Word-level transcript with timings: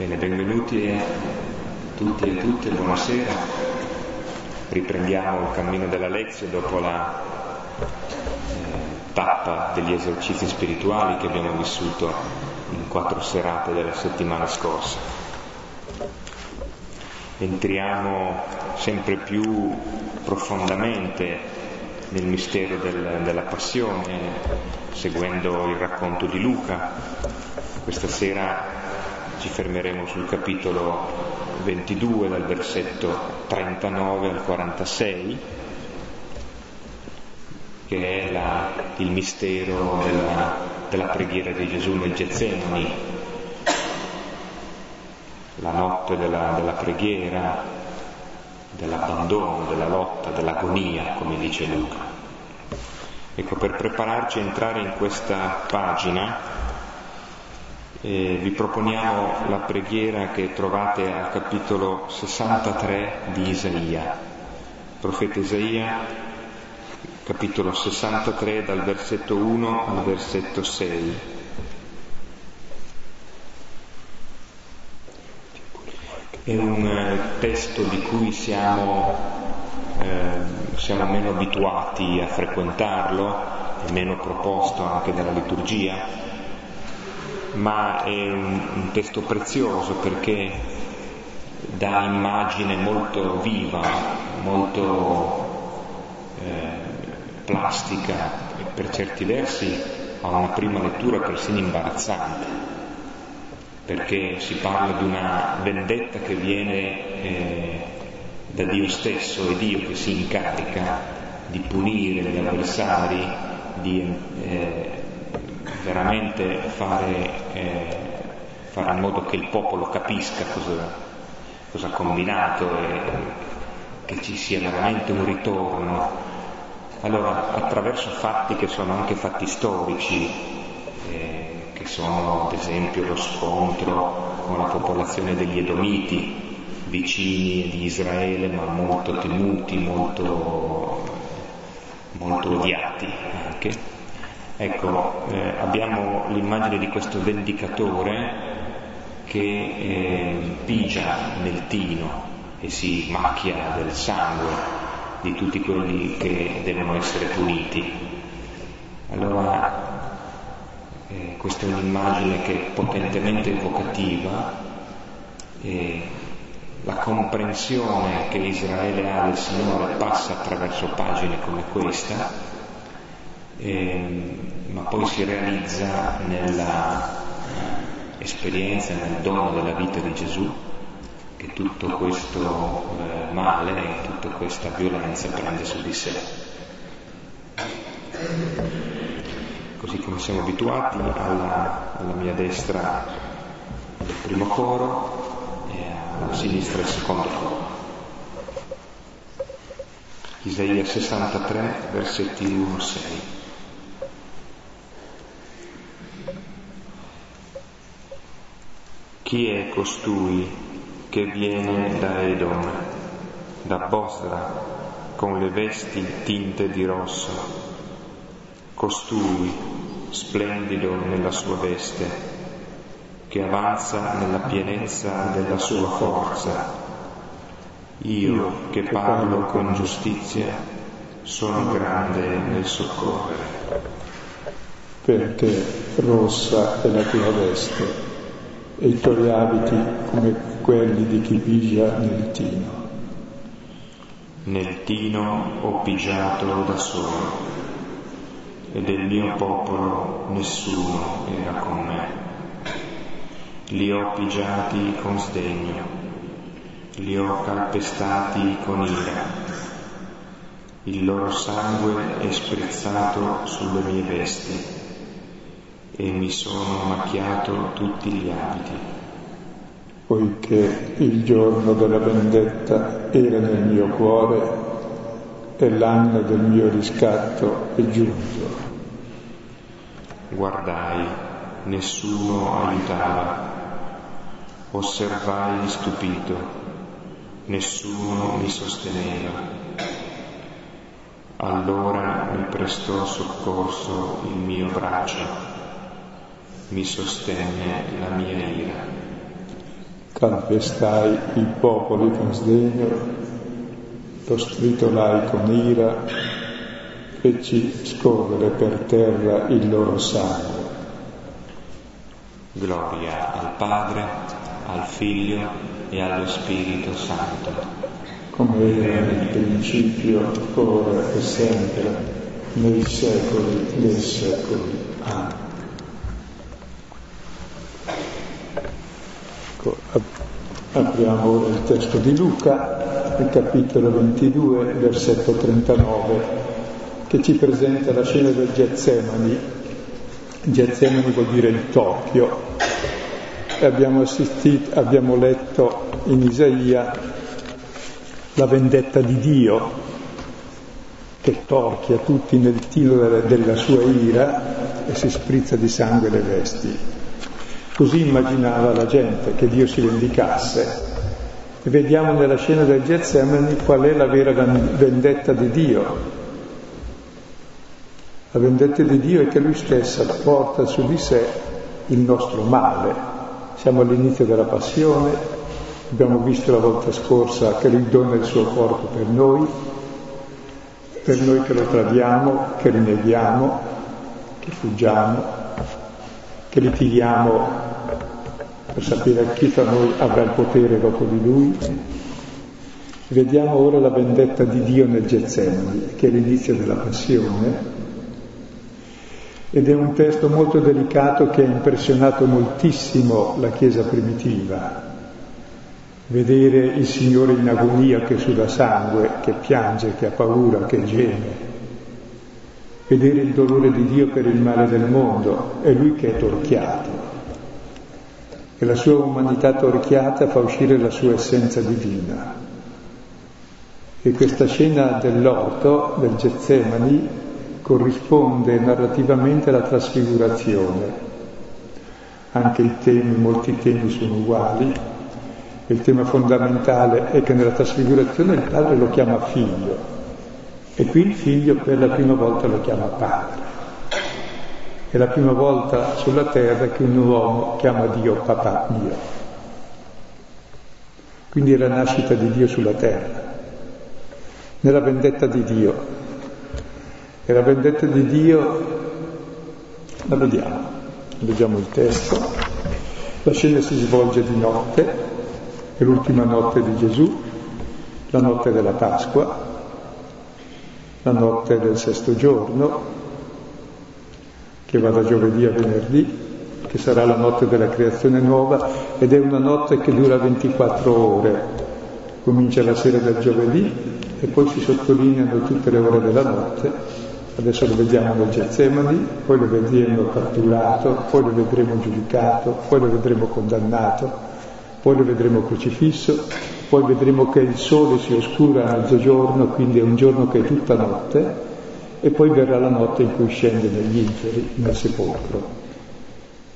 Bene, 0.00 0.16
benvenuti 0.16 0.88
a 0.88 1.94
tutti 1.94 2.24
e 2.24 2.38
tutte, 2.38 2.70
buonasera. 2.70 3.34
Riprendiamo 4.70 5.48
il 5.48 5.54
cammino 5.54 5.88
della 5.88 6.08
lezione 6.08 6.52
dopo 6.52 6.78
la 6.78 7.20
eh, 7.78 7.84
tappa 9.12 9.72
degli 9.74 9.92
esercizi 9.92 10.46
spirituali 10.46 11.18
che 11.18 11.26
abbiamo 11.26 11.52
vissuto 11.52 12.10
in 12.70 12.88
quattro 12.88 13.20
serate 13.20 13.74
della 13.74 13.92
settimana 13.92 14.46
scorsa. 14.46 14.96
Entriamo 17.36 18.42
sempre 18.76 19.16
più 19.16 19.70
profondamente 20.24 21.38
nel 22.08 22.24
mistero 22.24 22.76
del, 22.76 23.20
della 23.22 23.42
passione, 23.42 24.18
seguendo 24.92 25.68
il 25.68 25.76
racconto 25.76 26.24
di 26.24 26.40
Luca. 26.40 26.90
Questa 27.84 28.08
sera 28.08 28.89
ci 29.40 29.48
fermeremo 29.48 30.06
sul 30.06 30.28
capitolo 30.28 31.48
22 31.64 32.28
dal 32.28 32.44
versetto 32.44 33.08
39 33.46 34.28
al 34.28 34.44
46 34.44 35.38
che 37.88 38.28
è 38.28 38.30
la, 38.30 38.70
il 38.98 39.10
mistero 39.10 40.00
della, 40.04 40.56
della, 40.90 41.06
preghiera 41.06 41.50
di 41.50 41.66
Gesù 41.66 41.94
nel 41.94 42.14
Getsemani, 42.14 42.88
la 45.56 45.72
notte 45.72 46.16
della, 46.16 46.52
della 46.54 46.72
preghiera, 46.72 47.64
dell'abbandono, 48.70 49.66
della 49.68 49.88
lotta, 49.88 50.30
dell'agonia, 50.30 51.14
come 51.18 51.36
dice 51.36 51.66
Luca. 51.66 51.96
Ecco, 53.34 53.56
per 53.56 53.74
prepararci 53.74 54.38
a 54.38 54.42
entrare 54.42 54.80
in 54.82 54.92
questa 54.96 55.64
pagina 55.66 56.59
eh, 58.02 58.38
vi 58.40 58.50
proponiamo 58.50 59.48
la 59.50 59.58
preghiera 59.58 60.28
che 60.28 60.54
trovate 60.54 61.12
al 61.12 61.30
capitolo 61.30 62.06
63 62.08 63.32
di 63.34 63.50
Isaia. 63.50 64.16
Profeta 65.00 65.38
Isaia, 65.38 65.98
capitolo 67.24 67.74
63 67.74 68.64
dal 68.64 68.84
versetto 68.84 69.36
1 69.36 69.86
al 69.86 70.04
versetto 70.04 70.62
6. 70.62 71.18
È 76.42 76.56
un 76.56 76.86
eh, 76.86 77.38
testo 77.38 77.82
di 77.82 78.00
cui 78.00 78.32
siamo, 78.32 79.14
eh, 80.00 80.76
siamo 80.76 81.04
meno 81.04 81.30
abituati 81.30 82.18
a 82.22 82.26
frequentarlo, 82.26 83.58
è 83.86 83.90
meno 83.92 84.16
proposto 84.16 84.82
anche 84.82 85.12
dalla 85.12 85.32
liturgia, 85.32 86.29
ma 87.60 88.04
è 88.04 88.30
un, 88.30 88.60
un 88.74 88.90
testo 88.92 89.20
prezioso 89.20 89.94
perché 89.94 90.50
dà 91.76 92.04
immagine 92.04 92.76
molto 92.76 93.40
viva, 93.40 93.82
molto 94.42 95.48
eh, 96.42 96.68
plastica 97.44 98.32
e 98.58 98.62
per 98.74 98.90
certi 98.90 99.24
versi 99.24 99.82
a 100.22 100.28
una 100.28 100.48
prima 100.48 100.80
lettura 100.80 101.20
persino 101.20 101.58
imbarazzante, 101.58 102.46
perché 103.84 104.40
si 104.40 104.54
parla 104.54 104.98
di 104.98 105.04
una 105.04 105.58
vendetta 105.62 106.18
che 106.18 106.34
viene 106.34 107.22
eh, 107.22 107.84
da 108.48 108.64
Dio 108.64 108.88
stesso, 108.88 109.50
è 109.50 109.54
Dio 109.54 109.86
che 109.86 109.94
si 109.94 110.22
incarica 110.22 111.18
di 111.48 111.58
punire 111.60 112.22
gli 112.30 112.38
avversari, 112.38 113.26
di 113.80 114.14
eh, 114.42 114.99
veramente 115.82 116.58
fare, 116.68 117.30
eh, 117.52 117.96
fare, 118.70 118.92
in 118.92 119.00
modo 119.00 119.24
che 119.24 119.36
il 119.36 119.48
popolo 119.48 119.88
capisca 119.88 120.44
cosa, 120.52 120.92
cosa 121.70 121.86
ha 121.86 121.90
combinato 121.90 122.76
e 122.76 123.48
che 124.04 124.20
ci 124.22 124.36
sia 124.36 124.60
veramente 124.60 125.12
un 125.12 125.24
ritorno. 125.24 126.28
Allora, 127.02 127.54
attraverso 127.54 128.10
fatti 128.10 128.56
che 128.56 128.66
sono 128.66 128.94
anche 128.94 129.14
fatti 129.14 129.46
storici, 129.46 130.28
eh, 131.10 131.70
che 131.72 131.86
sono 131.86 132.48
ad 132.48 132.52
esempio 132.52 133.06
lo 133.06 133.16
scontro 133.16 134.42
con 134.46 134.58
la 134.58 134.64
popolazione 134.64 135.34
degli 135.34 135.58
Edomiti, 135.58 136.48
vicini 136.88 137.70
di 137.70 137.84
Israele 137.84 138.48
ma 138.48 138.64
molto 138.64 139.16
temuti, 139.18 139.78
molto, 139.78 141.04
molto 142.12 142.58
odiati 142.58 143.06
anche, 143.46 143.89
Ecco, 144.62 145.26
eh, 145.30 145.54
abbiamo 145.58 146.26
l'immagine 146.28 146.76
di 146.76 146.88
questo 146.88 147.18
vendicatore 147.22 148.34
che 149.24 149.38
eh, 149.40 150.56
pigia 150.66 151.38
nel 151.42 151.66
tino 151.66 152.24
e 152.60 152.68
si 152.68 153.06
macchia 153.10 153.72
del 153.76 153.90
sangue 153.90 154.52
di 155.22 155.32
tutti 155.32 155.60
quelli 155.60 156.18
che 156.18 156.60
devono 156.62 156.94
essere 156.94 157.28
puniti. 157.28 157.90
Allora, 159.12 160.18
eh, 161.08 161.36
questa 161.38 161.64
è 161.64 161.72
un'immagine 161.72 162.42
che 162.42 162.52
è 162.52 162.70
potentemente 162.72 163.56
evocativa 163.56 164.52
e 165.62 166.02
la 166.84 166.96
comprensione 166.96 168.28
che 168.28 168.36
Israele 168.36 169.10
ha 169.10 169.24
del 169.24 169.38
Signore 169.38 169.94
passa 169.94 170.34
attraverso 170.34 170.86
pagine 170.88 171.40
come 171.40 171.62
questa 171.72 172.58
eh, 173.60 174.38
ma 174.72 174.82
poi 174.82 175.06
si 175.06 175.24
realizza 175.24 176.18
nella 176.26 177.18
esperienza, 178.18 178.94
nel 178.94 179.20
dono 179.22 179.50
della 179.50 179.74
vita 179.74 179.98
di 179.98 180.14
Gesù, 180.14 180.50
che 181.36 181.52
tutto 181.52 181.88
questo 181.96 182.96
eh, 182.98 183.32
male 183.32 183.72
e 183.72 184.06
tutta 184.06 184.28
questa 184.28 184.68
violenza 184.70 185.28
prende 185.28 185.64
su 185.64 185.82
di 185.82 185.92
sé. 185.92 186.12
Così 189.78 189.98
come 189.98 190.18
siamo 190.18 190.40
abituati 190.40 190.98
alla, 190.98 191.96
alla 191.98 192.12
mia 192.14 192.34
destra 192.34 193.06
il 193.98 194.14
primo 194.22 194.46
coro 194.46 195.66
e 195.72 195.84
alla 196.18 196.34
sinistra 196.34 196.80
il 196.80 196.86
secondo 196.86 197.28
coro. 197.28 197.78
Isaia 200.42 200.84
63, 200.84 201.88
versetti 201.92 202.44
1-6. 202.44 203.39
Chi 209.30 209.48
è 209.48 209.68
costui 209.68 210.50
che 211.08 211.24
viene 211.26 212.00
da 212.00 212.20
Edom, 212.20 212.68
da 213.62 213.76
Bosra, 213.86 214.52
con 215.14 215.38
le 215.38 215.50
vesti 215.50 216.04
tinte 216.24 216.68
di 216.68 216.84
rosso? 216.84 217.30
Costui, 218.74 219.52
splendido 220.10 220.96
nella 220.96 221.30
sua 221.30 221.54
veste, 221.58 222.10
che 223.28 223.44
avanza 223.44 224.14
nella 224.14 224.40
pienezza 224.48 225.30
della 225.32 225.58
sua 225.58 225.88
forza. 225.90 226.74
Io 227.98 228.68
che 228.70 228.82
parlo 228.82 229.44
con 229.44 229.74
giustizia 229.74 230.52
sono 231.22 231.70
grande 231.70 232.26
nel 232.36 232.66
soccorrere. 232.66 233.80
Perché 235.04 235.64
rossa 235.98 236.82
è 236.82 236.88
la 236.88 237.02
tua 237.04 237.30
veste 237.30 238.09
e 238.82 238.88
i 238.88 238.98
tuoi 238.98 239.30
abiti 239.30 239.76
come 240.10 240.34
quelli 240.62 241.06
di 241.06 241.20
chi 241.20 241.36
pigia 241.36 241.98
nel 241.98 242.30
tino. 242.32 242.88
Nel 244.44 244.84
tino 244.84 245.60
ho 245.60 245.82
pigiato 245.82 246.46
da 246.62 246.78
solo 246.78 247.58
e 248.72 248.80
del 248.80 249.00
mio 249.00 249.34
popolo 249.34 250.28
nessuno 250.30 251.26
era 251.28 251.58
con 251.58 251.84
me. 251.84 252.08
Li 253.68 253.92
ho 253.92 254.12
pigiati 254.12 254.94
con 255.02 255.18
sdegno, 255.18 255.86
li 256.96 257.18
ho 257.18 257.42
calpestati 257.42 258.56
con 258.64 258.82
ira. 258.82 259.48
Il 260.84 261.04
loro 261.04 261.30
sangue 261.30 262.18
è 262.20 262.30
sprizzato 262.32 263.44
sulle 263.44 263.82
mie 263.82 264.02
vesti 264.02 264.79
e 266.00 266.10
mi 266.12 266.30
sono 266.30 266.84
macchiato 266.84 267.72
tutti 267.74 268.10
gli 268.10 268.30
abiti. 268.30 268.72
Poiché 270.06 270.94
il 270.96 271.22
giorno 271.24 271.74
della 271.74 271.98
vendetta 271.98 273.12
era 273.12 273.38
nel 273.38 273.66
mio 273.66 273.88
cuore 273.88 274.40
e 275.58 275.68
l'anno 275.68 276.22
del 276.22 276.38
mio 276.38 276.70
riscatto 276.70 277.74
è 277.74 277.86
giunto. 277.90 278.68
Guardai, 280.30 281.04
nessuno 281.64 282.64
aiutava, 282.64 283.50
osservai 284.70 285.68
stupito, 285.68 286.34
nessuno 287.44 288.36
mi 288.40 288.48
sosteneva. 288.48 289.58
Allora 291.36 292.30
mi 292.34 292.44
prestò 292.44 293.04
soccorso 293.04 294.22
il 294.24 294.36
mio 294.36 294.68
braccio 294.70 295.49
mi 296.70 296.84
sostenne 296.84 297.84
la 297.98 298.14
mia 298.14 298.48
ira. 298.48 298.98
calpestai 300.12 301.18
il 301.34 301.46
popolo 301.58 302.10
con 302.10 302.32
sdegno, 302.32 302.88
lo 304.24 304.38
stritolai 304.38 305.30
con 305.30 305.52
ira, 305.52 306.04
feci 307.20 307.72
scorrere 307.84 308.50
per 308.50 308.84
terra 308.86 309.48
il 309.48 309.68
loro 309.68 309.98
sangue. 309.98 310.68
Gloria 312.52 313.32
al 313.40 313.52
Padre, 313.56 314.04
al 314.66 314.84
Figlio 314.84 315.48
e 315.88 316.00
allo 316.00 316.26
Spirito 316.26 316.94
Santo. 316.94 317.78
Come 318.30 318.76
era 318.76 319.00
nel 319.00 319.26
principio, 319.26 320.30
ora 320.54 321.12
e 321.12 321.20
sempre, 321.20 322.18
nei 322.54 322.84
secoli 322.84 323.66
dei 323.76 324.00
secoli. 324.00 324.78
Amen. 325.02 325.49
Ecco, 329.60 329.76
apriamo 330.72 331.30
ora 331.30 331.48
il 331.50 331.64
testo 331.64 331.98
di 331.98 332.16
Luca, 332.16 333.18
il 333.18 333.28
capitolo 333.28 333.90
22, 333.90 334.72
versetto 334.72 335.32
39, 335.32 336.24
che 337.06 337.22
ci 337.22 337.34
presenta 337.34 337.92
la 337.92 338.02
scena 338.02 338.30
del 338.30 338.50
Getsemani. 338.54 339.38
Getsemani 340.44 341.10
vuol 341.10 341.26
dire 341.26 341.48
il 341.48 341.68
Tokyo. 341.68 342.56
Abbiamo, 343.60 344.00
assistito, 344.00 344.80
abbiamo 344.80 345.16
letto 345.16 345.90
in 346.04 346.22
Isaia 346.22 346.92
la 348.32 348.46
vendetta 348.46 349.02
di 349.02 349.18
Dio 349.18 349.88
che 351.20 351.42
torchia 351.44 351.98
tutti 351.98 352.38
nel 352.38 352.66
tiro 352.68 353.20
della 353.20 353.56
sua 353.56 353.82
ira 353.82 354.86
e 354.86 354.94
si 354.94 355.10
sprizza 355.10 355.56
di 355.56 355.68
sangue 355.68 356.08
le 356.08 356.20
vesti. 356.20 356.99
Così 357.80 358.06
immaginava 358.06 358.74
la 358.74 358.84
gente 358.84 359.34
che 359.36 359.48
Dio 359.48 359.66
si 359.66 359.80
vendicasse. 359.80 360.82
E 361.62 361.70
vediamo 361.70 362.12
nella 362.12 362.36
scena 362.36 362.64
del 362.64 362.82
Getsemani 362.82 363.56
qual 363.64 363.80
è 363.80 363.94
la 363.94 364.04
vera 364.04 364.32
vendetta 364.32 365.32
di 365.32 365.48
Dio. 365.48 365.96
La 368.32 368.38
vendetta 368.38 368.82
di 368.82 369.00
Dio 369.00 369.22
è 369.22 369.28
che 369.28 369.38
Lui 369.38 369.54
stesso 369.54 370.04
porta 370.22 370.66
su 370.66 370.86
di 370.86 370.98
sé 370.98 371.26
il 371.86 372.00
nostro 372.00 372.42
male. 372.42 372.92
Siamo 373.54 373.80
all'inizio 373.80 374.26
della 374.26 374.44
passione, 374.44 375.12
abbiamo 375.90 376.18
visto 376.18 376.52
la 376.52 376.58
volta 376.58 376.92
scorsa 376.92 377.56
che 377.56 377.70
Lui 377.70 377.88
dona 377.88 378.16
il 378.16 378.24
suo 378.24 378.44
corpo 378.44 378.88
per 378.88 379.06
noi, 379.06 379.46
per 381.02 381.18
noi 381.18 381.42
che 381.44 381.54
lo 381.54 381.62
tradiamo, 381.62 382.56
che 382.58 382.68
rinneghiamo, 382.68 383.60
che 384.38 384.50
fuggiamo, 384.50 385.24
che 386.50 386.60
litighiamo 386.60 387.69
per 388.72 388.82
sapere 388.82 389.32
chi 389.34 389.52
tra 389.52 389.64
noi 389.64 389.92
avrà 389.98 390.22
il 390.22 390.30
potere 390.30 390.80
dopo 390.80 391.04
di 391.04 391.22
lui. 391.22 391.56
Vediamo 393.08 393.56
ora 393.56 393.78
la 393.80 393.90
vendetta 393.90 394.44
di 394.44 394.62
Dio 394.62 394.86
nel 394.86 395.04
Getsemani, 395.04 395.94
che 395.96 396.06
è 396.06 396.10
l'inizio 396.10 396.54
della 396.54 396.76
passione, 396.76 397.78
ed 399.50 399.68
è 399.68 399.74
un 399.74 399.94
testo 399.94 400.28
molto 400.28 400.60
delicato 400.60 401.28
che 401.28 401.42
ha 401.42 401.46
impressionato 401.46 402.24
moltissimo 402.24 403.36
la 403.40 403.50
Chiesa 403.50 403.82
primitiva. 403.82 404.88
Vedere 406.06 406.66
il 406.66 406.86
Signore 406.86 407.32
in 407.32 407.48
agonia 407.48 408.00
che 408.02 408.18
suda 408.18 408.46
sangue, 408.46 409.10
che 409.22 409.32
piange, 409.40 409.94
che 409.98 410.06
ha 410.06 410.10
paura, 410.10 410.66
che 410.66 410.84
geme. 410.84 411.48
Vedere 412.86 413.22
il 413.22 413.32
dolore 413.32 413.72
di 413.72 413.86
Dio 413.86 414.08
per 414.08 414.26
il 414.26 414.40
male 414.40 414.68
del 414.68 414.88
mondo, 414.88 415.58
è 415.62 415.72
Lui 415.72 415.94
che 415.94 416.14
è 416.14 416.18
torchiato. 416.18 416.99
E 418.62 418.66
la 418.66 418.74
sua 418.74 418.98
umanità 418.98 419.54
torchiata 419.54 420.28
fa 420.28 420.40
uscire 420.40 420.76
la 420.76 420.90
sua 420.90 421.14
essenza 421.14 421.62
divina. 421.62 422.34
E 424.02 424.10
questa 424.10 424.46
scena 424.46 424.98
dell'orto, 425.00 425.96
del 425.98 426.16
Getsemani, 426.16 427.08
corrisponde 427.62 428.58
narrativamente 428.58 429.48
alla 429.48 429.62
trasfigurazione. 429.62 430.92
Anche 432.32 432.60
i 432.60 432.74
temi, 432.82 433.16
molti 433.16 433.56
temi 433.56 433.88
sono 433.88 434.16
uguali. 434.16 434.70
Il 435.68 435.80
tema 435.80 436.04
fondamentale 436.04 437.12
è 437.12 437.22
che 437.22 437.32
nella 437.32 437.52
trasfigurazione 437.52 438.34
il 438.34 438.42
padre 438.42 438.76
lo 438.76 438.90
chiama 438.90 439.24
figlio 439.24 439.78
e 440.74 440.84
qui 440.84 441.06
il 441.06 441.14
figlio 441.14 441.54
per 441.54 441.78
la 441.78 441.88
prima 441.88 442.12
volta 442.12 442.46
lo 442.46 442.60
chiama 442.60 442.84
padre. 442.84 443.49
È 444.92 444.98
la 444.98 445.06
prima 445.06 445.30
volta 445.30 445.94
sulla 445.98 446.24
terra 446.24 446.66
che 446.70 446.82
un 446.82 446.96
uomo 446.96 447.54
chiama 447.58 447.86
Dio 447.86 448.14
papà 448.22 448.66
mio. 448.70 448.96
Quindi 451.28 451.52
è 451.52 451.56
la 451.56 451.68
nascita 451.68 452.14
di 452.14 452.28
Dio 452.32 452.48
sulla 452.48 452.72
terra, 452.72 453.22
nella 454.58 454.80
vendetta 454.80 455.26
di 455.26 455.44
Dio, 455.44 455.74
e 457.24 457.32
la 457.32 457.42
vendetta 457.42 457.86
di 457.86 458.04
Dio 458.04 458.78
la 460.06 460.16
vediamo, 460.16 460.58
leggiamo 461.20 461.58
il 461.58 461.68
testo. 461.68 462.18
La 463.22 463.32
scena 463.32 463.60
si 463.60 463.76
svolge 463.76 464.24
di 464.24 464.36
notte, 464.36 464.84
è 465.76 465.84
l'ultima 465.84 466.24
notte 466.24 466.64
di 466.64 466.76
Gesù, 466.78 467.22
la 468.10 468.20
notte 468.20 468.50
della 468.50 468.72
Pasqua, 468.72 469.38
la 471.02 471.12
notte 471.12 471.60
del 471.60 471.78
sesto 471.78 472.16
giorno, 472.16 472.99
che 474.70 474.78
va 474.78 474.90
da 474.90 475.04
giovedì 475.04 475.44
a 475.44 475.50
venerdì, 475.50 476.18
che 476.66 476.78
sarà 476.78 477.04
la 477.04 477.16
notte 477.16 477.48
della 477.48 477.68
creazione 477.68 478.20
nuova 478.20 478.68
ed 478.98 479.12
è 479.12 479.18
una 479.18 479.38
notte 479.38 479.78
che 479.80 479.92
dura 479.92 480.16
24 480.16 480.96
ore. 480.96 481.42
Comincia 482.22 482.62
la 482.62 482.74
sera 482.74 482.98
del 482.98 483.18
giovedì 483.18 483.72
e 484.20 484.26
poi 484.26 484.48
si 484.48 484.60
sottolineano 484.60 485.42
tutte 485.42 485.70
le 485.70 485.78
ore 485.78 486.00
della 486.00 486.22
notte 486.22 487.08
Adesso 487.40 487.66
lo 487.66 487.74
vediamo 487.74 488.12
nel 488.12 488.28
Getsemani, 488.28 489.06
poi 489.24 489.38
lo 489.38 489.48
vedremo 489.48 490.08
catturato, 490.10 491.04
poi 491.10 491.22
lo 491.22 491.32
vedremo 491.34 491.80
giudicato, 491.80 492.58
poi 492.68 492.80
lo 492.80 492.90
vedremo 492.90 493.26
condannato, 493.26 494.12
poi 494.82 494.96
lo 494.96 495.04
vedremo 495.04 495.42
crocifisso, 495.44 496.26
poi 496.68 496.82
vedremo 496.82 497.30
che 497.30 497.40
il 497.40 497.56
sole 497.56 497.98
si 497.98 498.12
oscura 498.12 498.74
a 498.74 498.76
mezzogiorno, 498.76 499.46
quindi 499.46 499.78
è 499.78 499.82
un 499.82 499.96
giorno 499.96 500.28
che 500.28 500.40
è 500.40 500.42
tutta 500.42 500.74
notte, 500.74 501.48
e 502.00 502.10
poi 502.10 502.30
verrà 502.30 502.58
la 502.58 502.68
notte 502.68 503.02
in 503.02 503.14
cui 503.14 503.28
scende 503.28 503.68
negli 503.68 503.98
inferi, 503.98 504.50
nel 504.54 504.74
sepolcro. 504.74 505.58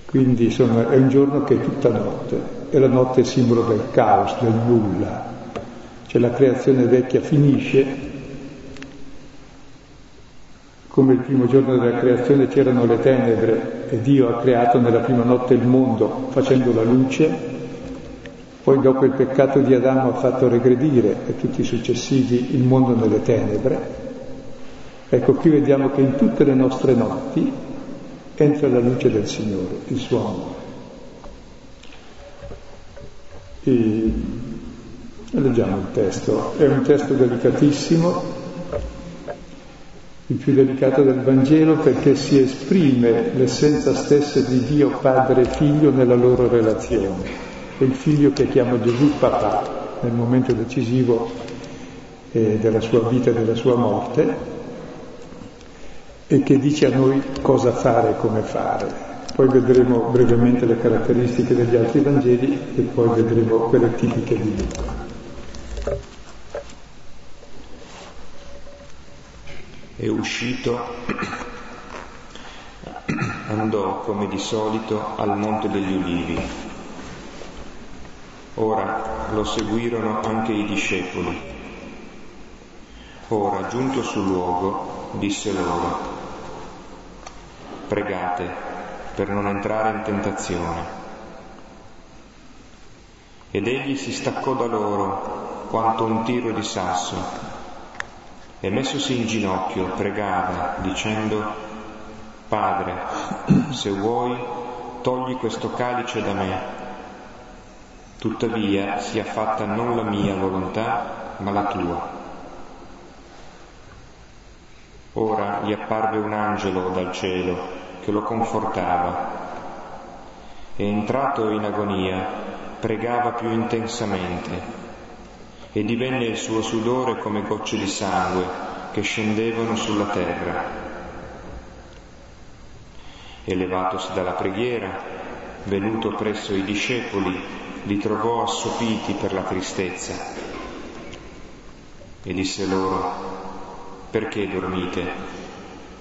Quindi 0.07 0.51
sono, 0.51 0.89
è 0.89 0.97
un 0.97 1.09
giorno 1.09 1.45
che 1.45 1.55
è 1.55 1.61
tutta 1.61 1.89
notte, 1.91 2.41
e 2.71 2.79
la 2.79 2.89
notte 2.89 3.23
è 3.23 3.25
simbolo 3.25 3.63
del 3.63 3.83
caos, 3.91 4.37
del 4.41 4.55
nulla. 4.67 5.33
Cioè 6.07 6.21
la 6.21 6.31
creazione 6.31 6.85
vecchia 6.85 7.21
finisce 7.21 8.13
come 10.95 11.15
il 11.15 11.19
primo 11.19 11.49
giorno 11.49 11.77
della 11.77 11.99
creazione 11.99 12.47
c'erano 12.47 12.85
le 12.85 13.01
tenebre 13.01 13.89
e 13.89 14.01
Dio 14.01 14.29
ha 14.29 14.39
creato 14.41 14.79
nella 14.79 15.01
prima 15.01 15.25
notte 15.25 15.53
il 15.53 15.67
mondo 15.67 16.29
facendo 16.31 16.73
la 16.73 16.85
luce, 16.85 17.29
poi 18.63 18.79
dopo 18.79 19.05
il 19.05 19.11
peccato 19.11 19.59
di 19.59 19.75
Adamo 19.75 20.11
ha 20.11 20.15
fatto 20.15 20.47
regredire 20.47 21.17
e 21.27 21.37
tutti 21.37 21.63
i 21.63 21.65
successivi 21.65 22.55
il 22.55 22.63
mondo 22.63 22.95
nelle 22.95 23.21
tenebre. 23.23 24.14
Ecco, 25.09 25.35
qui 25.35 25.51
vediamo 25.51 25.91
che 25.91 26.01
in 26.01 26.17
tutte 26.17 26.45
le 26.45 26.55
nostre 26.55 26.95
notti 26.95 27.53
entra 28.37 28.69
la 28.69 28.81
luce 28.81 29.11
del 29.11 29.29
Signore, 29.29 29.81
il 29.89 29.99
suo 29.99 30.19
amore. 30.19 30.63
E 33.65 34.13
leggiamo 35.31 35.77
il 35.77 35.87
testo, 35.93 36.55
è 36.57 36.67
un 36.67 36.83
testo 36.83 37.15
delicatissimo, 37.15 38.23
il 40.29 40.37
più 40.37 40.55
delicato 40.55 41.03
del 41.03 41.21
Vangelo 41.21 41.77
perché 41.77 42.15
si 42.15 42.39
esprime 42.39 43.33
l'essenza 43.35 43.95
stessa 43.95 44.41
di 44.41 44.65
Dio 44.65 44.89
Padre 45.01 45.43
e 45.43 45.45
Figlio 45.45 45.91
nella 45.91 46.15
loro 46.15 46.49
relazione. 46.49 47.53
È 47.77 47.85
il 47.85 47.93
figlio 47.93 48.33
che 48.33 48.49
chiama 48.49 48.81
Gesù 48.81 49.19
papà 49.19 49.99
nel 50.01 50.13
momento 50.13 50.53
decisivo 50.53 51.31
eh, 52.33 52.59
della 52.59 52.81
sua 52.81 53.01
vita 53.09 53.31
e 53.31 53.35
della 53.35 53.55
sua 53.55 53.75
morte 53.75 54.54
e 56.27 56.43
che 56.43 56.59
dice 56.59 56.87
a 56.87 56.97
noi 56.97 57.23
cosa 57.43 57.73
fare 57.73 58.11
e 58.11 58.17
come 58.19 58.43
fare. 58.43 59.13
Poi 59.35 59.49
vedremo 59.49 60.11
brevemente 60.11 60.65
le 60.65 60.79
caratteristiche 60.79 61.55
degli 61.55 61.77
altri 61.77 62.01
Vangeli 62.01 62.59
e 62.77 62.83
poi 62.83 63.23
vedremo 63.23 63.57
quelle 63.69 63.95
tipiche 63.95 64.41
di 64.41 64.57
Luca. 64.57 65.05
e 70.05 70.09
uscito 70.09 70.79
andò 73.49 74.01
come 74.01 74.29
di 74.29 74.39
solito 74.39 75.17
al 75.17 75.37
Monte 75.37 75.71
degli 75.71 75.95
Ulivi. 75.95 76.41
Ora 78.57 79.29
lo 79.33 79.45
seguirono 79.45 80.21
anche 80.21 80.53
i 80.53 80.67
discepoli. 80.67 81.53
Ora, 83.29 83.67
giunto 83.69 84.03
sul 84.03 84.27
luogo, 84.27 85.09
disse 85.13 85.53
loro, 85.53 86.14
pregate 87.87 88.49
per 89.15 89.29
non 89.29 89.47
entrare 89.47 89.91
in 89.91 90.03
tentazione. 90.03 91.03
Ed 93.51 93.67
egli 93.67 93.97
si 93.97 94.13
staccò 94.13 94.55
da 94.55 94.67
loro 94.67 95.67
quanto 95.69 96.05
un 96.05 96.25
tiro 96.25 96.51
di 96.53 96.63
sasso 96.63 97.17
e 98.61 98.71
messosi 98.71 99.17
in 99.21 99.27
ginocchio 99.27 99.91
pregava 99.91 100.77
dicendo 100.79 101.73
Padre, 102.49 102.95
se 103.71 103.91
vuoi, 103.91 104.39
togli 105.03 105.37
questo 105.37 105.71
calice 105.73 106.23
da 106.23 106.33
me. 106.33 106.59
Tuttavia 108.19 108.99
sia 109.01 109.25
fatta 109.25 109.65
non 109.65 109.97
la 109.97 110.03
mia 110.03 110.35
volontà, 110.35 111.37
ma 111.39 111.51
la 111.51 111.65
tua. 111.65 112.24
Ora 115.17 115.61
gli 115.63 115.73
apparve 115.73 116.19
un 116.19 116.33
angelo 116.33 116.89
dal 116.89 117.13
cielo 117.13 117.57
che 118.03 118.11
lo 118.11 118.23
confortava. 118.23 119.43
E 120.75 120.85
entrato 120.85 121.51
in 121.51 121.65
agonia 121.65 122.27
pregava 122.81 123.31
più 123.31 123.49
intensamente. 123.51 124.83
E 125.73 125.85
divenne 125.85 126.25
il 126.25 126.37
suo 126.37 126.63
sudore 126.63 127.19
come 127.19 127.43
gocce 127.43 127.77
di 127.77 127.87
sangue 127.87 128.45
che 128.93 129.03
scendevano 129.03 129.77
sulla 129.77 130.07
terra. 130.07 130.83
Elevatosi 133.45 134.13
dalla 134.15 134.33
preghiera, 134.33 135.01
venuto 135.65 136.15
presso 136.15 136.55
i 136.55 136.65
discepoli, 136.65 137.41
li 137.85 137.99
trovò 137.99 138.43
assopiti 138.43 139.13
per 139.13 139.33
la 139.33 139.43
tristezza. 139.43 140.15
E 142.23 142.33
disse 142.33 142.67
loro, 142.67 143.34
perché 144.15 144.47
dormite? 144.49 145.03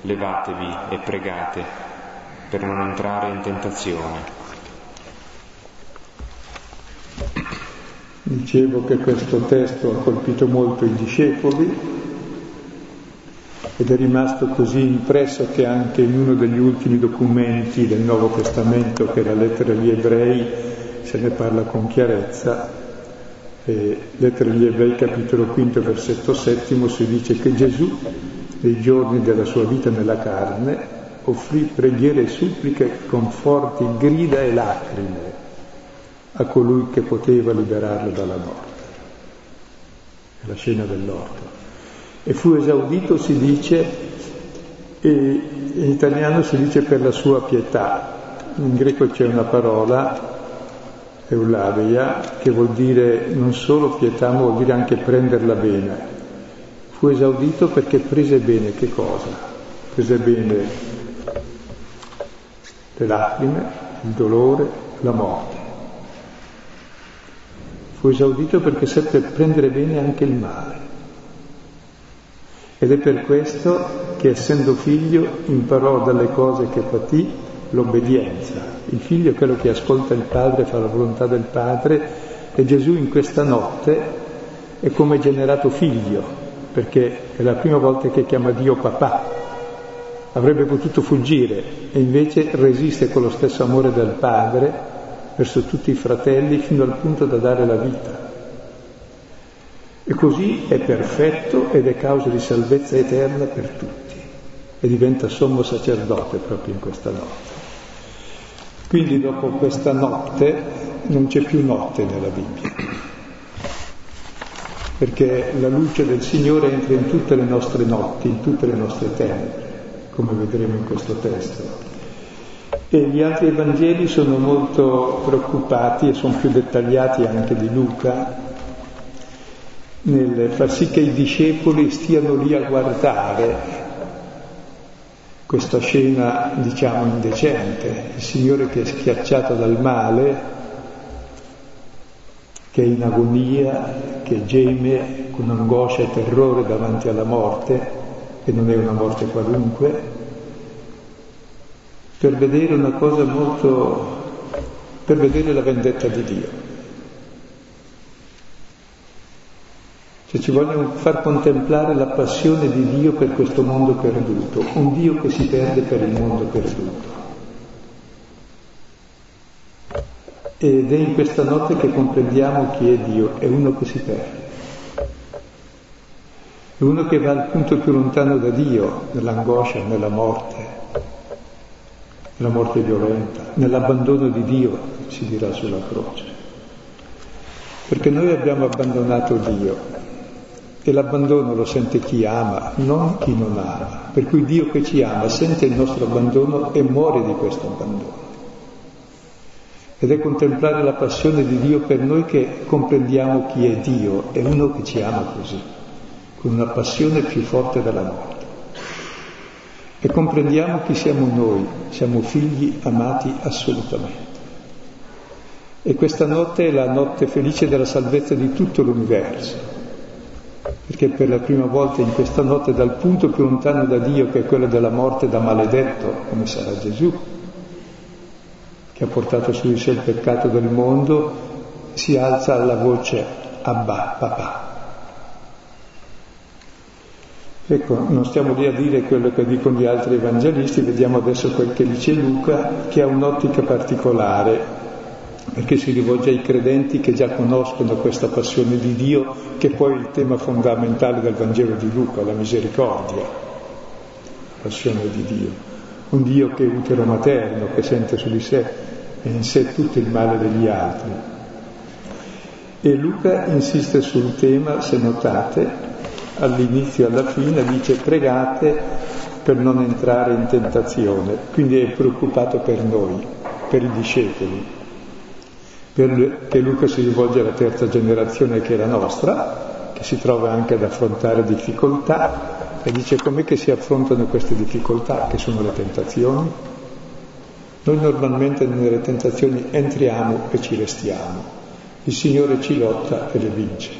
Levatevi 0.01 0.67
e 0.89 0.99
pregate 0.99 1.63
per 2.47 2.61
non 2.61 2.79
entrare 2.81 3.31
in 3.31 3.41
tentazione. 3.41 4.19
Dicevo 8.21 8.83
che 8.83 8.97
questo 8.97 9.39
testo 9.45 9.89
ha 9.89 10.03
colpito 10.03 10.45
molto 10.45 10.85
i 10.85 10.93
discepoli 10.93 11.75
ed 13.77 13.89
è 13.89 13.95
rimasto 13.95 14.45
così 14.49 14.81
impresso 14.81 15.47
che 15.51 15.65
anche 15.65 16.03
in 16.03 16.13
uno 16.13 16.35
degli 16.35 16.59
ultimi 16.59 16.99
documenti 16.99 17.87
del 17.87 18.01
Nuovo 18.01 18.29
Testamento, 18.35 19.11
che 19.11 19.21
è 19.21 19.23
la 19.23 19.33
lettera 19.33 19.71
agli 19.71 19.89
ebrei, 19.89 20.45
se 21.01 21.17
ne 21.17 21.31
parla 21.31 21.63
con 21.63 21.87
chiarezza. 21.87 22.82
E 23.65 23.97
lettera 24.17 24.51
agli 24.51 24.65
ebrei, 24.65 24.95
capitolo 24.95 25.53
5, 25.53 25.79
versetto 25.81 26.33
7, 26.33 26.89
si 26.89 27.07
dice 27.07 27.39
che 27.39 27.53
Gesù, 27.53 27.97
nei 28.59 28.81
giorni 28.81 29.21
della 29.21 29.45
sua 29.45 29.63
vita 29.63 29.89
nella 29.89 30.17
carne, 30.17 31.01
offrì 31.23 31.69
preghiere 31.73 32.23
e 32.23 32.27
suppliche 32.27 33.05
con 33.07 33.31
forti 33.31 33.85
grida 33.97 34.41
e 34.41 34.53
lacrime 34.53 35.31
a 36.33 36.43
colui 36.45 36.89
che 36.91 37.01
poteva 37.01 37.53
liberarlo 37.53 38.11
dalla 38.11 38.35
morte. 38.35 38.71
La 40.45 40.55
scena 40.55 40.83
dell'orto. 40.83 41.41
E 42.23 42.33
fu 42.33 42.55
esaudito, 42.55 43.17
si 43.17 43.37
dice, 43.37 43.85
in 45.01 45.89
italiano 45.89 46.43
si 46.43 46.57
dice 46.57 46.81
per 46.81 47.01
la 47.01 47.11
sua 47.11 47.43
pietà. 47.43 48.41
In 48.55 48.75
greco 48.75 49.07
c'è 49.07 49.25
una 49.25 49.43
parola, 49.43 50.32
eulaveia, 51.27 52.37
che 52.39 52.51
vuol 52.51 52.69
dire 52.69 53.27
non 53.27 53.53
solo 53.53 53.95
pietà, 53.95 54.31
ma 54.31 54.41
vuol 54.41 54.57
dire 54.57 54.73
anche 54.73 54.95
prenderla 54.97 55.55
bene. 55.55 56.11
Fu 56.91 57.07
esaudito 57.07 57.67
perché 57.67 57.99
prese 57.99 58.37
bene 58.37 58.73
che 58.73 58.93
cosa? 58.93 59.27
Prese 59.93 60.17
bene 60.17 60.91
le 62.95 63.07
lacrime, 63.07 63.65
il 64.03 64.11
dolore, 64.11 64.69
la 65.01 65.11
morte 65.11 65.63
fu 68.03 68.09
esaudito 68.09 68.59
perché 68.59 68.85
seppe 68.85 69.19
prendere 69.19 69.69
bene 69.69 69.97
anche 69.97 70.25
il 70.25 70.33
male. 70.33 70.75
Ed 72.77 72.91
è 72.91 72.97
per 72.97 73.21
questo 73.21 74.15
che 74.17 74.31
essendo 74.31 74.73
figlio 74.73 75.25
imparò 75.45 76.03
dalle 76.03 76.29
cose 76.33 76.67
che 76.67 76.81
patì 76.81 77.31
l'obbedienza. 77.69 78.72
Il 78.89 78.99
figlio 78.99 79.31
è 79.31 79.33
quello 79.33 79.55
che 79.55 79.69
ascolta 79.69 80.13
il 80.13 80.21
padre, 80.21 80.65
fa 80.65 80.77
la 80.77 80.87
volontà 80.87 81.25
del 81.25 81.45
padre 81.49 82.31
e 82.55 82.65
Gesù 82.65 82.93
in 82.93 83.09
questa 83.09 83.43
notte 83.43 84.21
è 84.79 84.91
come 84.91 85.19
generato 85.19 85.69
figlio, 85.69 86.21
perché 86.73 87.35
è 87.37 87.41
la 87.41 87.53
prima 87.53 87.77
volta 87.77 88.09
che 88.09 88.25
chiama 88.25 88.51
Dio 88.51 88.75
papà. 88.75 89.41
Avrebbe 90.33 90.65
potuto 90.65 91.01
fuggire 91.01 91.63
e 91.91 91.99
invece 91.99 92.49
resiste 92.51 93.09
con 93.09 93.21
lo 93.21 93.29
stesso 93.29 93.63
amore 93.63 93.93
del 93.93 94.15
padre 94.19 94.71
verso 95.35 95.61
tutti 95.61 95.91
i 95.91 95.95
fratelli 95.95 96.57
fino 96.57 96.83
al 96.83 96.97
punto 96.97 97.25
da 97.25 97.37
dare 97.37 97.65
la 97.65 97.75
vita. 97.75 98.31
E 100.03 100.13
così 100.13 100.65
è 100.67 100.79
perfetto 100.79 101.71
ed 101.71 101.87
è 101.87 101.95
causa 101.95 102.29
di 102.29 102.39
salvezza 102.39 102.97
eterna 102.97 103.45
per 103.45 103.69
tutti 103.69 104.15
e 104.81 104.87
diventa 104.87 105.29
sommo 105.29 105.63
sacerdote 105.63 106.37
proprio 106.37 106.73
in 106.73 106.81
questa 106.81 107.09
notte. 107.09 107.52
Quindi 108.93 109.19
dopo 109.19 109.47
questa 109.47 109.91
notte 109.91 110.53
non 111.07 111.25
c'è 111.25 111.41
più 111.41 111.65
notte 111.65 112.05
nella 112.05 112.27
Bibbia, 112.27 112.71
perché 114.99 115.51
la 115.59 115.67
luce 115.67 116.05
del 116.05 116.21
Signore 116.21 116.71
entra 116.71 116.93
in 116.93 117.07
tutte 117.07 117.33
le 117.33 117.41
nostre 117.41 117.85
notti, 117.85 118.27
in 118.27 118.41
tutte 118.41 118.67
le 118.67 118.75
nostre 118.75 119.11
tenebre, 119.15 120.09
come 120.11 120.33
vedremo 120.33 120.75
in 120.75 120.85
questo 120.85 121.15
testo. 121.15 121.63
E 122.89 123.09
gli 123.09 123.23
altri 123.23 123.47
Evangeli 123.47 124.05
sono 124.05 124.37
molto 124.37 125.23
preoccupati 125.25 126.09
e 126.09 126.13
sono 126.13 126.35
più 126.39 126.51
dettagliati 126.51 127.25
anche 127.25 127.55
di 127.55 127.73
Luca 127.73 128.41
nel 130.03 130.51
far 130.51 130.69
sì 130.69 130.91
che 130.91 130.99
i 130.99 131.13
discepoli 131.13 131.89
stiano 131.89 132.35
lì 132.35 132.53
a 132.53 132.67
guardare 132.69 133.82
questa 135.53 135.77
scena, 135.77 136.53
diciamo, 136.55 137.05
indecente, 137.05 138.13
il 138.15 138.21
Signore 138.23 138.69
che 138.69 138.81
è 138.81 138.85
schiacciato 138.85 139.53
dal 139.53 139.79
male, 139.79 140.35
che 142.71 142.81
è 142.81 142.85
in 142.87 143.03
agonia, 143.03 144.21
che 144.23 144.47
geme 144.47 145.29
con 145.29 145.51
angoscia 145.51 146.01
e 146.01 146.11
terrore 146.11 146.65
davanti 146.65 147.07
alla 147.07 147.23
morte, 147.23 147.87
che 148.43 148.51
non 148.51 148.67
è 148.67 148.75
una 148.75 148.93
morte 148.93 149.25
qualunque, 149.27 150.01
per 152.17 152.35
vedere 152.35 152.73
una 152.73 152.93
cosa 152.93 153.23
molto, 153.23 154.05
per 155.05 155.17
vedere 155.17 155.53
la 155.53 155.61
vendetta 155.61 156.07
di 156.07 156.23
Dio. 156.23 156.62
Cioè 160.33 160.41
ci 160.41 160.49
vogliono 160.49 160.89
far 160.95 161.21
contemplare 161.21 161.93
la 161.93 162.07
passione 162.07 162.67
di 162.67 162.89
Dio 162.89 163.11
per 163.11 163.33
questo 163.33 163.61
mondo 163.61 163.93
perduto, 163.93 164.65
un 164.73 164.95
Dio 164.95 165.21
che 165.21 165.29
si 165.29 165.45
perde 165.45 165.81
per 165.81 166.01
il 166.01 166.19
mondo 166.19 166.45
perduto. 166.45 167.07
Ed 170.57 170.91
è 170.91 170.95
in 170.95 171.13
questa 171.13 171.43
notte 171.43 171.77
che 171.77 171.93
comprendiamo 171.93 172.71
chi 172.71 172.93
è 172.93 172.97
Dio, 172.97 173.37
è 173.37 173.45
uno 173.45 173.77
che 173.77 173.85
si 173.85 173.99
perde. 173.99 174.41
È 176.77 176.83
uno 176.83 177.05
che 177.05 177.19
va 177.19 177.29
al 177.29 177.49
punto 177.51 177.77
più 177.77 177.91
lontano 177.91 178.37
da 178.37 178.49
Dio, 178.49 179.09
nell'angoscia, 179.11 179.83
nella 179.83 180.09
morte, 180.09 180.55
nella 182.37 182.51
morte 182.51 182.79
violenta, 182.79 183.51
nell'abbandono 183.53 184.29
di 184.29 184.43
Dio, 184.45 184.79
si 185.09 185.27
dirà 185.27 185.51
sulla 185.51 185.77
croce. 185.87 186.23
Perché 187.87 188.09
noi 188.09 188.31
abbiamo 188.31 188.65
abbandonato 188.65 189.35
Dio 189.35 190.01
e 190.83 190.91
l'abbandono 190.91 191.55
lo 191.55 191.65
sente 191.65 191.99
chi 191.99 192.25
ama, 192.25 192.73
non 192.75 193.17
chi 193.19 193.33
non 193.33 193.57
ama. 193.57 194.09
Per 194.11 194.25
cui 194.27 194.43
Dio 194.43 194.69
che 194.69 194.83
ci 194.83 195.01
ama 195.01 195.29
sente 195.29 195.65
il 195.65 195.73
nostro 195.73 196.05
abbandono 196.05 196.73
e 196.73 196.81
muore 196.81 197.23
di 197.23 197.33
questo 197.33 197.67
abbandono. 197.67 198.21
Ed 199.99 200.11
è 200.11 200.19
contemplare 200.19 200.83
la 200.83 200.93
passione 200.93 201.47
di 201.47 201.59
Dio 201.59 201.79
per 201.79 201.99
noi 201.99 202.25
che 202.25 202.65
comprendiamo 202.65 203.47
chi 203.53 203.65
è 203.65 203.77
Dio, 203.77 204.33
è 204.33 204.43
uno 204.43 204.71
che 204.71 204.83
ci 204.83 205.01
ama 205.01 205.23
così, 205.37 205.59
con 206.41 206.51
una 206.51 206.67
passione 206.67 207.21
più 207.21 207.41
forte 207.41 207.81
della 207.81 208.01
morte 208.01 208.33
e 210.05 210.11
comprendiamo 210.11 210.81
chi 210.81 210.95
siamo 210.95 211.33
noi, 211.33 211.65
siamo 211.87 212.19
figli 212.19 212.77
amati 212.81 213.33
assolutamente. 213.43 214.31
E 215.81 215.95
questa 215.95 216.25
notte 216.25 216.67
è 216.67 216.71
la 216.71 216.91
notte 216.91 217.25
felice 217.25 217.69
della 217.69 217.85
salvezza 217.85 218.35
di 218.35 218.51
tutto 218.51 218.81
l'universo, 218.81 219.55
perché 220.85 221.09
per 221.09 221.29
la 221.29 221.39
prima 221.39 221.65
volta 221.65 222.01
in 222.01 222.13
questa 222.13 222.41
notte 222.41 222.73
dal 222.73 222.95
punto 222.95 223.29
più 223.29 223.43
lontano 223.43 223.85
da 223.85 223.99
Dio, 223.99 224.29
che 224.29 224.39
è 224.39 224.45
quello 224.45 224.67
della 224.67 224.89
morte 224.89 225.29
da 225.29 225.39
maledetto, 225.39 226.13
come 226.29 226.45
sarà 226.45 226.77
Gesù, 226.77 227.11
che 228.91 229.03
ha 229.03 229.07
portato 229.07 229.53
su 229.53 229.69
di 229.69 229.77
sé 229.77 229.91
il 229.91 229.99
peccato 229.99 230.49
del 230.49 230.63
mondo, 230.63 231.51
si 231.93 232.17
alza 232.17 232.55
alla 232.55 232.75
voce 232.75 233.41
Abba, 233.61 234.17
papà. 234.19 234.71
Ecco, 237.65 238.05
non 238.09 238.25
stiamo 238.25 238.53
lì 238.53 238.67
a 238.67 238.73
dire 238.73 239.03
quello 239.03 239.31
che 239.31 239.45
dicono 239.45 239.79
gli 239.79 239.85
altri 239.85 240.15
evangelisti, 240.15 240.81
vediamo 240.81 241.19
adesso 241.19 241.49
quel 241.51 241.71
che 241.71 241.87
dice 241.87 242.11
Luca, 242.11 242.87
che 242.89 243.01
ha 243.01 243.07
un'ottica 243.07 243.61
particolare. 243.61 244.82
Perché 245.51 245.77
si 245.77 245.91
rivolge 245.91 246.29
ai 246.29 246.41
credenti 246.41 246.99
che 246.99 247.13
già 247.13 247.29
conoscono 247.29 247.95
questa 247.95 248.27
passione 248.27 248.77
di 248.77 248.95
Dio, 248.95 249.35
che 249.57 249.69
poi 249.69 249.93
è 249.93 249.97
il 249.97 250.11
tema 250.11 250.37
fondamentale 250.37 251.19
del 251.21 251.33
Vangelo 251.33 251.75
di 251.75 251.91
Luca, 251.93 252.23
la 252.23 252.31
misericordia, 252.31 253.23
passione 254.61 255.01
di 255.11 255.23
Dio. 255.23 255.71
Un 256.09 256.23
Dio 256.23 256.53
che 256.53 256.63
è 256.63 256.67
utero 256.67 257.03
materno, 257.03 257.67
che 257.75 257.81
sente 257.81 258.17
su 258.17 258.29
di 258.29 258.39
sé 258.39 258.65
e 259.21 259.29
in 259.29 259.43
sé 259.43 259.73
tutto 259.73 259.99
il 259.99 260.07
male 260.07 260.37
degli 260.37 260.67
altri. 260.67 261.11
E 262.81 262.93
Luca 262.95 263.45
insiste 263.45 264.01
sul 264.01 264.35
tema, 264.35 264.81
se 264.81 264.97
notate, 264.97 265.91
all'inizio 266.39 267.07
e 267.07 267.11
alla 267.11 267.25
fine, 267.25 267.63
dice 267.65 267.95
pregate 267.95 268.81
per 269.43 269.57
non 269.57 269.81
entrare 269.81 270.33
in 270.33 270.47
tentazione, 270.47 271.35
quindi 271.53 271.79
è 271.79 271.91
preoccupato 271.91 272.59
per 272.59 272.81
noi, 272.81 273.25
per 273.69 273.83
i 273.83 273.91
discepoli 273.91 274.81
perché 275.93 276.59
Luca 276.59 276.87
si 276.87 277.01
rivolge 277.01 277.41
alla 277.41 277.51
terza 277.51 277.87
generazione 277.87 278.61
che 278.61 278.73
è 278.73 278.77
la 278.77 278.87
nostra, 278.87 279.91
che 279.93 280.03
si 280.03 280.19
trova 280.19 280.51
anche 280.51 280.73
ad 280.73 280.83
affrontare 280.83 281.43
difficoltà 281.43 282.81
e 282.81 282.91
dice 282.91 283.15
com'è 283.17 283.43
che 283.43 283.55
si 283.55 283.69
affrontano 283.69 284.25
queste 284.25 284.55
difficoltà, 284.55 285.27
che 285.29 285.37
sono 285.37 285.61
le 285.61 285.71
tentazioni. 285.73 286.51
Noi 287.83 287.99
normalmente 287.99 288.65
nelle 288.65 289.01
tentazioni 289.01 289.67
entriamo 289.69 290.47
e 290.49 290.61
ci 290.61 290.75
restiamo, 290.75 291.43
il 292.05 292.13
Signore 292.13 292.59
ci 292.59 292.79
lotta 292.79 293.31
e 293.31 293.37
le 293.37 293.49
vince. 293.49 293.91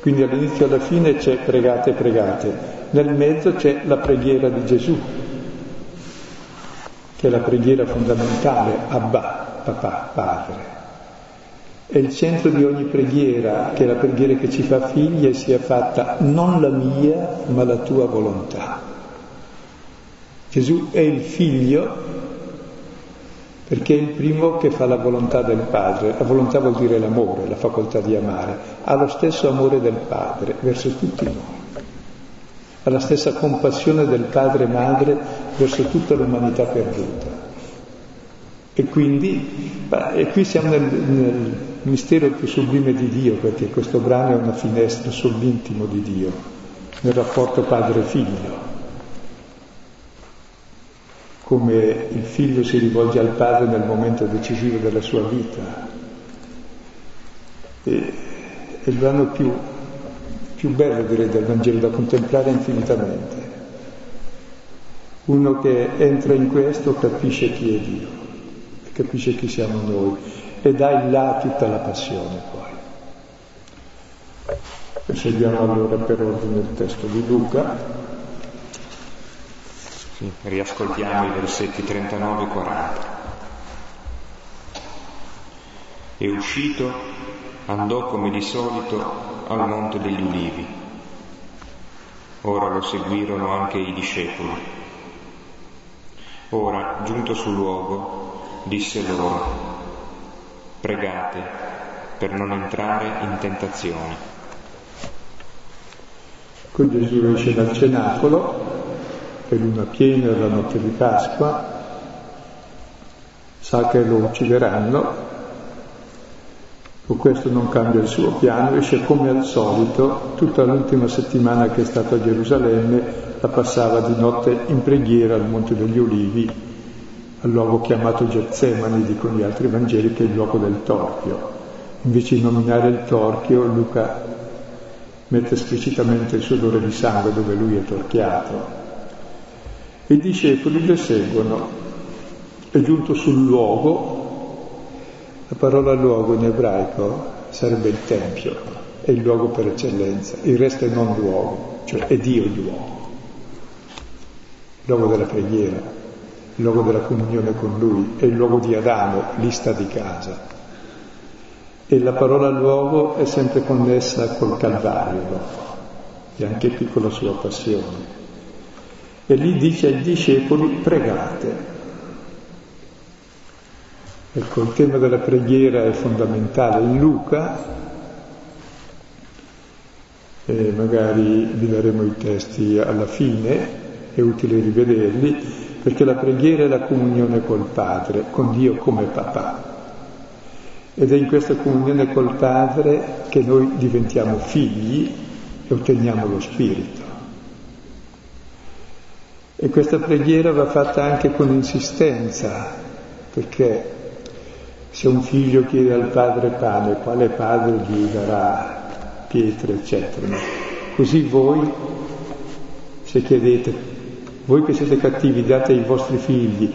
Quindi 0.00 0.22
all'inizio 0.22 0.66
e 0.66 0.68
alla 0.68 0.82
fine 0.82 1.16
c'è 1.16 1.36
pregate, 1.44 1.92
pregate, 1.92 2.54
nel 2.90 3.14
mezzo 3.14 3.54
c'è 3.54 3.82
la 3.84 3.98
preghiera 3.98 4.48
di 4.48 4.64
Gesù, 4.64 4.98
che 7.16 7.26
è 7.26 7.30
la 7.30 7.38
preghiera 7.38 7.86
fondamentale, 7.86 8.76
Abba, 8.88 9.62
papà, 9.64 10.10
padre. 10.14 10.74
È 11.88 11.98
il 11.98 12.12
centro 12.12 12.50
di 12.50 12.64
ogni 12.64 12.84
preghiera, 12.84 13.70
che 13.74 13.84
è 13.84 13.86
la 13.86 13.94
preghiera 13.94 14.34
che 14.34 14.50
ci 14.50 14.62
fa 14.62 14.88
figli 14.88 15.26
e 15.26 15.34
sia 15.34 15.58
fatta 15.58 16.16
non 16.20 16.60
la 16.60 16.68
mia, 16.68 17.42
ma 17.46 17.64
la 17.64 17.76
tua 17.76 18.06
volontà. 18.06 18.80
Gesù 20.50 20.88
è 20.90 21.00
il 21.00 21.20
figlio 21.20 22.24
perché 23.68 23.94
è 23.94 24.00
il 24.00 24.08
primo 24.10 24.58
che 24.58 24.70
fa 24.70 24.86
la 24.86 24.96
volontà 24.96 25.42
del 25.42 25.58
padre. 25.58 26.14
La 26.16 26.24
volontà 26.24 26.60
vuol 26.60 26.76
dire 26.76 26.98
l'amore, 26.98 27.48
la 27.48 27.56
facoltà 27.56 28.00
di 28.00 28.14
amare. 28.14 28.56
Ha 28.84 28.94
lo 28.94 29.08
stesso 29.08 29.48
amore 29.48 29.80
del 29.80 29.98
padre 30.06 30.54
verso 30.60 30.88
tutti 30.90 31.24
noi. 31.24 31.55
Ha 32.86 32.90
la 32.90 33.00
stessa 33.00 33.32
compassione 33.32 34.06
del 34.06 34.22
padre 34.22 34.62
e 34.62 34.68
madre 34.68 35.18
verso 35.56 35.82
tutta 35.88 36.14
l'umanità 36.14 36.62
perduta. 36.62 37.26
E 38.74 38.84
quindi, 38.84 39.88
e 40.14 40.26
qui 40.28 40.44
siamo 40.44 40.68
nel, 40.68 40.82
nel 40.82 41.56
mistero 41.82 42.30
più 42.30 42.46
sublime 42.46 42.94
di 42.94 43.08
Dio, 43.08 43.34
perché 43.38 43.70
questo 43.70 43.98
brano 43.98 44.38
è 44.38 44.40
una 44.40 44.52
finestra 44.52 45.10
sull'intimo 45.10 45.86
di 45.86 46.00
Dio, 46.00 46.30
nel 47.00 47.12
rapporto 47.12 47.62
padre-figlio. 47.62 48.64
Come 51.42 52.06
il 52.12 52.22
figlio 52.22 52.62
si 52.62 52.78
rivolge 52.78 53.18
al 53.18 53.30
padre 53.30 53.66
nel 53.66 53.84
momento 53.84 54.26
decisivo 54.26 54.78
della 54.78 55.00
sua 55.00 55.22
vita. 55.22 55.88
E, 57.82 58.12
è 58.84 58.88
il 58.88 58.94
brano 58.94 59.26
più, 59.26 59.52
più 60.56 60.70
bello, 60.70 61.02
direi, 61.06 61.28
del 61.28 61.44
Vangelo 61.44 61.78
da 61.78 61.88
contemplare 61.94 62.50
infinitamente. 62.50 63.54
Uno 65.26 65.60
che 65.60 65.88
entra 65.98 66.34
in 66.34 66.50
questo 66.50 66.94
capisce 66.94 67.52
chi 67.52 67.76
è 67.76 67.78
Dio 67.78 68.24
capisce 68.96 69.34
chi 69.34 69.46
siamo 69.46 69.82
noi 69.82 70.16
e 70.62 70.72
dà 70.72 71.02
in 71.02 71.10
là 71.10 71.38
tutta 71.42 71.68
la 71.68 71.76
passione 71.76 72.40
poi. 72.50 72.74
Proseguiamo 75.04 75.72
allora 75.72 75.96
per 75.96 76.20
ordine 76.20 76.60
il 76.60 76.74
testo 76.74 77.06
di 77.06 77.24
Luca. 77.26 77.76
Sì, 80.16 80.32
riascoltiamo 80.42 81.26
i 81.26 81.30
versetti 81.38 81.84
39 81.84 82.42
e 82.42 82.46
40. 82.46 83.14
E 86.18 86.30
uscito 86.30 86.90
andò 87.66 88.06
come 88.06 88.30
di 88.30 88.40
solito 88.40 89.35
al 89.48 89.68
Monte 89.68 90.00
degli 90.00 90.20
Ulivi. 90.20 90.66
Ora 92.42 92.68
lo 92.68 92.82
seguirono 92.82 93.50
anche 93.50 93.78
i 93.78 93.92
discepoli. 93.92 94.74
Ora, 96.50 97.00
giunto 97.04 97.34
sul 97.34 97.54
luogo, 97.54 98.62
disse 98.64 99.02
loro, 99.06 99.74
pregate 100.80 101.42
per 102.18 102.32
non 102.32 102.52
entrare 102.52 103.06
in 103.22 103.36
tentazione. 103.38 104.34
Con 106.72 106.90
Gesù 106.90 107.32
esce 107.34 107.54
dal 107.54 107.72
cenacolo, 107.72 108.74
è 109.48 109.54
luna 109.54 109.84
piena 109.84 110.36
la 110.36 110.48
notte 110.48 110.80
di 110.80 110.88
Pasqua, 110.88 111.74
sa 113.60 113.88
che 113.88 114.02
lo 114.02 114.16
uccideranno, 114.16 115.34
con 117.06 117.16
questo 117.16 117.50
non 117.50 117.68
cambia 117.68 118.00
il 118.00 118.08
suo 118.08 118.32
piano, 118.32 118.76
esce 118.76 119.04
come 119.04 119.28
al 119.28 119.44
solito, 119.44 120.32
tutta 120.36 120.64
l'ultima 120.64 121.06
settimana 121.06 121.68
che 121.68 121.82
è 121.82 121.84
stato 121.84 122.16
a 122.16 122.22
Gerusalemme 122.22 123.24
la 123.40 123.48
passava 123.48 124.00
di 124.00 124.18
notte 124.18 124.58
in 124.66 124.82
preghiera 124.82 125.34
al 125.34 125.48
Monte 125.48 125.76
degli 125.76 125.98
Ulivi 125.98 126.64
al 127.46 127.50
luogo 127.50 127.80
chiamato 127.80 128.26
Getsemani, 128.26 129.04
dicono 129.04 129.38
gli 129.38 129.42
altri 129.42 129.68
Vangeli, 129.68 130.12
che 130.12 130.24
è 130.24 130.26
il 130.26 130.34
luogo 130.34 130.58
del 130.58 130.82
torchio. 130.84 131.54
Invece 132.02 132.34
di 132.34 132.42
nominare 132.42 132.88
il 132.88 133.04
torchio, 133.06 133.64
Luca 133.64 134.24
mette 135.28 135.54
esplicitamente 135.54 136.36
il 136.36 136.42
suo 136.42 136.56
odore 136.56 136.80
di 136.80 136.90
sangue 136.90 137.32
dove 137.32 137.54
lui 137.54 137.76
è 137.76 137.84
torchiato. 137.84 138.84
I 140.08 140.18
discepoli 140.18 140.84
lo 140.86 140.96
seguono. 140.96 141.84
È 142.70 142.80
giunto 142.80 143.14
sul 143.14 143.44
luogo, 143.44 144.15
la 145.48 145.56
parola 145.56 145.92
luogo 145.92 146.34
in 146.34 146.44
ebraico 146.44 147.34
sarebbe 147.50 147.88
il 147.88 148.04
Tempio, 148.06 148.56
è 149.02 149.10
il 149.10 149.22
luogo 149.22 149.48
per 149.48 149.68
eccellenza, 149.68 150.36
il 150.42 150.58
resto 150.58 150.84
è 150.84 150.88
non 150.88 151.14
luogo, 151.16 151.80
cioè 151.84 152.06
è 152.06 152.16
Dio 152.16 152.44
il 152.44 152.54
luogo, 152.54 153.08
il 154.82 154.84
luogo 154.86 155.06
della 155.06 155.26
preghiera 155.26 155.96
il 156.58 156.64
luogo 156.64 156.82
della 156.82 157.00
comunione 157.00 157.54
con 157.54 157.78
Lui, 157.78 158.14
è 158.16 158.24
il 158.24 158.34
luogo 158.34 158.58
di 158.58 158.74
Adamo, 158.74 159.22
lista 159.36 159.72
di 159.72 159.86
casa. 159.88 160.54
E 161.86 161.98
la 161.98 162.12
parola 162.12 162.48
luogo 162.48 163.16
è 163.16 163.26
sempre 163.26 163.62
connessa 163.62 164.36
col 164.36 164.56
Calvario 164.56 165.38
e 166.36 166.44
anche 166.46 166.74
qui 166.74 166.86
con 166.86 167.02
la 167.02 167.10
sua 167.10 167.36
passione. 167.36 168.14
E 169.26 169.34
lì 169.34 169.58
dice 169.58 169.88
ai 169.88 170.00
discepoli 170.00 170.80
pregate. 170.82 171.74
Ecco, 174.38 174.64
il 174.64 174.74
tema 174.74 174.98
della 174.98 175.16
preghiera 175.16 175.84
è 175.84 175.92
fondamentale. 175.92 176.84
In 176.84 176.98
Luca, 176.98 177.56
e 180.44 180.72
magari 180.76 181.48
vi 181.54 181.70
daremo 181.70 182.02
i 182.02 182.14
testi 182.18 182.78
alla 182.78 183.06
fine, 183.06 183.66
è 184.14 184.20
utile 184.20 184.60
rivederli, 184.60 185.38
perché 185.82 186.04
la 186.04 186.16
preghiera 186.16 186.64
è 186.64 186.66
la 186.66 186.80
comunione 186.80 187.46
col 187.46 187.64
Padre, 187.72 188.24
con 188.30 188.52
Dio 188.52 188.74
come 188.74 189.04
papà. 189.04 189.74
Ed 190.94 191.10
è 191.10 191.16
in 191.16 191.28
questa 191.28 191.54
comunione 191.54 192.12
col 192.12 192.34
Padre 192.34 193.22
che 193.30 193.40
noi 193.40 193.70
diventiamo 193.76 194.36
figli 194.36 195.14
e 195.66 195.72
otteniamo 195.72 196.26
lo 196.26 196.40
Spirito. 196.40 197.00
E 199.56 199.70
questa 199.70 199.96
preghiera 199.96 200.52
va 200.52 200.66
fatta 200.66 201.04
anche 201.04 201.32
con 201.32 201.48
insistenza, 201.48 202.70
perché 203.32 203.94
se 204.96 205.08
un 205.08 205.20
figlio 205.20 205.66
chiede 205.66 205.92
al 205.92 206.08
padre 206.08 206.48
pane, 206.58 206.96
quale 207.02 207.28
padre 207.28 207.84
gli 207.86 208.06
darà 208.06 209.26
pietre, 209.28 209.74
eccetera. 209.74 210.34
Così 210.94 211.20
voi, 211.20 211.70
se 213.02 213.20
chiedete 213.20 213.74
voi 214.46 214.62
che 214.62 214.72
siete 214.72 214.96
cattivi 214.96 215.44
date 215.44 215.72
ai 215.72 215.82
vostri 215.82 216.16
figli 216.16 216.72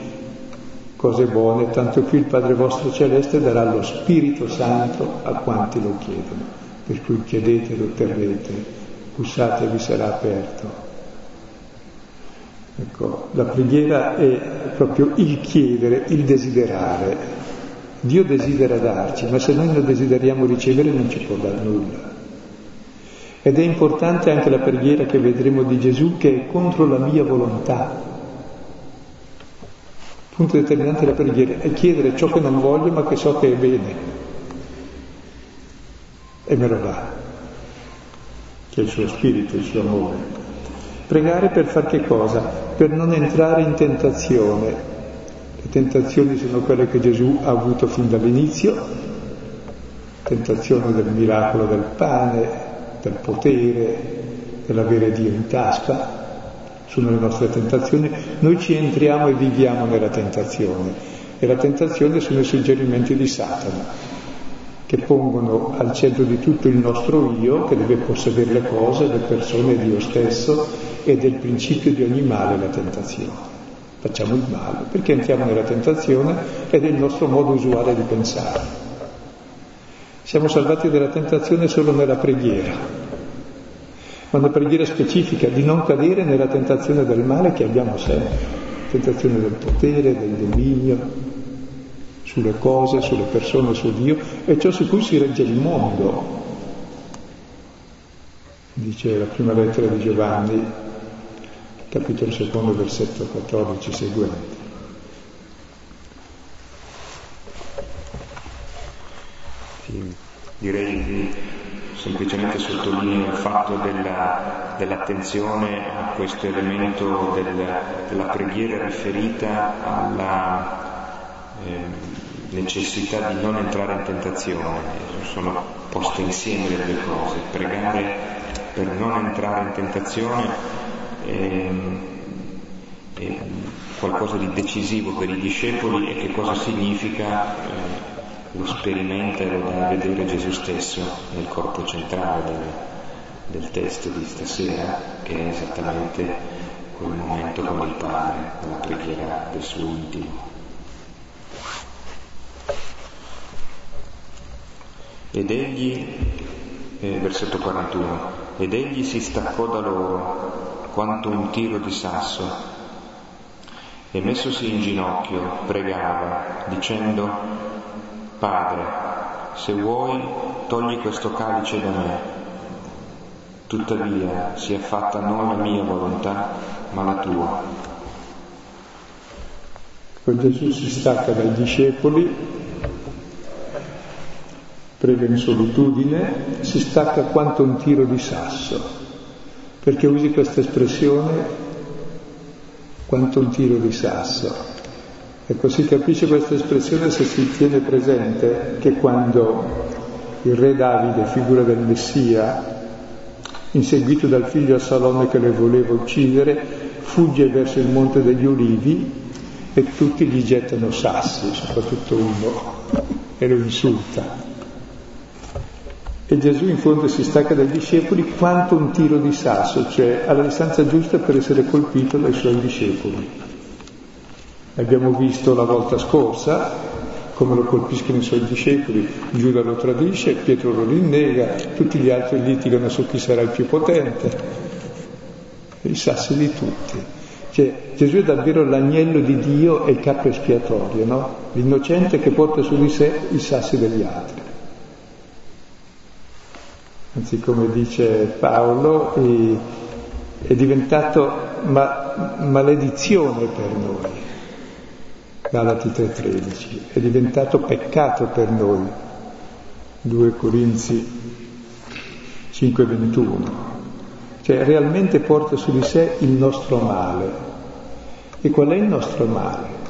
cose 0.97 1.25
buone, 1.25 1.71
tanto 1.71 2.03
più 2.03 2.19
il 2.19 2.25
Padre 2.25 2.53
vostro 2.53 2.91
celeste 2.91 3.41
darà 3.41 3.63
lo 3.63 3.81
Spirito 3.81 4.47
Santo 4.47 5.21
a 5.23 5.31
quanti 5.39 5.81
lo 5.81 5.97
chiedono. 5.97 6.43
Per 6.85 7.01
cui 7.03 7.23
chiedete 7.23 7.75
lo 7.75 7.85
otterrete, 7.85 8.51
bussate 9.15 9.63
e 9.63 9.67
vi 9.67 9.79
sarà 9.79 10.13
aperto. 10.13 10.69
Ecco, 12.77 13.29
la 13.31 13.45
preghiera 13.45 14.15
è 14.15 14.73
proprio 14.75 15.11
il 15.15 15.39
chiedere, 15.39 16.03
il 16.09 16.23
desiderare. 16.23 17.49
Dio 18.01 18.23
desidera 18.23 18.77
darci, 18.77 19.27
ma 19.29 19.37
se 19.37 19.53
noi 19.53 19.67
non 19.67 19.85
desideriamo 19.85 20.47
ricevere 20.47 20.89
non 20.89 21.07
ci 21.09 21.19
può 21.19 21.35
dare 21.35 21.61
nulla. 21.61 22.09
Ed 23.43 23.59
è 23.59 23.61
importante 23.61 24.31
anche 24.31 24.49
la 24.49 24.57
preghiera 24.57 25.05
che 25.05 25.19
vedremo 25.19 25.63
di 25.63 25.79
Gesù 25.79 26.17
che 26.17 26.33
è 26.35 26.51
contro 26.51 26.87
la 26.87 26.97
mia 26.97 27.23
volontà. 27.23 28.09
Il 30.29 30.35
punto 30.35 30.57
determinante 30.57 31.01
della 31.01 31.15
preghiera 31.15 31.59
è 31.59 31.71
chiedere 31.73 32.15
ciò 32.15 32.27
che 32.27 32.39
non 32.39 32.59
voglio 32.59 32.91
ma 32.91 33.05
che 33.05 33.15
so 33.15 33.37
che 33.37 33.51
è 33.51 33.55
bene. 33.55 33.95
E 36.45 36.55
me 36.55 36.67
lo 36.67 36.77
dà, 36.77 37.13
che 38.69 38.81
è 38.81 38.83
il 38.83 38.89
suo 38.89 39.07
spirito, 39.07 39.55
il 39.55 39.63
suo 39.63 39.81
amore. 39.81 40.39
Pregare 41.05 41.49
per 41.49 41.67
far 41.67 41.85
che 41.85 42.03
cosa? 42.03 42.39
Per 42.41 42.89
non 42.89 43.13
entrare 43.13 43.61
in 43.61 43.75
tentazione. 43.75 44.90
Le 45.61 45.69
tentazioni 45.69 46.37
sono 46.37 46.59
quelle 46.59 46.87
che 46.87 46.99
Gesù 46.99 47.39
ha 47.43 47.49
avuto 47.49 47.87
fin 47.87 48.09
dall'inizio, 48.09 48.75
tentazione 50.23 50.91
del 50.93 51.05
miracolo 51.05 51.65
del 51.65 51.83
pane, 51.95 52.49
del 53.01 53.13
potere, 53.21 53.97
dell'avere 54.65 55.11
Dio 55.11 55.29
in 55.29 55.47
tasca, 55.47 56.19
sono 56.87 57.09
le 57.09 57.19
nostre 57.19 57.49
tentazioni, 57.49 58.11
noi 58.39 58.59
ci 58.59 58.75
entriamo 58.75 59.27
e 59.27 59.33
viviamo 59.33 59.85
nella 59.85 60.09
tentazione. 60.09 61.09
E 61.39 61.47
la 61.47 61.55
tentazione 61.55 62.19
sono 62.19 62.39
i 62.39 62.43
suggerimenti 62.43 63.15
di 63.15 63.27
Satana 63.27 64.09
che 64.91 64.97
pongono 64.97 65.73
al 65.77 65.93
centro 65.93 66.25
di 66.25 66.37
tutto 66.39 66.67
il 66.67 66.75
nostro 66.75 67.37
io 67.39 67.63
che 67.63 67.77
deve 67.77 67.95
possedere 67.95 68.51
le 68.51 68.67
cose, 68.67 69.07
le 69.07 69.19
persone, 69.19 69.77
Dio 69.77 70.01
stesso 70.01 70.67
ed 71.05 71.23
è 71.23 71.27
il 71.27 71.35
principio 71.35 71.93
di 71.93 72.03
ogni 72.03 72.21
male 72.21 72.57
la 72.57 72.65
tentazione. 72.65 73.50
Facciamo 74.01 74.33
il 74.33 74.43
male 74.49 74.85
perché 74.89 75.11
entriamo 75.11 75.45
nella 75.45 75.61
tentazione 75.61 76.35
ed 76.71 76.83
è 76.83 76.87
il 76.87 76.95
nostro 76.95 77.27
modo 77.27 77.51
usuale 77.51 77.93
di 77.93 78.01
pensare. 78.01 78.59
Siamo 80.23 80.47
salvati 80.47 80.89
dalla 80.89 81.09
tentazione 81.09 81.67
solo 81.67 81.91
nella 81.91 82.15
preghiera, 82.15 82.73
ma 84.31 84.39
una 84.39 84.49
preghiera 84.49 84.85
specifica 84.85 85.49
di 85.49 85.63
non 85.63 85.83
cadere 85.83 86.23
nella 86.23 86.47
tentazione 86.47 87.05
del 87.05 87.19
male 87.19 87.53
che 87.53 87.63
abbiamo 87.63 87.95
sempre, 87.99 88.39
tentazione 88.89 89.39
del 89.39 89.51
potere, 89.51 90.17
del 90.17 90.29
dominio, 90.29 90.97
sulle 92.23 92.57
cose, 92.57 93.01
sulle 93.01 93.25
persone, 93.25 93.75
su 93.75 93.93
Dio, 93.93 94.17
e 94.45 94.57
ciò 94.57 94.71
su 94.71 94.89
cui 94.89 95.03
si 95.03 95.19
regge 95.19 95.43
il 95.43 95.53
mondo. 95.53 96.39
Dice 98.73 99.15
la 99.15 99.25
prima 99.25 99.53
lettera 99.53 99.85
di 99.85 99.99
Giovanni, 99.99 100.89
capitolo 101.91 102.31
secondo, 102.31 102.73
versetto 102.73 103.25
14 103.25 103.91
seguente. 103.91 104.59
direi 110.57 111.35
semplicemente 111.95 112.59
sottolineo 112.59 113.31
il 113.31 113.33
fatto 113.33 113.75
della, 113.77 114.75
dell'attenzione 114.77 115.85
a 115.85 116.11
questo 116.15 116.45
elemento 116.45 117.31
del, 117.33 117.67
della 118.07 118.23
preghiera 118.25 118.85
riferita 118.85 119.73
alla 119.83 120.77
eh, 121.65 121.79
necessità 122.51 123.31
di 123.31 123.41
non 123.41 123.57
entrare 123.57 123.93
in 123.93 124.03
tentazione. 124.03 124.79
Sono 125.23 125.63
poste 125.89 126.21
insieme 126.21 126.69
le 126.69 126.85
due 126.85 127.03
cose. 127.05 127.39
Pregare 127.51 128.39
per 128.73 128.85
non 128.85 129.25
entrare 129.25 129.65
in 129.65 129.73
tentazione 129.73 130.80
è, 131.25 131.69
è 133.19 133.37
qualcosa 133.99 134.37
di 134.37 134.51
decisivo 134.53 135.13
per 135.13 135.29
i 135.29 135.39
discepoli 135.39 136.09
e 136.09 136.15
che 136.15 136.31
cosa 136.31 136.55
significa 136.55 137.55
eh, 137.55 138.11
lo 138.53 138.65
sperimenta 138.65 139.43
e 139.43 139.49
lo 139.49 139.69
dà 139.69 139.87
a 139.87 139.89
vedere 139.89 140.25
Gesù 140.25 140.51
stesso 140.51 141.01
nel 141.33 141.47
corpo 141.47 141.85
centrale 141.85 142.43
del, 142.43 143.61
del 143.61 143.71
testo 143.71 144.09
di 144.09 144.25
stasera, 144.25 144.99
che 145.23 145.35
è 145.35 145.47
esattamente 145.49 146.59
quel 146.97 147.11
momento 147.11 147.61
con 147.61 147.87
il 147.87 147.93
Padre, 147.93 148.51
la 148.69 148.75
preghiera 148.75 149.49
del 149.51 149.63
suo 149.63 149.81
intimo. 149.81 150.49
Ed 155.31 155.49
egli, 155.49 156.17
eh, 156.99 157.19
versetto 157.19 157.57
41, 157.57 158.31
ed 158.57 158.73
egli 158.73 159.03
si 159.03 159.21
staccò 159.21 159.67
da 159.67 159.79
loro 159.79 160.70
quanto 160.93 161.29
un 161.29 161.49
tiro 161.51 161.79
di 161.79 161.91
sasso 161.91 162.43
e 164.11 164.19
messosi 164.19 164.73
in 164.73 164.81
ginocchio 164.81 165.59
pregava 165.65 166.65
dicendo 166.67 167.29
Padre, 168.39 168.83
se 169.53 169.73
vuoi, 169.73 170.19
togli 170.67 170.97
questo 170.99 171.31
calice 171.31 171.79
da 171.79 171.89
me. 171.89 172.19
Tuttavia 173.67 174.53
sia 174.55 174.79
fatta 174.79 175.19
non 175.19 175.47
la 175.47 175.53
mia 175.53 175.83
volontà, 175.83 176.49
ma 176.91 177.03
la 177.03 177.15
tua. 177.19 177.61
Poi 180.23 180.39
Gesù 180.39 180.71
si 180.71 180.89
stacca 180.89 181.31
dai 181.31 181.53
discepoli, 181.53 182.35
prega 184.97 185.25
in 185.25 185.37
solitudine, 185.37 186.63
si 186.63 186.79
stacca 186.79 187.21
quanto 187.23 187.63
un 187.63 187.77
tiro 187.77 188.05
di 188.05 188.17
sasso. 188.17 189.00
Perché 189.83 190.05
usi 190.05 190.29
questa 190.29 190.59
espressione? 190.59 191.69
Quanto 193.07 193.39
un 193.39 193.49
tiro 193.49 193.77
di 193.77 193.91
sasso. 193.91 194.53
Ecco, 195.47 195.69
si 195.69 195.85
capisce 195.85 196.27
questa 196.27 196.53
espressione 196.53 197.09
se 197.09 197.23
si 197.23 197.49
tiene 197.57 197.79
presente 197.79 198.77
che 198.79 198.93
quando 198.93 199.89
il 200.43 200.55
re 200.55 200.75
Davide, 200.75 201.25
figura 201.25 201.63
del 201.63 201.79
Messia, 201.79 202.79
inseguito 203.71 204.27
dal 204.27 204.45
figlio 204.45 204.77
Salome 204.77 205.27
che 205.27 205.39
lo 205.39 205.51
voleva 205.51 205.93
uccidere, 205.93 206.63
fugge 207.01 207.47
verso 207.47 207.79
il 207.79 207.87
monte 207.87 208.21
degli 208.21 208.45
Ulivi 208.45 209.11
e 209.73 209.85
tutti 209.97 210.25
gli 210.25 210.43
gettano 210.43 210.91
sassi, 210.91 211.53
soprattutto 211.53 212.15
uno, 212.15 212.73
e 213.37 213.47
lo 213.47 213.55
insulta. 213.55 214.40
E 216.31 216.37
Gesù 216.37 216.65
in 216.69 216.77
fondo 216.77 217.09
si 217.09 217.25
stacca 217.25 217.53
dai 217.53 217.67
discepoli 217.67 218.23
quanto 218.37 218.77
un 218.77 218.91
tiro 218.91 219.17
di 219.17 219.33
sasso, 219.33 219.89
cioè 219.89 220.23
alla 220.25 220.43
distanza 220.43 220.87
giusta 220.87 221.17
per 221.17 221.35
essere 221.35 221.65
colpito 221.65 222.17
dai 222.17 222.31
suoi 222.31 222.57
discepoli. 222.61 223.27
Abbiamo 224.75 225.11
visto 225.11 225.53
la 225.53 225.65
volta 225.65 225.97
scorsa 225.97 226.71
come 227.33 227.55
lo 227.55 227.63
colpiscono 227.63 228.19
i 228.19 228.21
suoi 228.21 228.45
discepoli, 228.45 229.05
Giuda 229.31 229.59
lo 229.59 229.75
tradisce, 229.75 230.35
Pietro 230.35 230.71
lo 230.71 230.85
rinnega, 230.85 231.55
tutti 231.75 231.99
gli 231.99 232.09
altri 232.09 232.41
litigano 232.41 232.87
su 232.87 233.05
chi 233.07 233.19
sarà 233.19 233.41
il 233.41 233.49
più 233.49 233.65
potente, 233.65 234.31
i 235.81 235.95
sassi 235.95 236.37
di 236.37 236.49
tutti. 236.53 236.97
Cioè, 237.51 237.73
Gesù 237.97 238.15
è 238.19 238.23
davvero 238.23 238.63
l'agnello 238.63 239.19
di 239.19 239.37
Dio 239.37 239.85
e 239.85 239.91
il 239.91 239.99
capo 239.99 240.29
espiatorio, 240.29 241.03
no? 241.03 241.35
L'innocente 241.51 242.21
che 242.21 242.29
porta 242.29 242.61
su 242.61 242.77
di 242.77 242.87
sé 242.87 243.19
i 243.31 243.39
sassi 243.39 243.77
degli 243.77 244.03
altri. 244.03 244.50
Anzi, 247.13 247.39
come 247.39 247.69
dice 247.71 248.35
Paolo, 248.39 249.13
è 250.47 250.53
diventato 250.53 251.31
ma- 251.63 252.37
maledizione 252.39 253.47
per 253.47 253.69
noi 253.75 254.29
Galati 255.51 255.89
3:13, 255.89 256.93
è 256.93 256.99
diventato 257.01 257.59
peccato 257.59 258.27
per 258.27 258.49
noi, 258.49 258.87
2 259.99 260.35
Corinzi 260.37 261.05
5:21, 262.51 263.51
cioè 264.43 264.63
realmente 264.63 265.19
porta 265.19 265.57
su 265.57 265.73
di 265.73 265.83
sé 265.83 266.15
il 266.19 266.29
nostro 266.29 266.77
male. 266.77 267.49
E 268.39 268.49
qual 268.49 268.69
è 268.69 268.75
il 268.75 268.83
nostro 268.83 269.25
male? 269.25 269.80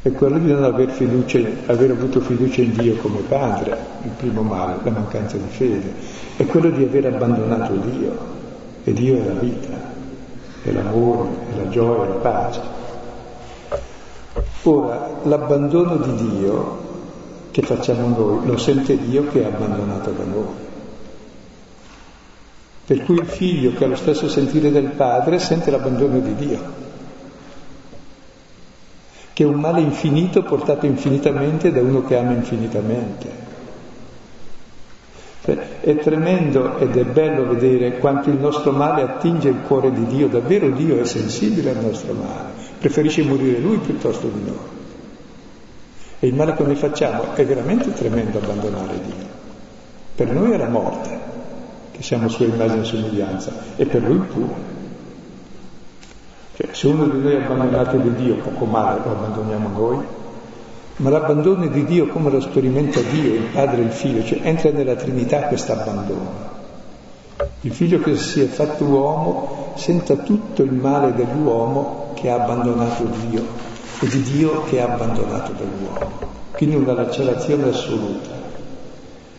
È 0.00 0.12
quello 0.12 0.38
di 0.38 0.52
non 0.52 0.62
aver, 0.62 0.90
fiducia, 0.90 1.40
aver 1.66 1.90
avuto 1.90 2.20
fiducia 2.20 2.60
in 2.60 2.72
Dio 2.72 2.94
come 2.96 3.20
Padre, 3.28 3.76
il 4.04 4.10
primo 4.10 4.42
male, 4.42 4.76
la 4.82 4.90
mancanza 4.90 5.36
di 5.36 5.48
fede, 5.48 5.92
è 6.36 6.46
quello 6.46 6.70
di 6.70 6.84
aver 6.84 7.06
abbandonato 7.06 7.74
Dio, 7.74 8.16
e 8.84 8.92
Dio 8.92 9.16
è 9.16 9.24
la 9.24 9.40
vita, 9.40 9.76
è 10.62 10.70
l'amore, 10.70 11.28
è 11.52 11.56
la 11.56 11.68
gioia, 11.68 12.04
è 12.04 12.08
la 12.08 12.14
pace. 12.14 12.60
Ora, 14.62 15.10
l'abbandono 15.24 15.96
di 15.96 16.14
Dio 16.14 16.86
che 17.50 17.62
facciamo 17.62 18.08
noi 18.16 18.46
lo 18.46 18.56
sente 18.56 18.96
Dio 18.96 19.26
che 19.28 19.42
è 19.42 19.46
abbandonato 19.46 20.10
da 20.10 20.24
noi. 20.24 20.66
Per 22.84 23.02
cui 23.02 23.16
il 23.16 23.26
figlio 23.26 23.72
che 23.72 23.84
ha 23.84 23.88
lo 23.88 23.96
stesso 23.96 24.28
sentire 24.28 24.70
del 24.70 24.90
padre 24.90 25.38
sente 25.38 25.70
l'abbandono 25.70 26.20
di 26.20 26.34
Dio, 26.36 26.86
che 29.38 29.44
è 29.44 29.46
un 29.46 29.60
male 29.60 29.80
infinito 29.80 30.42
portato 30.42 30.84
infinitamente 30.84 31.70
da 31.70 31.80
uno 31.80 32.02
che 32.02 32.16
ama 32.16 32.32
infinitamente. 32.32 33.30
Cioè, 35.44 35.78
è 35.78 35.96
tremendo 35.98 36.76
ed 36.78 36.96
è 36.96 37.04
bello 37.04 37.46
vedere 37.46 37.98
quanto 37.98 38.30
il 38.30 38.38
nostro 38.38 38.72
male 38.72 39.02
attinge 39.02 39.48
il 39.48 39.60
cuore 39.64 39.92
di 39.92 40.06
Dio, 40.06 40.26
davvero 40.26 40.70
Dio 40.70 40.98
è 40.98 41.04
sensibile 41.04 41.70
al 41.70 41.84
nostro 41.84 42.14
male 42.14 42.50
preferisce 42.80 43.22
morire 43.22 43.60
lui 43.60 43.76
piuttosto 43.76 44.26
di 44.26 44.42
noi. 44.44 44.56
E 46.18 46.26
il 46.26 46.34
male 46.34 46.56
che 46.56 46.64
noi 46.64 46.74
facciamo 46.74 47.36
è 47.36 47.46
veramente 47.46 47.92
tremendo 47.92 48.38
abbandonare 48.38 49.00
Dio. 49.04 49.26
Per 50.16 50.32
noi 50.32 50.58
la 50.58 50.68
morte, 50.68 51.16
che 51.92 52.02
siamo 52.02 52.28
sua 52.28 52.46
immagine 52.46 52.80
e 52.80 52.84
somiglianza, 52.84 53.52
e 53.76 53.86
per 53.86 54.02
lui 54.02 54.18
pure. 54.18 54.77
Cioè, 56.58 56.70
se 56.72 56.88
uno 56.88 57.06
di 57.06 57.20
noi 57.20 57.34
è 57.34 57.44
abbandonato 57.44 57.98
di 57.98 58.12
Dio, 58.16 58.34
poco 58.38 58.64
male 58.64 58.98
lo 59.04 59.12
abbandoniamo 59.12 59.68
noi, 59.68 60.04
ma 60.96 61.08
l'abbandono 61.08 61.68
di 61.68 61.84
Dio 61.84 62.08
come 62.08 62.32
lo 62.32 62.40
sperimenta 62.40 62.98
Dio, 62.98 63.34
il 63.34 63.46
Padre 63.52 63.82
e 63.82 63.84
il 63.84 63.92
Figlio, 63.92 64.24
cioè 64.24 64.40
entra 64.42 64.72
nella 64.72 64.96
Trinità 64.96 65.42
questo 65.42 65.70
abbandono. 65.70 66.56
Il 67.60 67.72
figlio 67.72 68.00
che 68.00 68.16
si 68.16 68.40
è 68.40 68.46
fatto 68.46 68.82
uomo 68.82 69.72
senta 69.76 70.16
tutto 70.16 70.64
il 70.64 70.72
male 70.72 71.14
dell'uomo 71.14 72.10
che 72.14 72.28
ha 72.28 72.42
abbandonato 72.42 73.04
Dio 73.28 73.44
e 74.00 74.08
di 74.08 74.22
Dio 74.22 74.64
che 74.64 74.80
ha 74.80 74.92
abbandonato 74.92 75.52
dell'uomo. 75.52 76.10
Quindi 76.50 76.74
una 76.74 76.94
lacerazione 76.94 77.68
assoluta. 77.68 78.30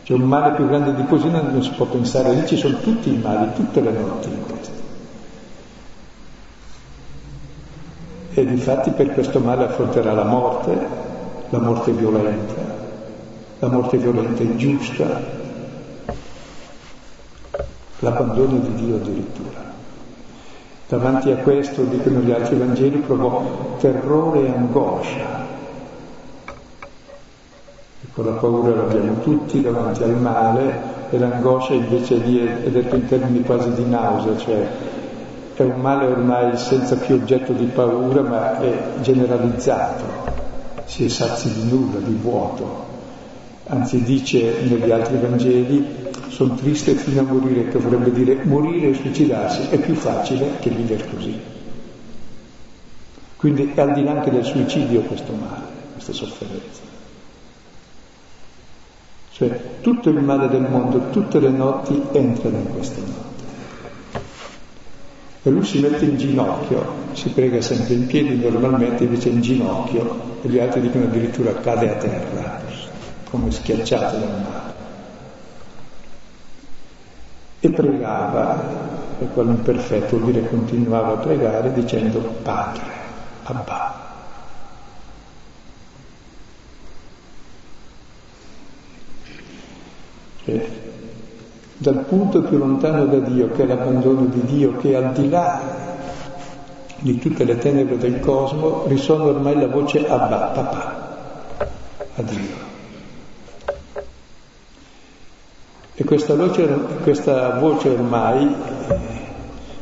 C'è 0.05 0.13
un 0.13 0.21
male 0.21 0.55
più 0.55 0.69
grande 0.69 0.95
di 0.95 1.05
così 1.05 1.29
non 1.29 1.61
si 1.61 1.71
può 1.71 1.85
pensare, 1.85 2.31
lì 2.31 2.47
ci 2.47 2.55
sono 2.55 2.77
tutti 2.79 3.13
i 3.13 3.17
mali, 3.17 3.51
tutte 3.55 3.81
le 3.81 3.91
notti 3.91 4.29
in 4.29 4.45
questo. 4.45 4.78
E 8.39 8.45
difatti 8.45 8.91
per 8.91 9.11
questo 9.11 9.41
male 9.41 9.65
affronterà 9.65 10.13
la 10.13 10.23
morte, 10.23 10.73
la 11.49 11.59
morte 11.59 11.91
violenta, 11.91 12.53
la 13.59 13.67
morte 13.67 13.97
violenta 13.97 14.43
ingiusta, 14.43 15.21
l'abbandono 17.99 18.59
di 18.59 18.75
Dio 18.75 18.95
addirittura. 18.95 19.59
Davanti 20.87 21.31
a 21.31 21.35
questo, 21.35 21.83
dicono 21.83 22.19
gli 22.19 22.31
altri 22.31 22.55
Vangeli, 22.55 22.99
provò 22.99 23.75
terrore 23.77 24.45
e 24.45 24.49
angoscia. 24.51 25.47
Ecco, 28.05 28.23
la 28.23 28.31
paura 28.31 28.73
l'abbiamo 28.73 29.19
tutti 29.19 29.61
davanti 29.61 30.01
al 30.03 30.15
male 30.15 30.81
e 31.09 31.19
l'angoscia 31.19 31.73
invece 31.73 32.15
lì 32.15 32.39
è, 32.39 32.69
detto 32.69 32.95
in 32.95 33.05
termini 33.05 33.43
quasi 33.43 33.73
di 33.73 33.83
nausea, 33.83 34.37
cioè 34.37 34.67
è 35.63 35.65
un 35.65 35.81
male 35.81 36.05
ormai 36.05 36.57
senza 36.57 36.95
più 36.95 37.15
oggetto 37.15 37.51
di 37.51 37.65
paura, 37.65 38.21
ma 38.21 38.59
è 38.59 39.01
generalizzato, 39.01 40.05
si 40.85 41.05
è 41.05 41.09
sazi 41.09 41.51
di 41.53 41.69
nulla, 41.69 41.99
di 41.99 42.13
vuoto. 42.13 42.87
Anzi 43.67 44.01
dice 44.03 44.61
negli 44.61 44.89
altri 44.89 45.17
Vangeli 45.17 45.85
sono 46.29 46.55
triste 46.55 46.93
fino 46.95 47.21
a 47.21 47.23
morire, 47.23 47.67
che 47.67 47.77
vorrebbe 47.77 48.11
dire 48.11 48.43
morire 48.43 48.89
e 48.89 48.93
suicidarsi, 48.93 49.67
è 49.69 49.79
più 49.79 49.95
facile 49.95 50.57
che 50.59 50.69
vivere 50.69 51.05
così. 51.13 51.39
Quindi 53.35 53.71
è 53.73 53.81
al 53.81 53.93
di 53.93 54.03
là 54.03 54.11
anche 54.11 54.31
del 54.31 54.45
suicidio 54.45 55.01
questo 55.01 55.33
male, 55.33 55.63
questa 55.93 56.13
sofferenza. 56.13 56.81
Cioè 59.31 59.61
tutto 59.81 60.09
il 60.09 60.21
male 60.21 60.47
del 60.47 60.67
mondo, 60.69 61.09
tutte 61.09 61.39
le 61.39 61.49
notti 61.49 62.01
entrano 62.11 62.57
in 62.57 62.73
queste 62.73 63.01
notti. 63.01 63.28
E 65.41 65.49
lui 65.49 65.63
si 65.63 65.79
mette 65.79 66.03
in 66.03 66.17
ginocchio, 66.17 67.13
si 67.13 67.29
prega 67.29 67.61
sempre 67.61 67.93
in 67.93 68.07
piedi, 68.07 68.49
normalmente 68.49 69.05
invece 69.05 69.29
in 69.29 69.39
ginocchio, 69.39 70.37
e 70.41 70.49
gli 70.49 70.59
altri 70.59 70.81
dicono 70.81 71.05
addirittura 71.05 71.53
cade 71.53 71.89
a 71.89 71.95
terra, 71.95 72.61
come 73.29 73.49
schiacciato 73.49 74.17
dal 74.17 74.41
male. 74.41 74.73
E 77.61 77.69
pregava, 77.69 78.63
e 79.19 79.27
quello 79.33 79.51
imperfetto 79.51 80.17
vuol 80.17 80.31
dire 80.31 80.45
continuava 80.49 81.13
a 81.13 81.17
pregare 81.17 81.71
dicendo 81.71 82.19
Padre, 82.19 82.91
Abba. 83.43 84.07
Cioè, 90.43 90.88
dal 91.81 91.99
punto 91.99 92.41
più 92.41 92.57
lontano 92.57 93.05
da 93.05 93.19
Dio, 93.19 93.51
che 93.51 93.63
è 93.63 93.65
l'abbandono 93.65 94.25
di 94.25 94.41
Dio, 94.41 94.75
che 94.75 94.91
è 94.91 94.95
al 94.95 95.13
di 95.13 95.29
là 95.29 95.61
di 96.97 97.17
tutte 97.17 97.45
le 97.45 97.57
tenebre 97.57 97.97
del 97.97 98.19
cosmo, 98.19 98.83
risuona 98.87 99.23
ormai 99.23 99.57
la 99.57 99.67
voce 99.67 100.05
Abba, 100.05 100.37
papà, 100.53 101.15
a 102.15 102.21
Dio. 102.21 102.67
E 105.95 106.03
questa 106.03 106.35
voce, 106.35 106.67
questa 107.01 107.57
voce 107.59 107.89
ormai 107.89 108.55
eh, 108.89 108.97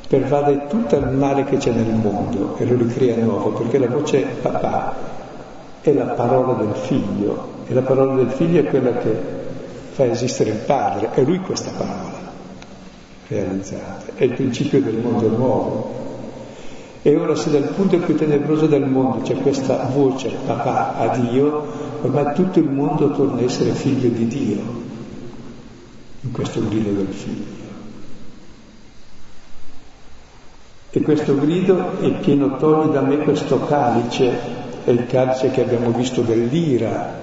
pervade 0.08 0.68
tutto 0.68 0.98
il 0.98 1.08
male 1.08 1.46
che 1.46 1.58
c'è 1.58 1.72
nel 1.72 1.96
mondo 1.96 2.58
e 2.58 2.66
lo 2.66 2.76
ricrea 2.76 3.16
nuovo, 3.18 3.50
perché 3.54 3.80
la 3.80 3.88
voce 3.88 4.20
papà 4.40 4.94
è 5.82 5.92
la 5.94 6.06
parola 6.06 6.54
del 6.54 6.76
figlio 6.76 7.56
e 7.66 7.74
la 7.74 7.82
parola 7.82 8.14
del 8.14 8.30
figlio 8.30 8.60
è 8.60 8.66
quella 8.66 8.94
che 8.98 9.37
fa 9.98 10.06
esistere 10.06 10.52
il 10.52 10.58
padre, 10.58 11.10
è 11.14 11.24
lui 11.24 11.40
questa 11.40 11.72
parola 11.72 12.32
realizzata, 13.30 14.14
è 14.14 14.26
il 14.26 14.34
principio 14.34 14.80
del 14.80 14.98
mondo 14.98 15.28
nuovo. 15.28 15.96
E 17.02 17.16
ora 17.16 17.34
se 17.36 17.50
dal 17.50 17.74
punto 17.74 17.98
più 17.98 18.16
tenebroso 18.16 18.68
del 18.68 18.86
mondo 18.86 19.24
c'è 19.24 19.34
questa 19.38 19.90
voce 19.92 20.30
papà 20.46 20.98
a 20.98 21.18
Dio, 21.18 21.66
ormai 22.04 22.36
tutto 22.36 22.60
il 22.60 22.70
mondo 22.70 23.10
torna 23.12 23.42
a 23.42 23.44
essere 23.44 23.72
figlio 23.72 24.10
di 24.10 24.28
Dio 24.28 24.62
in 26.22 26.32
questo 26.32 26.62
grido 26.68 26.92
del 26.92 27.08
figlio. 27.08 27.66
E 30.92 31.02
questo 31.02 31.40
grido 31.40 32.00
è 32.02 32.12
pieno, 32.20 32.56
togli 32.58 32.92
da 32.92 33.02
me 33.02 33.18
questo 33.18 33.62
calice, 33.66 34.32
è 34.84 34.92
il 34.92 35.08
calice 35.08 35.50
che 35.50 35.62
abbiamo 35.62 35.90
visto 35.90 36.22
dell'ira, 36.22 37.16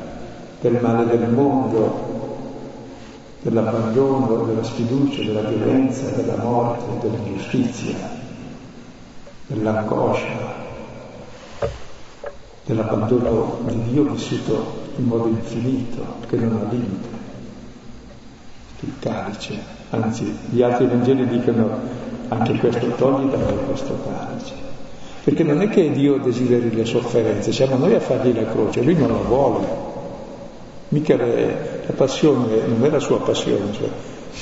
del 0.61 0.79
male 0.81 1.07
del 1.07 1.31
mondo, 1.31 2.14
dell'abbandono, 3.45 4.45
della 4.47 4.63
sfiducia, 4.63 5.23
della 5.23 5.43
violenza, 5.43 6.09
della 6.11 6.43
morte, 6.43 7.07
dell'ingiustizia, 7.07 7.95
dell'angoscia, 9.49 10.55
dell'abbandono 12.65 13.59
di 13.67 13.83
Dio 13.91 14.05
vissuto 14.05 14.83
in 14.97 15.05
modo 15.05 15.29
infinito, 15.29 16.03
che 16.27 16.37
non 16.37 16.57
ha 16.57 16.71
limite 16.71 17.23
il 18.81 18.93
calice, 18.99 19.59
anzi 19.91 20.35
gli 20.51 20.63
altri 20.63 20.87
Vangeli 20.87 21.27
dicono 21.27 21.79
anche 22.29 22.55
questo 22.55 22.87
togli 22.97 23.31
da 23.31 23.37
me 23.37 23.57
questo 23.67 23.99
calice. 24.05 24.53
Perché 25.23 25.43
non 25.43 25.61
è 25.61 25.69
che 25.69 25.91
Dio 25.91 26.19
desideri 26.19 26.75
le 26.75 26.85
sofferenze, 26.85 27.53
siamo 27.53 27.77
noi 27.77 27.95
a 27.95 28.01
fargli 28.01 28.35
la 28.35 28.47
croce, 28.47 28.83
lui 28.83 28.95
non 28.95 29.09
la 29.09 29.19
vuole. 29.19 29.67
Mica 30.89 31.17
le, 31.17 31.74
la 31.87 31.93
passione 31.93 32.67
non 32.67 32.85
è 32.85 32.91
la 32.91 32.99
sua 32.99 33.21
passione, 33.21 33.73
cioè, 33.73 33.89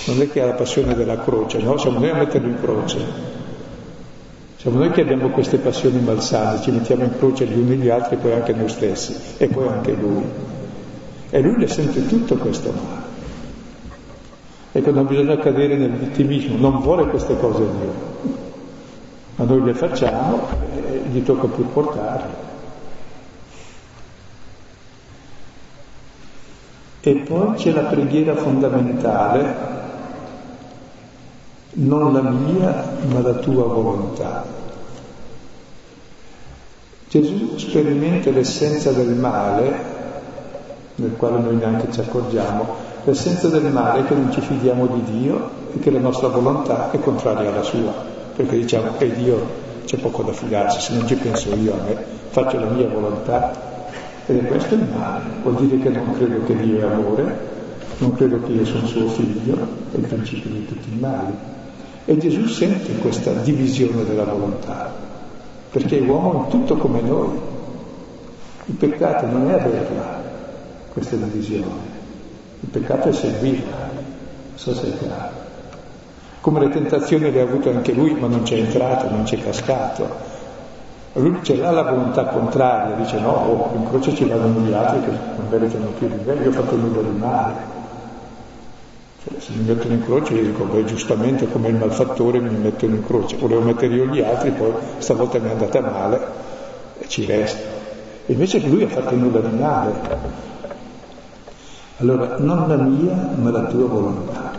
non 0.06 0.20
è 0.20 0.30
che 0.30 0.40
ha 0.40 0.46
la 0.46 0.52
passione 0.52 0.94
della 0.94 1.18
croce, 1.18 1.58
no? 1.58 1.76
Siamo 1.76 1.98
noi 1.98 2.10
a 2.10 2.14
metterlo 2.14 2.48
in 2.48 2.60
croce. 2.60 2.98
Siamo 4.56 4.78
noi 4.78 4.90
che 4.90 5.00
abbiamo 5.00 5.28
queste 5.30 5.58
passioni 5.58 5.98
malsane, 5.98 6.60
ci 6.62 6.70
mettiamo 6.70 7.02
in 7.02 7.16
croce 7.18 7.46
gli 7.46 7.58
uni 7.58 7.72
e 7.72 7.76
gli 7.76 7.88
altri, 7.88 8.16
poi 8.16 8.32
anche 8.32 8.52
noi 8.52 8.68
stessi, 8.68 9.16
e 9.38 9.48
poi 9.48 9.66
anche 9.66 9.92
lui. 9.92 10.22
E 11.30 11.40
lui 11.40 11.58
le 11.58 11.66
sente 11.66 12.06
tutto 12.06 12.36
questo 12.36 12.70
male. 12.70 13.10
Ecco, 14.70 14.90
non 14.92 15.06
bisogna 15.06 15.36
cadere 15.36 15.76
nel 15.76 15.90
vittimismo, 15.90 16.56
non 16.56 16.80
vuole 16.80 17.06
queste 17.08 17.36
cose 17.38 17.58
Dio, 17.58 17.92
ma 19.36 19.44
noi 19.44 19.64
le 19.64 19.74
facciamo 19.74 20.40
e 20.72 21.02
gli 21.10 21.22
tocca 21.22 21.46
pur 21.46 21.66
portarle. 21.66 22.51
E 27.02 27.14
poi 27.14 27.54
c'è 27.56 27.72
la 27.72 27.82
preghiera 27.82 28.36
fondamentale, 28.36 29.54
non 31.72 32.12
la 32.12 32.22
mia, 32.22 32.96
ma 33.08 33.20
la 33.20 33.34
tua 33.34 33.64
volontà. 33.64 34.44
Gesù 37.08 37.58
sperimenta 37.58 38.30
l'essenza 38.30 38.92
del 38.92 39.10
male, 39.10 40.00
nel 40.94 41.16
quale 41.16 41.38
noi 41.38 41.56
neanche 41.56 41.90
ci 41.92 42.00
accorgiamo, 42.00 42.90
L'essenza 43.04 43.48
del 43.48 43.64
male 43.64 44.00
è 44.00 44.04
che 44.04 44.14
non 44.14 44.30
ci 44.30 44.40
fidiamo 44.40 44.86
di 44.86 45.18
Dio 45.18 45.50
e 45.74 45.80
che 45.80 45.90
la 45.90 45.98
nostra 45.98 46.28
volontà 46.28 46.92
è 46.92 47.00
contraria 47.00 47.50
alla 47.50 47.64
sua, 47.64 47.92
perché 48.36 48.54
diciamo 48.58 48.92
che 48.96 49.12
Dio 49.12 49.44
c'è 49.84 49.96
poco 49.96 50.22
da 50.22 50.32
fidarsi, 50.32 50.80
se 50.80 50.94
non 50.96 51.08
ci 51.08 51.16
penso 51.16 51.52
io 51.52 51.72
a 51.72 51.82
me, 51.84 51.96
faccio 52.28 52.60
la 52.60 52.66
mia 52.66 52.86
volontà. 52.86 53.71
È 54.24 54.44
questo 54.46 54.74
il 54.74 54.86
male, 54.94 55.24
vuol 55.42 55.66
dire 55.66 55.78
che 55.78 55.88
non 55.88 56.12
credo 56.12 56.44
che 56.44 56.56
Dio 56.56 56.78
è 56.78 56.82
amore, 56.84 57.50
non 57.98 58.14
credo 58.14 58.40
che 58.40 58.52
io 58.52 58.64
sono 58.64 58.86
suo 58.86 59.08
figlio, 59.08 59.56
è 59.90 59.96
il 59.96 60.06
principio 60.06 60.50
di 60.50 60.64
tutti 60.64 60.92
i 60.92 60.98
mali. 60.98 61.34
E 62.04 62.16
Gesù 62.18 62.46
sente 62.46 62.94
questa 62.98 63.32
divisione 63.32 64.04
della 64.04 64.24
volontà, 64.24 64.94
perché 65.70 65.98
è 65.98 66.02
uomo 66.02 66.44
in 66.44 66.50
tutto 66.50 66.76
come 66.76 67.00
noi. 67.00 67.36
Il 68.66 68.74
peccato 68.74 69.26
non 69.26 69.50
è 69.50 69.54
averla, 69.54 70.22
questa 70.92 71.16
divisione, 71.16 71.80
il 72.60 72.68
peccato 72.68 73.08
è 73.08 73.12
seguirla, 73.12 73.76
non 73.76 74.54
so 74.54 74.72
se 74.72 74.86
è 74.86 74.98
chiaro. 74.98 75.40
Come 76.40 76.60
le 76.60 76.68
tentazioni 76.70 77.30
le 77.30 77.40
ha 77.40 77.44
avute 77.44 77.70
anche 77.70 77.92
lui, 77.92 78.14
ma 78.14 78.28
non 78.28 78.42
c'è 78.42 78.56
entrato, 78.56 79.10
non 79.10 79.24
c'è 79.24 79.38
cascato. 79.38 80.31
Lui 81.14 81.38
ce 81.42 81.56
l'ha 81.56 81.70
la 81.70 81.82
volontà 81.82 82.24
contraria, 82.24 82.96
dice 82.96 83.18
no, 83.20 83.30
oh, 83.30 83.76
in 83.76 83.86
croce 83.86 84.14
ci 84.14 84.24
vanno 84.24 84.60
gli 84.60 84.72
altri 84.72 85.00
che 85.02 85.10
non 85.10 85.46
meritano 85.50 85.86
più 85.98 86.08
di 86.08 86.24
me, 86.24 86.34
io 86.34 86.48
ho 86.48 86.52
fatto 86.52 86.74
nulla 86.74 87.02
di 87.02 87.18
male. 87.18 87.54
Cioè, 89.22 89.38
se 89.38 89.52
mi 89.52 89.64
mettono 89.64 89.92
in 89.92 90.04
croce 90.04 90.32
io 90.32 90.42
dico, 90.42 90.64
beh 90.64 90.84
giustamente 90.84 91.46
come 91.50 91.68
il 91.68 91.74
malfattore 91.74 92.40
mi 92.40 92.56
mettono 92.56 92.94
in 92.94 93.04
croce, 93.04 93.36
volevo 93.36 93.60
mettere 93.60 93.94
io 93.94 94.06
gli 94.06 94.22
altri, 94.22 94.52
poi 94.52 94.72
stavolta 94.98 95.38
mi 95.38 95.48
è 95.48 95.52
andata 95.52 95.80
male 95.80 96.20
e 96.98 97.08
ci 97.08 97.26
resta. 97.26 97.60
Invece 98.26 98.60
lui 98.60 98.84
ha 98.84 98.88
fatto 98.88 99.14
nulla 99.14 99.40
di 99.40 99.56
male. 99.58 99.92
Allora, 101.98 102.36
non 102.38 102.66
la 102.68 102.76
mia, 102.76 103.30
ma 103.36 103.50
la 103.50 103.64
tua 103.64 103.86
volontà. 103.86 104.52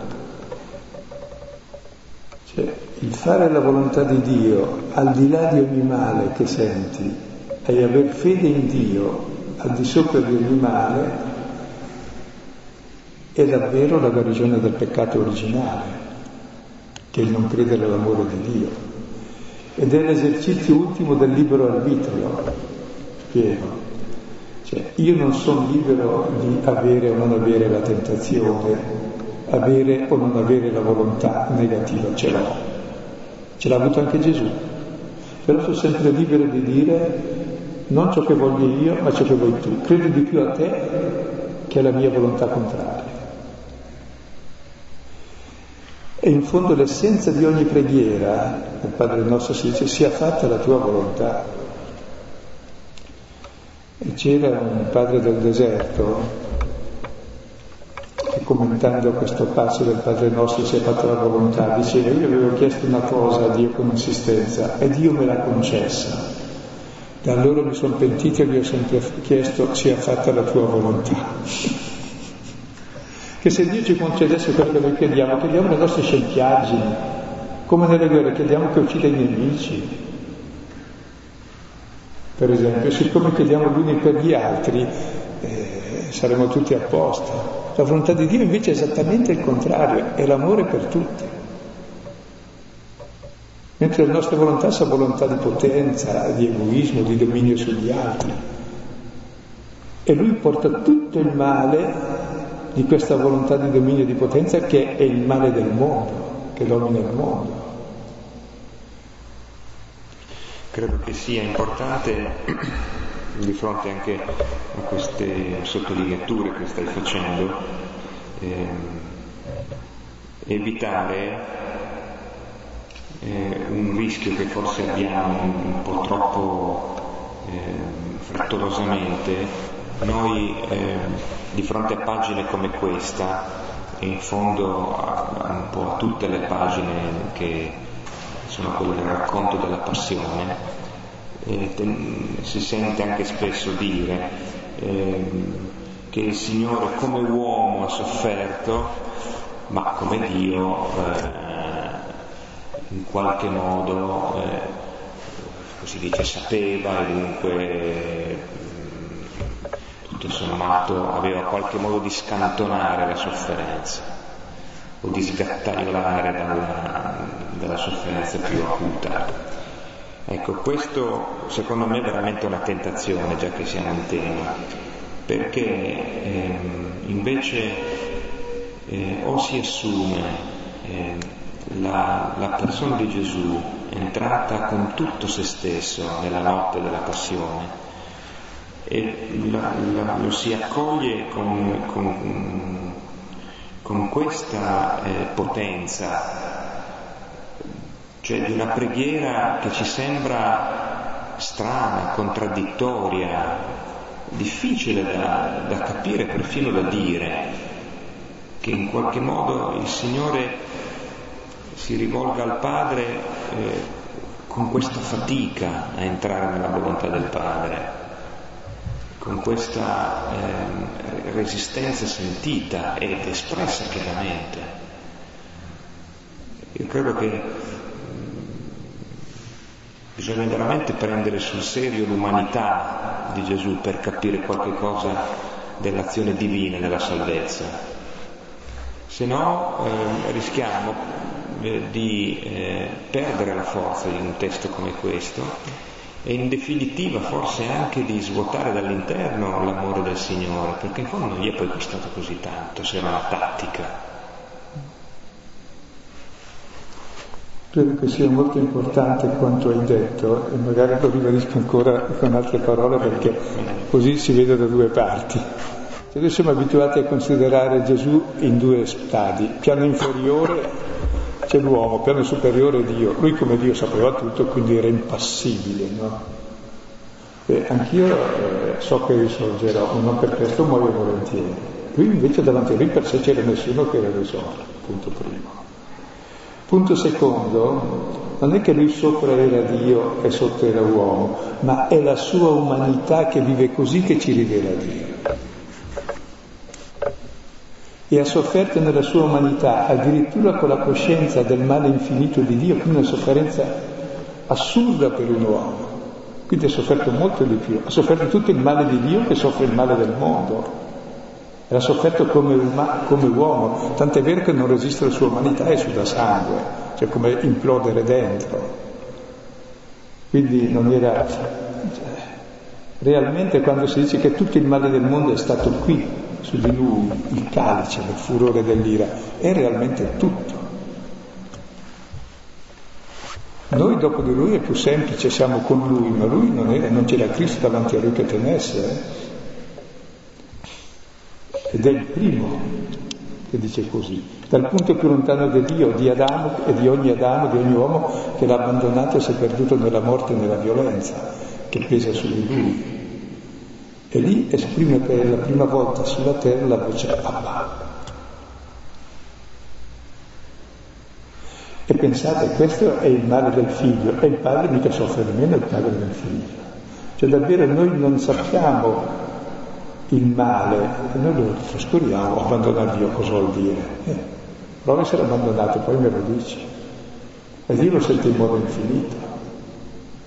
Cioè, 2.54 2.74
il 3.04 3.12
fare 3.12 3.50
la 3.50 3.60
volontà 3.60 4.02
di 4.02 4.20
Dio 4.22 4.84
al 4.94 5.12
di 5.12 5.28
là 5.28 5.52
di 5.52 5.58
ogni 5.58 5.82
male 5.82 6.32
che 6.34 6.46
senti 6.46 7.14
e 7.62 7.82
aver 7.82 8.06
fede 8.06 8.46
in 8.46 8.66
Dio 8.66 9.32
al 9.58 9.72
di 9.72 9.84
sopra 9.84 10.20
di 10.20 10.34
ogni 10.34 10.58
male 10.58 11.32
è 13.34 13.44
davvero 13.44 14.00
la 14.00 14.08
guarigione 14.08 14.60
del 14.60 14.72
peccato 14.72 15.20
originale, 15.20 15.82
che 17.10 17.20
è 17.20 17.24
il 17.24 17.30
non 17.30 17.48
credere 17.48 17.84
all'amore 17.84 18.26
di 18.28 18.52
Dio. 18.52 18.68
Ed 19.74 19.92
è 19.92 20.02
l'esercizio 20.02 20.76
ultimo 20.76 21.14
del 21.14 21.32
libero 21.32 21.66
arbitrio, 21.68 22.42
pieno. 23.32 23.82
Cioè, 24.62 24.92
io 24.96 25.16
non 25.16 25.34
sono 25.34 25.66
libero 25.68 26.30
di 26.40 26.58
avere 26.64 27.10
o 27.10 27.16
non 27.16 27.32
avere 27.32 27.68
la 27.68 27.80
tentazione, 27.80 28.78
avere 29.50 30.06
o 30.08 30.16
non 30.16 30.36
avere 30.36 30.70
la 30.70 30.80
volontà 30.80 31.48
negativa, 31.56 32.14
ce 32.14 32.30
l'ho. 32.30 32.73
Ce 33.56 33.68
l'ha 33.68 33.76
avuto 33.76 34.00
anche 34.00 34.18
Gesù. 34.20 34.48
Però 35.44 35.60
sono 35.60 35.74
sempre 35.74 36.10
libero 36.10 36.44
di 36.44 36.62
dire 36.62 37.42
non 37.88 38.12
ciò 38.12 38.22
che 38.24 38.34
voglio 38.34 38.82
io, 38.82 38.96
ma 39.02 39.12
ciò 39.12 39.24
che 39.24 39.34
vuoi 39.34 39.60
tu. 39.60 39.80
Credo 39.82 40.08
di 40.08 40.20
più 40.20 40.40
a 40.40 40.52
te 40.52 40.80
che 41.68 41.78
alla 41.78 41.90
mia 41.90 42.10
volontà 42.10 42.46
contraria. 42.46 43.12
E 46.20 46.30
in 46.30 46.42
fondo 46.42 46.74
l'essenza 46.74 47.30
di 47.30 47.44
ogni 47.44 47.64
preghiera, 47.64 48.62
il 48.82 48.88
Padre 48.88 49.20
nostro 49.20 49.52
si 49.52 49.70
dice, 49.70 49.86
sia 49.86 50.08
fatta 50.08 50.46
la 50.46 50.56
tua 50.56 50.78
volontà. 50.78 51.44
E 53.98 54.14
c'era 54.14 54.48
un 54.48 54.86
padre 54.90 55.20
del 55.20 55.34
deserto 55.34 56.53
commentando 58.44 59.10
questo 59.12 59.44
passo 59.46 59.82
del 59.82 60.00
Padre 60.04 60.28
nostro 60.28 60.64
sia 60.64 60.80
fatta 60.80 61.06
la 61.06 61.14
volontà, 61.14 61.76
diceva 61.76 62.10
io 62.10 62.26
avevo 62.26 62.54
chiesto 62.54 62.86
una 62.86 63.00
cosa 63.00 63.46
a 63.46 63.56
Dio 63.56 63.70
con 63.70 63.88
insistenza 63.90 64.78
e 64.78 64.88
Dio 64.90 65.12
me 65.12 65.24
l'ha 65.24 65.38
concessa. 65.38 66.42
Da 67.22 67.32
allora 67.32 67.62
mi 67.62 67.74
sono 67.74 67.94
pentito 67.94 68.42
e 68.42 68.46
gli 68.46 68.58
ho 68.58 68.62
sempre 68.62 69.00
chiesto 69.22 69.74
sia 69.74 69.96
fatta 69.96 70.32
la 70.32 70.42
tua 70.42 70.66
volontà 70.66 71.16
che 73.40 73.50
se 73.50 73.68
Dio 73.68 73.82
ci 73.82 73.96
concedesse 73.96 74.52
quello 74.52 74.72
che 74.72 74.80
noi 74.80 74.96
chiediamo, 74.96 75.36
chiediamo 75.36 75.68
le 75.68 75.76
nostre 75.76 76.02
scempiaggini, 76.02 76.94
come 77.66 77.86
nelle 77.86 78.08
guerre 78.08 78.32
chiediamo 78.32 78.72
che 78.72 78.78
uccida 78.78 79.06
i 79.06 79.10
nemici. 79.10 80.02
Per 82.36 82.50
esempio, 82.50 82.90
siccome 82.90 83.34
chiediamo 83.34 83.70
gli 83.70 83.80
uni 83.80 83.94
per 83.96 84.14
gli 84.16 84.32
altri, 84.32 84.86
eh, 85.40 86.06
saremo 86.08 86.48
tutti 86.48 86.72
a 86.72 86.78
posto. 86.78 87.63
La 87.76 87.82
volontà 87.82 88.12
di 88.12 88.26
Dio 88.26 88.42
invece 88.42 88.70
è 88.70 88.74
esattamente 88.74 89.32
il 89.32 89.40
contrario, 89.40 90.14
è 90.14 90.24
l'amore 90.26 90.64
per 90.64 90.84
tutti. 90.84 91.24
Mentre 93.78 94.06
la 94.06 94.12
nostra 94.12 94.36
volontà 94.36 94.68
è 94.68 94.84
volontà 94.84 95.26
di 95.26 95.34
potenza, 95.34 96.30
di 96.30 96.46
egoismo, 96.46 97.02
di 97.02 97.16
dominio 97.16 97.56
sugli 97.56 97.90
altri. 97.90 98.32
E 100.04 100.14
lui 100.14 100.34
porta 100.34 100.68
tutto 100.68 101.18
il 101.18 101.34
male 101.34 101.92
di 102.74 102.84
questa 102.84 103.16
volontà 103.16 103.56
di 103.56 103.70
dominio 103.70 104.02
e 104.02 104.06
di 104.06 104.14
potenza 104.14 104.60
che 104.60 104.96
è 104.96 105.02
il 105.02 105.18
male 105.18 105.52
del 105.52 105.72
mondo, 105.72 106.50
che 106.54 106.66
domina 106.66 106.98
il 106.98 107.14
mondo. 107.14 107.62
Credo 110.70 110.98
che 111.04 111.12
sia 111.12 111.42
importante, 111.42 112.32
di 113.36 113.52
fronte 113.52 113.90
anche 113.90 114.20
a 114.22 114.80
queste 114.82 115.64
sottolineature 115.64 116.54
che 116.54 116.66
stai 116.66 116.84
facendo, 116.84 117.56
eh, 118.40 118.68
evitare 120.46 121.62
eh, 123.20 123.60
un 123.70 123.96
rischio 123.96 124.36
che 124.36 124.44
forse 124.44 124.88
abbiamo 124.88 125.42
un 125.42 125.82
po' 125.82 126.00
troppo 126.02 127.42
eh, 127.50 128.18
frettolosamente. 128.18 129.72
Noi 130.00 130.54
eh, 130.68 130.96
di 131.52 131.62
fronte 131.62 131.94
a 131.94 131.98
pagine 131.98 132.46
come 132.46 132.68
questa, 132.70 133.62
in 134.00 134.20
fondo 134.20 134.96
a, 134.96 135.50
un 135.50 135.70
po' 135.70 135.94
a 135.94 135.96
tutte 135.96 136.26
le 136.26 136.40
pagine 136.40 137.30
che 137.32 137.72
sono 138.46 138.70
quelle 138.72 138.96
del 138.96 139.04
racconto 139.04 139.56
della 139.56 139.78
passione, 139.78 140.73
eh, 141.46 142.40
si 142.42 142.60
sente 142.60 143.02
anche 143.02 143.24
spesso 143.24 143.70
dire 143.72 144.30
eh, 144.78 145.24
che 146.10 146.20
il 146.20 146.34
Signore 146.34 146.94
come 146.96 147.20
uomo 147.28 147.84
ha 147.84 147.88
sofferto, 147.88 148.88
ma 149.68 149.82
come 149.98 150.26
Dio 150.28 150.88
eh, 150.96 151.32
in 152.88 153.04
qualche 153.10 153.48
modo, 153.48 154.42
eh, 154.42 154.60
così 155.80 155.98
dice, 155.98 156.24
sapeva 156.24 157.00
e 157.00 157.12
dunque 157.12 158.38
tutto 160.08 160.30
sommato 160.30 161.12
aveva 161.12 161.42
qualche 161.42 161.76
modo 161.76 161.98
di 161.98 162.10
scantonare 162.10 163.06
la 163.06 163.16
sofferenza 163.16 164.02
o 165.00 165.08
di 165.08 165.20
sgattaiolare 165.20 166.32
dalla, 166.32 167.26
dalla 167.52 167.76
sofferenza 167.76 168.38
più 168.38 168.62
acuta. 168.62 169.63
Ecco, 170.26 170.54
questo 170.54 171.44
secondo 171.48 171.86
me 171.86 171.98
è 171.98 172.02
veramente 172.02 172.46
una 172.46 172.60
tentazione, 172.60 173.36
già 173.36 173.50
che 173.50 173.66
siamo 173.66 173.92
in 173.92 174.06
tema, 174.06 174.54
perché 175.26 176.24
ehm, 176.24 176.92
invece 177.06 177.72
eh, 178.88 179.20
o 179.24 179.36
si 179.38 179.58
assume 179.58 180.22
eh, 180.86 181.16
la, 181.80 182.36
la 182.38 182.48
persona 182.58 182.96
di 182.96 183.08
Gesù 183.10 183.60
entrata 183.90 184.62
con 184.62 184.92
tutto 184.94 185.26
se 185.26 185.44
stesso 185.44 186.20
nella 186.22 186.40
notte 186.40 186.80
della 186.80 186.98
passione, 186.98 187.82
e 188.84 189.28
la, 189.50 189.72
la, 189.92 190.16
lo 190.16 190.30
si 190.30 190.54
accoglie 190.54 191.28
con, 191.28 191.84
con, 191.86 192.94
con 193.82 194.08
questa 194.08 195.02
eh, 195.04 195.10
potenza, 195.34 196.43
cioè 198.24 198.42
di 198.42 198.52
una 198.52 198.68
preghiera 198.68 199.58
che 199.60 199.70
ci 199.70 199.84
sembra 199.84 201.34
strana, 201.36 202.12
contraddittoria, 202.14 203.58
difficile 204.30 205.02
da, 205.02 205.64
da 205.68 205.78
capire, 205.80 206.24
perfino 206.24 206.70
da 206.70 206.88
dire, 206.88 207.48
che 208.60 208.70
in 208.70 208.88
qualche 208.88 209.20
modo 209.20 209.78
il 209.78 209.86
Signore 209.86 210.56
si 211.74 211.96
rivolga 211.96 212.44
al 212.44 212.60
Padre 212.60 213.04
eh, 213.04 213.82
con 214.46 214.70
questa 214.70 215.00
fatica 215.00 215.90
a 215.94 216.00
entrare 216.00 216.50
nella 216.56 216.68
volontà 216.68 217.08
del 217.08 217.24
Padre 217.24 218.02
con 219.18 219.40
questa 219.42 220.32
eh, 220.32 221.30
resistenza 221.32 222.06
sentita 222.06 222.96
ed 222.96 223.26
espressa 223.26 223.84
chiaramente. 223.84 224.60
Io 226.72 226.86
credo 226.86 227.14
che 227.14 227.42
bisogna 230.14 230.46
veramente 230.46 230.92
prendere 230.92 231.38
sul 231.40 231.62
serio 231.62 232.06
l'umanità 232.06 233.30
di 233.34 233.42
Gesù 233.44 233.80
per 233.80 233.98
capire 234.00 234.40
qualche 234.40 234.74
cosa 234.74 235.26
dell'azione 235.78 236.34
divina 236.34 236.78
nella 236.78 237.00
salvezza. 237.00 237.64
Se 239.06 239.26
no 239.26 239.84
eh, 239.84 240.32
rischiamo 240.32 240.94
eh, 241.60 241.82
di 241.90 242.40
eh, 242.42 242.88
perdere 243.10 243.54
la 243.54 243.64
forza 243.64 244.08
di 244.08 244.16
un 244.16 244.36
testo 244.36 244.68
come 244.68 244.92
questo 244.92 245.42
e 246.22 246.32
in 246.32 246.48
definitiva 246.48 247.20
forse 247.20 247.68
anche 247.68 248.04
di 248.04 248.20
svuotare 248.20 248.72
dall'interno 248.72 249.62
l'amore 249.62 250.02
del 250.02 250.16
Signore, 250.16 250.78
perché 250.80 251.00
in 251.00 251.06
fondo 251.06 251.26
non 251.26 251.40
gli 251.40 251.52
è 251.52 251.54
poi 251.54 251.68
costato 251.68 252.08
così 252.14 252.40
tanto, 252.40 252.82
se 252.82 252.96
era 252.96 253.08
una 253.08 253.26
tattica. 253.28 254.13
Credo 257.74 257.96
che 257.98 258.06
sia 258.06 258.30
molto 258.30 258.56
importante 258.56 259.26
quanto 259.36 259.70
hai 259.70 259.84
detto 259.84 260.48
e 260.52 260.56
magari 260.64 260.94
lo 261.00 261.10
ribadisco 261.10 261.58
ancora 261.58 262.02
con 262.02 262.32
altre 262.32 262.58
parole 262.58 262.98
perché 262.98 263.36
così 263.90 264.16
si 264.16 264.32
vede 264.32 264.56
da 264.56 264.66
due 264.66 264.84
parti. 264.84 265.40
Cioè 266.12 266.22
noi 266.22 266.30
siamo 266.30 266.50
abituati 266.50 267.00
a 267.00 267.04
considerare 267.06 267.82
Gesù 267.82 268.22
in 268.38 268.58
due 268.58 268.86
stadi, 268.86 269.50
piano 269.58 269.84
inferiore 269.86 270.70
c'è 271.46 271.58
l'uomo, 271.58 271.98
piano 272.02 272.22
superiore 272.22 272.84
Dio, 272.84 273.12
lui 273.18 273.32
come 273.32 273.58
Dio 273.58 273.74
sapeva 273.74 274.12
tutto, 274.12 274.44
quindi 274.44 274.76
era 274.76 274.86
impassibile, 274.86 275.88
no? 275.98 276.20
E 277.46 277.64
anch'io 277.66 278.06
eh, 278.06 278.74
so 278.78 279.04
che 279.04 279.18
risorgerò, 279.18 279.98
non 279.98 280.20
per 280.20 280.36
questo 280.36 280.62
muoio 280.62 280.92
volentieri. 280.92 281.52
Lui 281.94 282.06
invece 282.06 282.40
davanti 282.40 282.74
a 282.74 282.76
lui 282.76 282.86
per 282.86 283.04
sé 283.04 283.18
c'era 283.18 283.42
nessuno 283.42 283.90
che 283.90 283.96
era 283.96 284.16
risolto, 284.16 284.62
punto 284.86 285.10
primo. 285.10 285.63
Punto 286.66 286.96
secondo, 286.96 288.36
non 288.38 288.54
è 288.54 288.60
che 288.62 288.72
lui 288.72 288.88
sopra 288.88 289.32
era 289.32 289.60
Dio 289.70 290.22
e 290.22 290.30
sotto 290.30 290.64
era 290.66 290.80
uomo, 290.80 291.36
ma 291.60 291.88
è 291.88 292.00
la 292.00 292.16
sua 292.16 292.50
umanità 292.50 293.26
che 293.26 293.40
vive 293.40 293.72
così 293.72 294.02
che 294.02 294.18
ci 294.18 294.32
rivela 294.32 294.70
Dio. 294.70 295.42
E 298.08 298.18
ha 298.18 298.24
sofferto 298.24 298.80
nella 298.80 299.02
sua 299.02 299.24
umanità 299.24 299.86
addirittura 299.86 300.54
con 300.54 300.68
la 300.70 300.78
coscienza 300.78 301.42
del 301.42 301.60
male 301.60 301.88
infinito 301.88 302.40
di 302.40 302.56
Dio, 302.56 302.76
quindi 302.76 302.98
una 302.98 303.06
sofferenza 303.06 303.64
assurda 304.46 305.10
per 305.10 305.28
un 305.28 305.42
uomo. 305.42 305.92
Quindi 306.46 306.66
ha 306.66 306.70
sofferto 306.70 307.10
molto 307.10 307.44
di 307.44 307.54
più, 307.56 307.80
ha 307.84 307.90
sofferto 307.90 308.28
tutto 308.28 308.50
il 308.50 308.58
male 308.58 308.86
di 308.88 309.00
Dio 309.00 309.26
che 309.26 309.34
soffre 309.34 309.64
il 309.64 309.72
male 309.72 309.96
del 309.96 310.14
mondo. 310.18 310.83
L'ha 311.74 311.80
sofferto 311.80 312.26
come, 312.26 312.54
uma, 312.54 313.00
come 313.04 313.26
uomo, 313.26 313.94
tant'è 313.96 314.22
vero 314.22 314.42
che 314.42 314.52
non 314.52 314.68
resiste 314.68 315.02
alla 315.02 315.12
sua 315.12 315.26
umanità 315.26 315.66
e 315.66 315.76
suda 315.76 316.04
sangue, 316.04 316.56
cioè 316.96 317.08
come 317.08 317.36
implodere 317.40 318.04
dentro. 318.04 318.62
Quindi 320.30 320.70
non 320.70 320.92
era... 320.92 321.26
Realmente 322.98 323.60
quando 323.60 323.88
si 323.88 324.02
dice 324.02 324.20
che 324.20 324.36
tutto 324.36 324.56
il 324.56 324.64
male 324.64 324.88
del 324.88 325.00
mondo 325.00 325.32
è 325.32 325.36
stato 325.36 325.68
qui, 325.70 326.06
su 326.42 326.58
di 326.58 326.72
lui, 326.72 327.10
il 327.30 327.48
calice 327.50 328.02
del 328.06 328.14
furore 328.14 328.62
dell'ira, 328.62 329.08
è 329.40 329.52
realmente 329.52 330.16
tutto. 330.16 330.54
Noi 333.70 333.96
dopo 333.98 334.22
di 334.22 334.32
lui 334.32 334.54
è 334.54 334.60
più 334.60 334.74
semplice, 334.74 335.28
siamo 335.28 335.58
con 335.58 335.88
lui, 335.88 336.08
ma 336.10 336.24
lui 336.26 336.52
non, 336.52 336.72
era, 336.72 336.88
non 336.88 337.04
c'era 337.04 337.26
Cristo 337.30 337.66
davanti 337.66 337.96
a 337.96 337.98
lui 337.98 338.12
che 338.12 338.26
tenesse. 338.26 338.78
Eh? 338.78 339.32
Ed 341.74 341.84
è 341.86 341.90
il 341.90 342.04
primo 342.04 342.60
che 343.50 343.58
dice 343.58 343.88
così, 343.90 344.22
dal 344.48 344.68
punto 344.68 344.94
più 344.94 345.08
lontano 345.08 345.48
di 345.48 345.74
Dio, 345.74 345.90
di 345.90 346.08
Adamo 346.08 346.64
e 346.66 346.74
di 346.74 346.86
ogni 346.86 347.10
Adamo, 347.10 347.48
di 347.48 347.56
ogni 347.56 347.74
uomo 347.74 348.10
che 348.38 348.46
l'ha 348.46 348.54
abbandonato 348.54 349.16
e 349.16 349.20
si 349.20 349.32
è 349.32 349.34
perduto 349.34 349.76
nella 349.76 349.98
morte 349.98 350.32
e 350.32 350.36
nella 350.36 350.54
violenza 350.54 351.32
che 351.68 351.84
pesa 351.88 352.12
su 352.12 352.28
di 352.28 352.46
lui. 352.46 352.92
E 354.08 354.18
lì 354.20 354.46
esprime 354.50 354.98
per 354.98 355.28
la 355.28 355.36
prima 355.38 355.64
volta 355.64 356.04
sulla 356.04 356.34
terra 356.34 356.64
la 356.64 356.76
voce 356.76 357.10
Abba. 357.10 357.82
E 361.86 361.94
pensate, 361.94 362.54
questo 362.54 362.98
è 362.98 363.06
il 363.06 363.24
male 363.24 363.52
del 363.52 363.68
figlio, 363.68 364.20
e 364.20 364.26
il 364.26 364.36
padre 364.36 364.68
mica 364.68 364.92
soffre 364.92 365.24
nemmeno 365.24 365.56
il 365.56 365.62
padre 365.62 365.98
del 365.98 366.12
figlio. 366.12 366.62
Cioè 367.16 367.28
davvero 367.28 367.66
noi 367.66 367.98
non 367.98 368.18
sappiamo 368.20 369.23
il 370.14 370.26
male, 370.26 370.76
e 371.14 371.18
noi 371.18 371.34
lo 371.34 371.54
trascuriamo, 371.70 372.44
abbandonar 372.44 372.96
Dio 372.96 373.08
cosa 373.08 373.30
vuol 373.30 373.52
dire? 373.52 373.76
Eh, 374.04 374.16
prova 374.82 375.00
a 375.00 375.02
essere 375.02 375.22
abbandonato, 375.22 375.78
poi 375.80 375.96
me 375.96 376.10
lo 376.10 376.20
dici. 376.34 376.58
E 377.66 377.74
Dio 377.74 377.92
lo 377.92 378.00
sente 378.00 378.28
in 378.28 378.36
modo 378.36 378.56
infinito. 378.56 379.32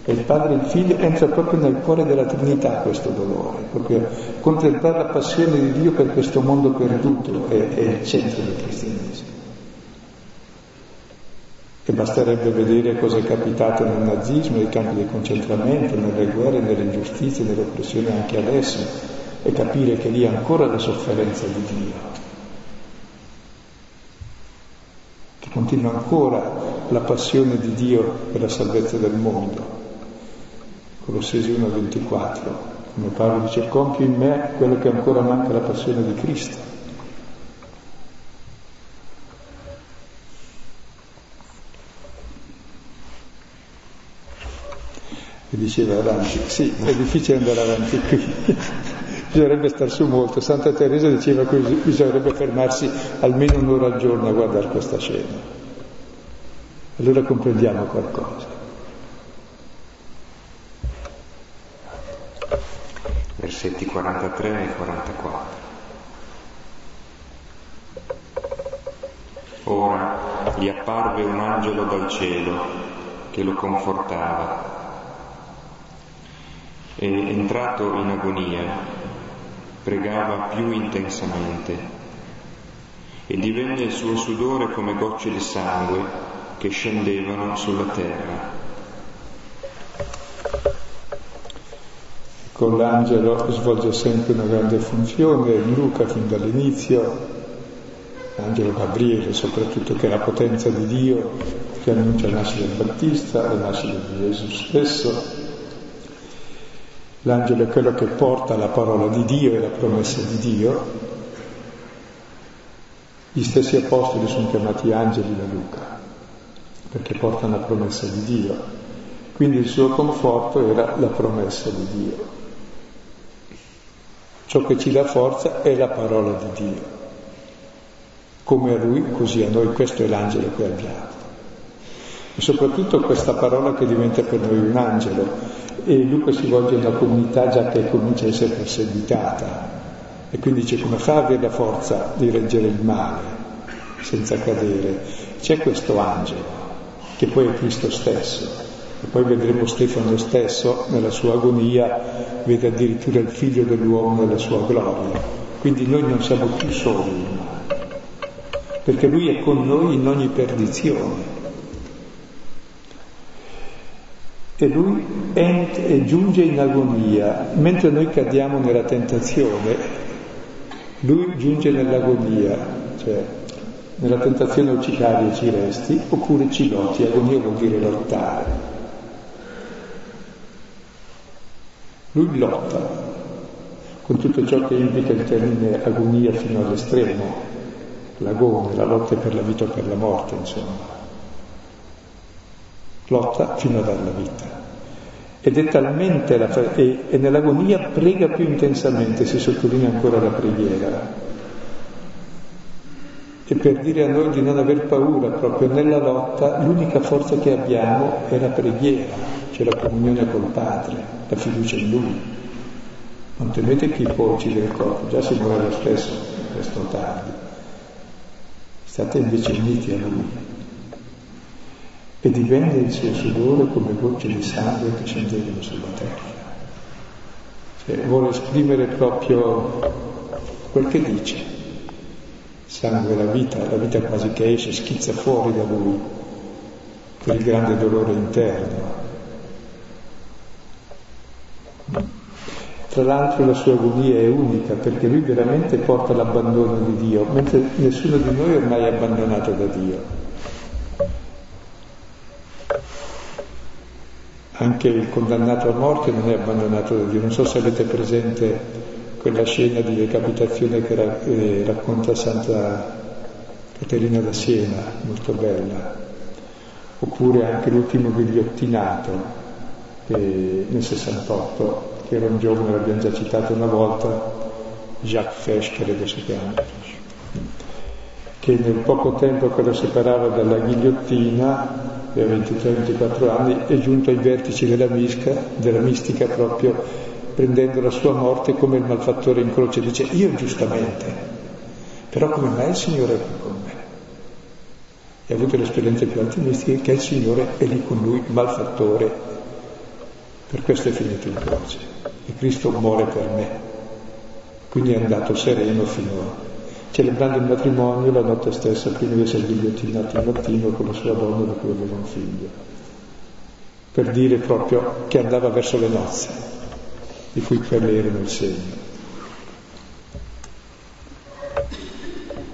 E 0.04 0.14
il 0.14 0.24
padre 0.24 0.54
e 0.54 0.56
il 0.56 0.62
figlio 0.62 0.98
entra 0.98 1.28
proprio 1.28 1.60
nel 1.60 1.82
cuore 1.82 2.06
della 2.06 2.26
Trinità 2.26 2.70
questo 2.78 3.10
dolore, 3.10 3.64
proprio 3.70 4.08
contemplare 4.40 5.00
la 5.00 5.06
passione 5.06 5.60
di 5.60 5.82
Dio 5.82 5.92
per 5.92 6.14
questo 6.14 6.40
mondo 6.40 6.72
perduto 6.72 7.48
è, 7.50 7.68
è 7.76 7.82
il 7.82 8.06
centro 8.06 8.42
del 8.42 8.56
cristianesimo. 8.56 9.36
E 11.84 11.92
basterebbe 11.94 12.50
vedere 12.52 13.00
cosa 13.00 13.18
è 13.18 13.24
capitato 13.24 13.84
nel 13.84 14.02
nazismo, 14.02 14.58
nei 14.58 14.70
campi 14.70 14.96
di 14.96 15.08
concentramento, 15.08 15.96
nelle 15.96 16.26
guerre, 16.28 16.60
nelle 16.60 16.84
ingiustizie, 16.84 17.44
nelle 17.44 17.62
oppressioni 17.62 18.08
anche 18.08 18.38
adesso, 18.38 18.80
e 19.48 19.54
capire 19.54 19.96
che 19.96 20.10
lì 20.10 20.24
è 20.24 20.28
ancora 20.28 20.66
la 20.66 20.78
sofferenza 20.78 21.46
di 21.46 21.64
Dio, 21.74 21.94
che 25.40 25.50
continua 25.54 25.94
ancora 25.94 26.52
la 26.90 27.00
passione 27.00 27.58
di 27.58 27.74
Dio 27.74 28.04
per 28.30 28.42
la 28.42 28.50
salvezza 28.50 28.98
del 28.98 29.14
mondo. 29.14 29.76
Colossesi 31.06 31.50
1,24, 31.50 32.40
come 32.94 33.08
Paolo 33.16 33.46
dice, 33.46 33.70
compio 33.70 34.06
in 34.06 34.16
me 34.16 34.52
quello 34.58 34.80
che 34.80 34.90
ancora 34.90 35.22
manca 35.22 35.54
la 35.54 35.60
passione 35.60 36.04
di 36.04 36.14
Cristo. 36.16 36.58
E 45.50 45.58
diceva 45.58 45.98
avanti, 46.00 46.38
sì, 46.48 46.76
è 46.84 46.94
difficile 46.94 47.38
andare 47.38 47.62
avanti 47.62 47.98
qui 48.02 48.96
bisognerebbe 49.38 49.70
star 49.70 49.92
su 49.92 50.08
molto. 50.08 50.40
Santa 50.40 50.72
Teresa 50.72 51.08
diceva 51.10 51.46
che 51.46 51.58
bisognerebbe 51.58 52.34
fermarsi 52.34 52.90
almeno 53.20 53.60
un'ora 53.60 53.94
al 53.94 53.98
giorno 54.00 54.28
a 54.28 54.32
guardare 54.32 54.68
questa 54.70 54.98
scena. 54.98 55.56
Allora 56.98 57.22
comprendiamo 57.22 57.84
qualcosa. 57.84 58.56
Versetti 63.36 63.86
43 63.86 64.64
e 64.64 64.76
44. 64.76 65.66
Ora 69.66 70.56
gli 70.58 70.68
apparve 70.68 71.24
un 71.24 71.40
angelo 71.40 71.84
dal 71.84 72.10
cielo 72.10 72.66
che 73.30 73.44
lo 73.44 73.54
confortava 73.54 74.76
e 76.96 77.30
entrato 77.30 77.94
in 77.94 78.10
agonia 78.10 78.97
pregava 79.88 80.50
più 80.54 80.70
intensamente 80.74 81.74
e 83.26 83.38
divenne 83.38 83.84
il 83.84 83.92
suo 83.94 84.18
sudore 84.18 84.74
come 84.74 84.96
gocce 84.96 85.30
di 85.30 85.40
sangue 85.40 86.02
che 86.58 86.68
scendevano 86.68 87.56
sulla 87.56 87.86
terra. 87.94 88.52
Con 92.52 92.78
l'angelo 92.78 93.50
svolge 93.50 93.94
sempre 93.94 94.34
una 94.34 94.44
grande 94.44 94.80
funzione, 94.80 95.56
Luca 95.56 96.06
fin 96.06 96.28
dall'inizio, 96.28 97.18
l'angelo 98.36 98.74
Gabriele 98.74 99.32
soprattutto 99.32 99.94
che 99.94 100.08
è 100.08 100.10
la 100.10 100.20
potenza 100.20 100.68
di 100.68 100.86
Dio 100.86 101.32
che 101.82 101.92
annuncia 101.92 102.28
la 102.28 102.42
nascita 102.42 102.66
del 102.66 102.86
Battista, 102.86 103.42
la 103.42 103.70
nascita 103.70 104.00
di 104.12 104.20
Gesù 104.20 104.50
stesso, 104.50 105.47
L'angelo 107.28 107.64
è 107.64 107.68
quello 107.68 107.94
che 107.94 108.06
porta 108.06 108.56
la 108.56 108.70
parola 108.70 109.14
di 109.14 109.26
Dio 109.26 109.52
e 109.52 109.60
la 109.60 109.68
promessa 109.68 110.22
di 110.22 110.38
Dio. 110.38 110.82
Gli 113.34 113.44
stessi 113.44 113.76
apostoli 113.76 114.30
sono 114.30 114.50
chiamati 114.50 114.94
angeli 114.94 115.36
da 115.36 115.44
Luca, 115.52 116.00
perché 116.90 117.16
portano 117.16 117.58
la 117.58 117.64
promessa 117.66 118.06
di 118.06 118.24
Dio. 118.24 118.56
Quindi 119.34 119.58
il 119.58 119.68
suo 119.68 119.90
conforto 119.90 120.72
era 120.72 120.96
la 120.98 121.08
promessa 121.08 121.70
di 121.70 121.88
Dio. 121.92 122.26
Ciò 124.46 124.64
che 124.64 124.78
ci 124.78 124.92
dà 124.92 125.04
forza 125.04 125.62
è 125.64 125.76
la 125.76 125.90
parola 125.90 126.32
di 126.32 126.64
Dio. 126.64 126.82
Come 128.46 128.74
a 128.74 128.78
lui, 128.78 129.04
così 129.12 129.44
a 129.44 129.50
noi, 129.50 129.74
questo 129.74 130.02
è 130.02 130.08
l'angelo 130.08 130.50
che 130.56 130.64
abbiamo. 130.64 131.06
E 132.38 132.42
soprattutto 132.42 133.02
questa 133.02 133.34
parola 133.34 133.74
che 133.74 133.86
diventa 133.86 134.22
per 134.22 134.40
noi 134.40 134.70
un 134.70 134.78
angelo, 134.78 135.66
e 135.88 136.04
Luca 136.04 136.34
si 136.34 136.48
volge 136.48 136.76
a 136.76 136.80
una 136.80 136.98
comunità 136.98 137.48
già 137.48 137.70
che 137.70 137.90
comincia 137.90 138.26
a 138.26 138.28
essere 138.28 138.56
perseguitata. 138.56 139.76
E 140.30 140.38
quindi 140.38 140.60
dice 140.60 140.82
come 140.82 140.98
fa 140.98 141.20
ad 141.20 141.24
avere 141.26 141.44
la 141.44 141.50
forza 141.50 142.14
di 142.18 142.30
reggere 142.30 142.68
il 142.68 142.82
male 142.82 143.22
senza 144.02 144.38
cadere? 144.38 145.00
C'è 145.40 145.58
questo 145.58 145.98
angelo 145.98 146.66
che 147.16 147.28
poi 147.28 147.48
è 147.48 147.54
Cristo 147.54 147.90
stesso. 147.90 148.66
E 149.02 149.08
poi 149.08 149.24
vedremo 149.24 149.66
Stefano 149.66 150.18
stesso 150.18 150.88
nella 150.90 151.12
sua 151.12 151.34
agonia 151.34 152.02
vede 152.44 152.68
addirittura 152.68 153.20
il 153.20 153.30
figlio 153.30 153.64
dell'uomo 153.64 154.26
nella 154.26 154.38
sua 154.38 154.66
gloria. 154.68 155.22
Quindi 155.62 155.88
noi 155.88 156.02
non 156.02 156.22
siamo 156.22 156.48
più 156.48 156.70
soli 156.70 157.56
perché 158.84 159.08
lui 159.08 159.28
è 159.28 159.42
con 159.42 159.66
noi 159.68 159.96
in 159.96 160.08
ogni 160.08 160.28
perdizione 160.28 161.37
e 164.60 164.68
lui 164.68 165.06
ent- 165.34 165.78
e 165.78 166.04
giunge 166.06 166.42
in 166.42 166.60
agonia, 166.60 167.50
mentre 167.54 167.92
noi 167.92 168.10
cadiamo 168.10 168.58
nella 168.58 168.84
tentazione, 168.84 169.76
lui 171.02 171.38
giunge 171.38 171.70
nell'agonia, 171.70 172.58
cioè 172.98 173.24
nella 173.98 174.18
tentazione 174.18 174.72
o 174.72 174.82
ci 174.82 174.98
cadi 174.98 175.30
e 175.30 175.36
ci 175.36 175.50
resti, 175.52 176.02
oppure 176.10 176.50
ci 176.50 176.70
lotti, 176.70 177.04
agonia 177.04 177.38
vuol 177.38 177.54
dire 177.54 177.80
lottare. 177.80 178.76
Lui 182.14 182.40
lotta, 182.40 182.80
con 184.02 184.18
tutto 184.18 184.44
ciò 184.48 184.68
che 184.68 184.74
implica 184.74 185.14
il 185.14 185.24
termine 185.24 185.84
agonia 185.84 186.32
fino 186.32 186.66
all'estremo, 186.66 187.36
l'agone, 188.18 188.76
la 188.76 188.86
lotta 188.86 189.16
per 189.16 189.36
la 189.36 189.42
vita 189.42 189.66
o 189.66 189.68
per 189.68 189.88
la 189.88 189.96
morte, 189.96 190.34
insomma 190.34 190.97
lotta 193.08 193.56
fino 193.56 193.80
a 193.80 193.82
dare 193.82 194.04
la 194.04 194.12
vita. 194.12 194.56
Ed 195.42 195.58
è 195.58 195.66
talmente 195.66 196.38
la, 196.38 196.74
e, 196.76 197.04
e 197.10 197.18
nell'agonia 197.18 197.90
prega 197.94 198.28
più 198.30 198.46
intensamente, 198.46 199.26
si 199.26 199.40
sottolinea 199.40 199.90
ancora 199.90 200.20
la 200.20 200.30
preghiera, 200.30 201.26
e 203.50 203.56
per 203.56 203.80
dire 203.80 204.04
a 204.04 204.10
noi 204.10 204.30
di 204.32 204.42
non 204.42 204.58
aver 204.58 204.88
paura 204.88 205.30
proprio 205.30 205.72
nella 205.72 206.00
lotta, 206.00 206.62
l'unica 206.62 207.00
forza 207.00 207.38
che 207.38 207.54
abbiamo 207.54 208.28
è 208.28 208.38
la 208.40 208.50
preghiera, 208.50 209.14
cioè 209.52 209.66
la 209.66 209.78
comunione 209.78 210.30
col 210.30 210.50
Padre, 210.52 210.96
la 211.30 211.36
fiducia 211.38 211.78
in 211.78 211.90
Lui. 211.90 212.22
Non 213.38 213.52
temete 213.52 213.90
chi 213.92 214.04
può 214.04 214.34
uccidere 214.34 214.66
il 214.66 214.74
corpo, 214.74 215.08
già 215.08 215.22
si 215.22 215.36
muore 215.36 215.64
lo 215.64 215.72
stesso, 215.72 216.12
presto 216.52 216.80
o 216.80 216.84
tardi. 216.88 217.32
State 218.84 219.18
invece 219.18 219.52
uniti 219.54 219.92
a 219.94 219.98
Lui. 219.98 220.47
E 222.20 222.32
divenne 222.32 222.74
il 222.74 222.92
suo 222.92 223.14
sudore 223.14 223.72
come 223.72 223.94
gocce 224.00 224.28
di 224.28 224.42
sangue 224.42 224.92
che 224.98 225.06
scendevano 225.06 225.62
sulla 225.62 225.88
terra. 225.96 226.36
Cioè, 227.86 227.98
vuole 228.06 228.30
esprimere 228.30 228.86
proprio 228.86 229.94
quel 230.72 230.88
che 230.88 231.02
dice 231.02 231.56
sangue 232.66 233.16
la 233.16 233.32
vita, 233.32 233.58
la 233.58 233.78
vita 233.78 234.00
quasi 234.02 234.32
che 234.34 234.54
esce, 234.54 234.72
schizza 234.72 235.14
fuori 235.14 235.56
da 235.56 235.64
lui 235.64 236.00
per 237.24 237.36
il 237.36 237.44
grande 237.44 237.78
dolore 237.78 238.12
interno. 238.12 239.06
Tra 242.90 243.04
l'altro 243.04 243.46
la 243.46 243.54
sua 243.54 243.74
agonia 243.74 244.16
è 244.16 244.28
unica 244.28 244.74
perché 244.74 245.08
lui 245.08 245.22
veramente 245.22 245.78
porta 245.78 246.14
l'abbandono 246.14 246.80
di 246.80 247.08
Dio, 247.08 247.26
mentre 247.32 247.62
nessuno 247.76 248.18
di 248.18 248.36
noi 248.36 248.56
ormai 248.56 248.84
è 248.84 248.88
abbandonato 248.88 249.52
da 249.52 249.66
Dio. 249.66 250.26
Anche 254.60 254.88
il 254.88 255.10
condannato 255.10 255.70
a 255.70 255.74
morte 255.74 256.12
non 256.12 256.30
è 256.30 256.34
abbandonato 256.34 256.98
da 256.98 257.04
Dio. 257.12 257.22
Non 257.22 257.32
so 257.32 257.46
se 257.46 257.60
avete 257.60 257.84
presente 257.84 258.60
quella 259.18 259.44
scena 259.44 259.82
di 259.82 259.96
decapitazione 259.96 260.82
che 260.82 260.94
eh, 261.26 261.64
racconta 261.66 262.16
Santa 262.16 262.96
Caterina 263.78 264.20
da 264.20 264.34
Siena, 264.34 264.82
molto 265.02 265.34
bella, 265.34 265.96
oppure 267.00 267.46
anche 267.46 267.70
l'ultimo 267.70 268.12
ghigliottinato 268.12 269.12
eh, 270.08 270.66
nel 270.68 270.84
68, 270.84 272.02
che 272.08 272.16
era 272.16 272.26
un 272.26 272.40
giovane, 272.40 272.72
l'abbiamo 272.72 273.02
già 273.02 273.14
citato 273.14 273.54
una 273.54 273.66
volta, 273.66 274.34
Jacques 275.02 275.44
Fesch, 275.44 275.84
credo 275.84 276.08
si 276.08 276.24
chiama, 276.24 276.54
che 278.40 278.56
nel 278.56 278.82
poco 278.84 279.14
tempo 279.14 279.54
che 279.54 279.62
lo 279.62 279.74
separava 279.74 280.30
dalla 280.30 280.58
ghigliottina, 280.58 281.97
aveva 282.22 282.36
23-24 282.44 283.30
anni, 283.30 283.66
è 283.68 283.78
giunto 283.78 284.10
ai 284.10 284.16
vertici 284.16 284.66
della, 284.66 284.88
misca, 284.88 285.34
della 285.58 285.80
mistica 285.80 286.26
proprio 286.26 286.76
prendendo 287.38 287.82
la 287.82 287.92
sua 287.92 288.14
morte 288.14 288.54
come 288.54 288.78
il 288.78 288.84
malfattore 288.84 289.42
in 289.42 289.54
croce, 289.54 289.80
dice 289.80 290.04
io 290.04 290.34
giustamente, 290.34 291.06
però 292.10 292.30
come 292.30 292.50
mai 292.50 292.70
il 292.70 292.76
Signore 292.76 293.14
è 293.14 293.18
qui 293.18 293.40
con 293.40 293.56
me? 293.64 293.74
E 295.28 295.34
ha 295.34 295.38
avuto 295.38 295.56
l'esperienza 295.56 296.06
più 296.06 296.20
ottimistica 296.20 296.82
che 296.82 296.94
il 296.94 297.00
Signore 297.00 297.46
è 297.58 297.66
lì 297.66 297.84
con 297.86 298.00
lui, 298.02 298.24
malfattore, 298.26 299.12
per 300.50 300.64
questo 300.64 300.90
è 300.90 300.92
finito 300.92 301.28
in 301.28 301.36
croce. 301.36 301.78
E 302.26 302.34
Cristo 302.36 302.72
muore 302.72 303.04
per 303.04 303.30
me, 303.36 303.50
quindi 304.70 304.94
è 304.94 304.96
andato 304.96 305.36
sereno 305.36 305.84
fino 305.86 306.22
a... 306.22 306.47
Celebrando 306.92 307.38
il 307.38 307.44
matrimonio 307.44 308.12
la 308.12 308.22
notte 308.22 308.52
stessa, 308.52 308.90
prima 308.90 309.14
di 309.14 309.22
essere 309.22 309.46
ghigliottinato 309.46 310.18
il 310.18 310.26
mattino 310.26 310.70
con 310.70 310.88
la 310.88 310.94
sua 310.94 311.14
donna 311.14 311.46
da 311.46 311.52
cui 311.54 311.70
aveva 311.70 311.96
un 311.96 312.06
figlio, 312.06 312.48
per 313.92 314.10
dire 314.12 314.38
proprio 314.38 315.06
che 315.08 315.20
andava 315.20 315.50
verso 315.50 315.78
le 315.78 315.88
nozze 315.88 316.30
di 317.34 317.42
cui 317.42 317.60
quelle 317.60 317.98
erano 317.98 318.20
il 318.20 318.30
segno. 318.30 318.86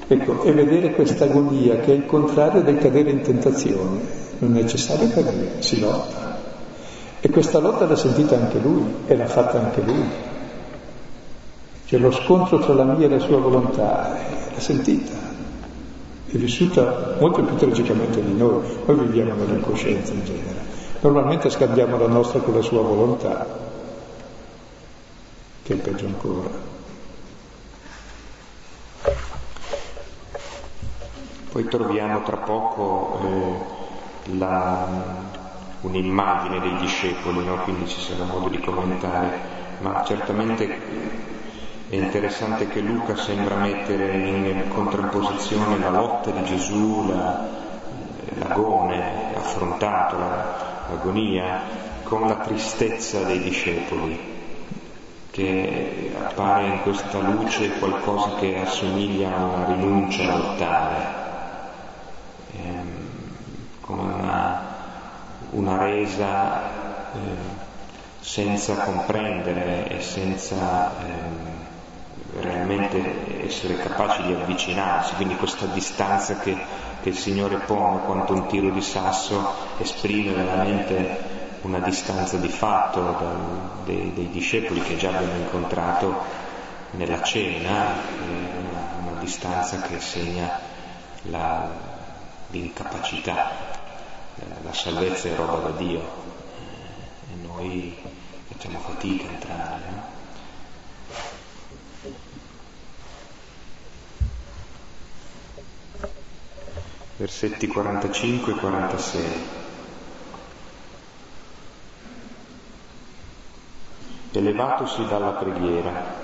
Ecco, 0.07 0.43
e 0.43 0.51
vedere 0.51 0.91
questa 0.91 1.23
agonia 1.23 1.77
che 1.77 1.93
è 1.93 1.95
il 1.95 2.05
contrario 2.05 2.61
del 2.61 2.77
cadere 2.77 3.09
in 3.09 3.21
tentazione, 3.21 4.01
non 4.39 4.57
è 4.57 4.61
necessario 4.61 5.07
cadere, 5.09 5.55
si 5.59 5.79
lotta. 5.79 6.37
E 7.21 7.29
questa 7.29 7.59
lotta 7.59 7.85
l'ha 7.85 7.95
sentita 7.95 8.35
anche 8.35 8.59
lui 8.59 8.83
e 9.07 9.15
l'ha 9.15 9.27
fatta 9.27 9.59
anche 9.59 9.81
lui. 9.81 10.03
Cioè 11.93 12.01
lo 12.01 12.09
scontro 12.09 12.57
tra 12.57 12.73
la 12.73 12.85
mia 12.85 13.05
e 13.05 13.09
la 13.11 13.19
sua 13.19 13.37
volontà 13.37 14.17
l'ha 14.51 14.59
sentita, 14.59 15.13
è 16.25 16.35
vissuta 16.37 17.17
molto 17.19 17.43
più 17.43 17.55
tragicamente 17.55 18.19
di 18.19 18.35
noi. 18.35 18.63
Noi 18.87 18.97
viviamo 19.05 19.35
nell'incoscienza 19.35 20.11
in 20.11 20.25
genere. 20.25 20.59
Normalmente 21.01 21.51
scambiamo 21.51 21.99
la 21.99 22.07
nostra 22.07 22.39
con 22.39 22.55
la 22.55 22.63
sua 22.63 22.81
volontà, 22.81 23.45
che 25.61 25.73
è 25.73 25.77
peggio 25.77 26.07
ancora. 26.07 26.49
Poi 31.51 31.67
troviamo 31.67 32.23
tra 32.23 32.37
poco 32.37 33.19
eh, 33.21 34.35
la, 34.35 34.87
un'immagine 35.81 36.59
dei 36.59 36.75
discepoli, 36.77 37.45
no? 37.45 37.57
quindi 37.57 37.87
ci 37.87 38.01
sarà 38.01 38.23
modo 38.23 38.49
di 38.49 38.59
commentare, 38.59 39.39
ma 39.81 40.03
certamente 40.03 41.32
è 41.93 41.97
interessante 41.97 42.67
che 42.69 42.79
Luca 42.79 43.15
sembra 43.15 43.55
mettere 43.57 44.13
in 44.13 44.63
contrapposizione 44.67 45.77
la 45.77 45.91
lotta 45.91 46.31
di 46.31 46.43
Gesù, 46.43 47.07
la, 47.07 47.47
l'agone 48.39 49.35
affrontato, 49.35 50.17
l'agonia, 50.89 51.61
con 52.01 52.27
la 52.27 52.37
tristezza 52.37 53.21
dei 53.21 53.43
discepoli 53.43 54.31
che 55.29 56.15
appare 56.19 56.65
in 56.65 56.81
questa 56.81 57.19
luce 57.19 57.77
qualcosa 57.77 58.37
che 58.39 58.59
assomiglia 58.59 59.35
a 59.35 59.43
una 59.43 59.65
rinuncia 59.65 60.33
a 60.33 60.37
lottare, 60.37 61.05
ehm, 62.53 62.87
come 63.81 64.13
una, 64.13 64.61
una 65.51 65.77
resa 65.77 66.61
eh, 67.13 67.17
senza 68.19 68.77
comprendere 68.77 69.89
e 69.89 70.01
senza 70.01 70.91
eh, 70.99 71.62
realmente 72.39 73.45
essere 73.45 73.77
capaci 73.77 74.23
di 74.23 74.33
avvicinarsi, 74.33 75.15
quindi 75.15 75.35
questa 75.35 75.65
distanza 75.67 76.37
che, 76.37 76.57
che 77.01 77.09
il 77.09 77.17
Signore 77.17 77.57
pone 77.57 78.01
quanto 78.05 78.33
un 78.33 78.47
tiro 78.47 78.69
di 78.69 78.81
sasso 78.81 79.53
esprime 79.77 80.33
veramente 80.33 81.31
una 81.61 81.79
distanza 81.79 82.37
di 82.37 82.49
fatto 82.49 83.01
da, 83.01 83.35
dei, 83.85 84.13
dei, 84.13 84.29
discepoli 84.29 84.81
che 84.81 84.97
già 84.97 85.09
abbiamo 85.09 85.35
incontrato 85.35 86.41
nella 86.91 87.21
cena, 87.21 87.95
una, 88.27 89.09
una 89.09 89.19
distanza 89.19 89.81
che 89.81 89.99
segna 89.99 90.59
la, 91.23 91.69
l'incapacità, 92.49 93.51
la 94.63 94.73
salvezza 94.73 95.29
è 95.29 95.35
roba 95.35 95.69
da 95.69 95.77
Dio 95.77 96.01
e 97.31 97.35
noi 97.45 97.95
facciamo 98.49 98.79
fatica 98.79 99.27
a 99.27 99.31
entrare. 99.31 99.81
No? 99.89 100.21
Versetti 107.17 107.67
45 107.67 108.53
e 108.53 108.55
46. 108.55 109.23
E 114.31 114.41
levatosi 114.41 115.05
dalla 115.05 115.31
preghiera, 115.31 116.15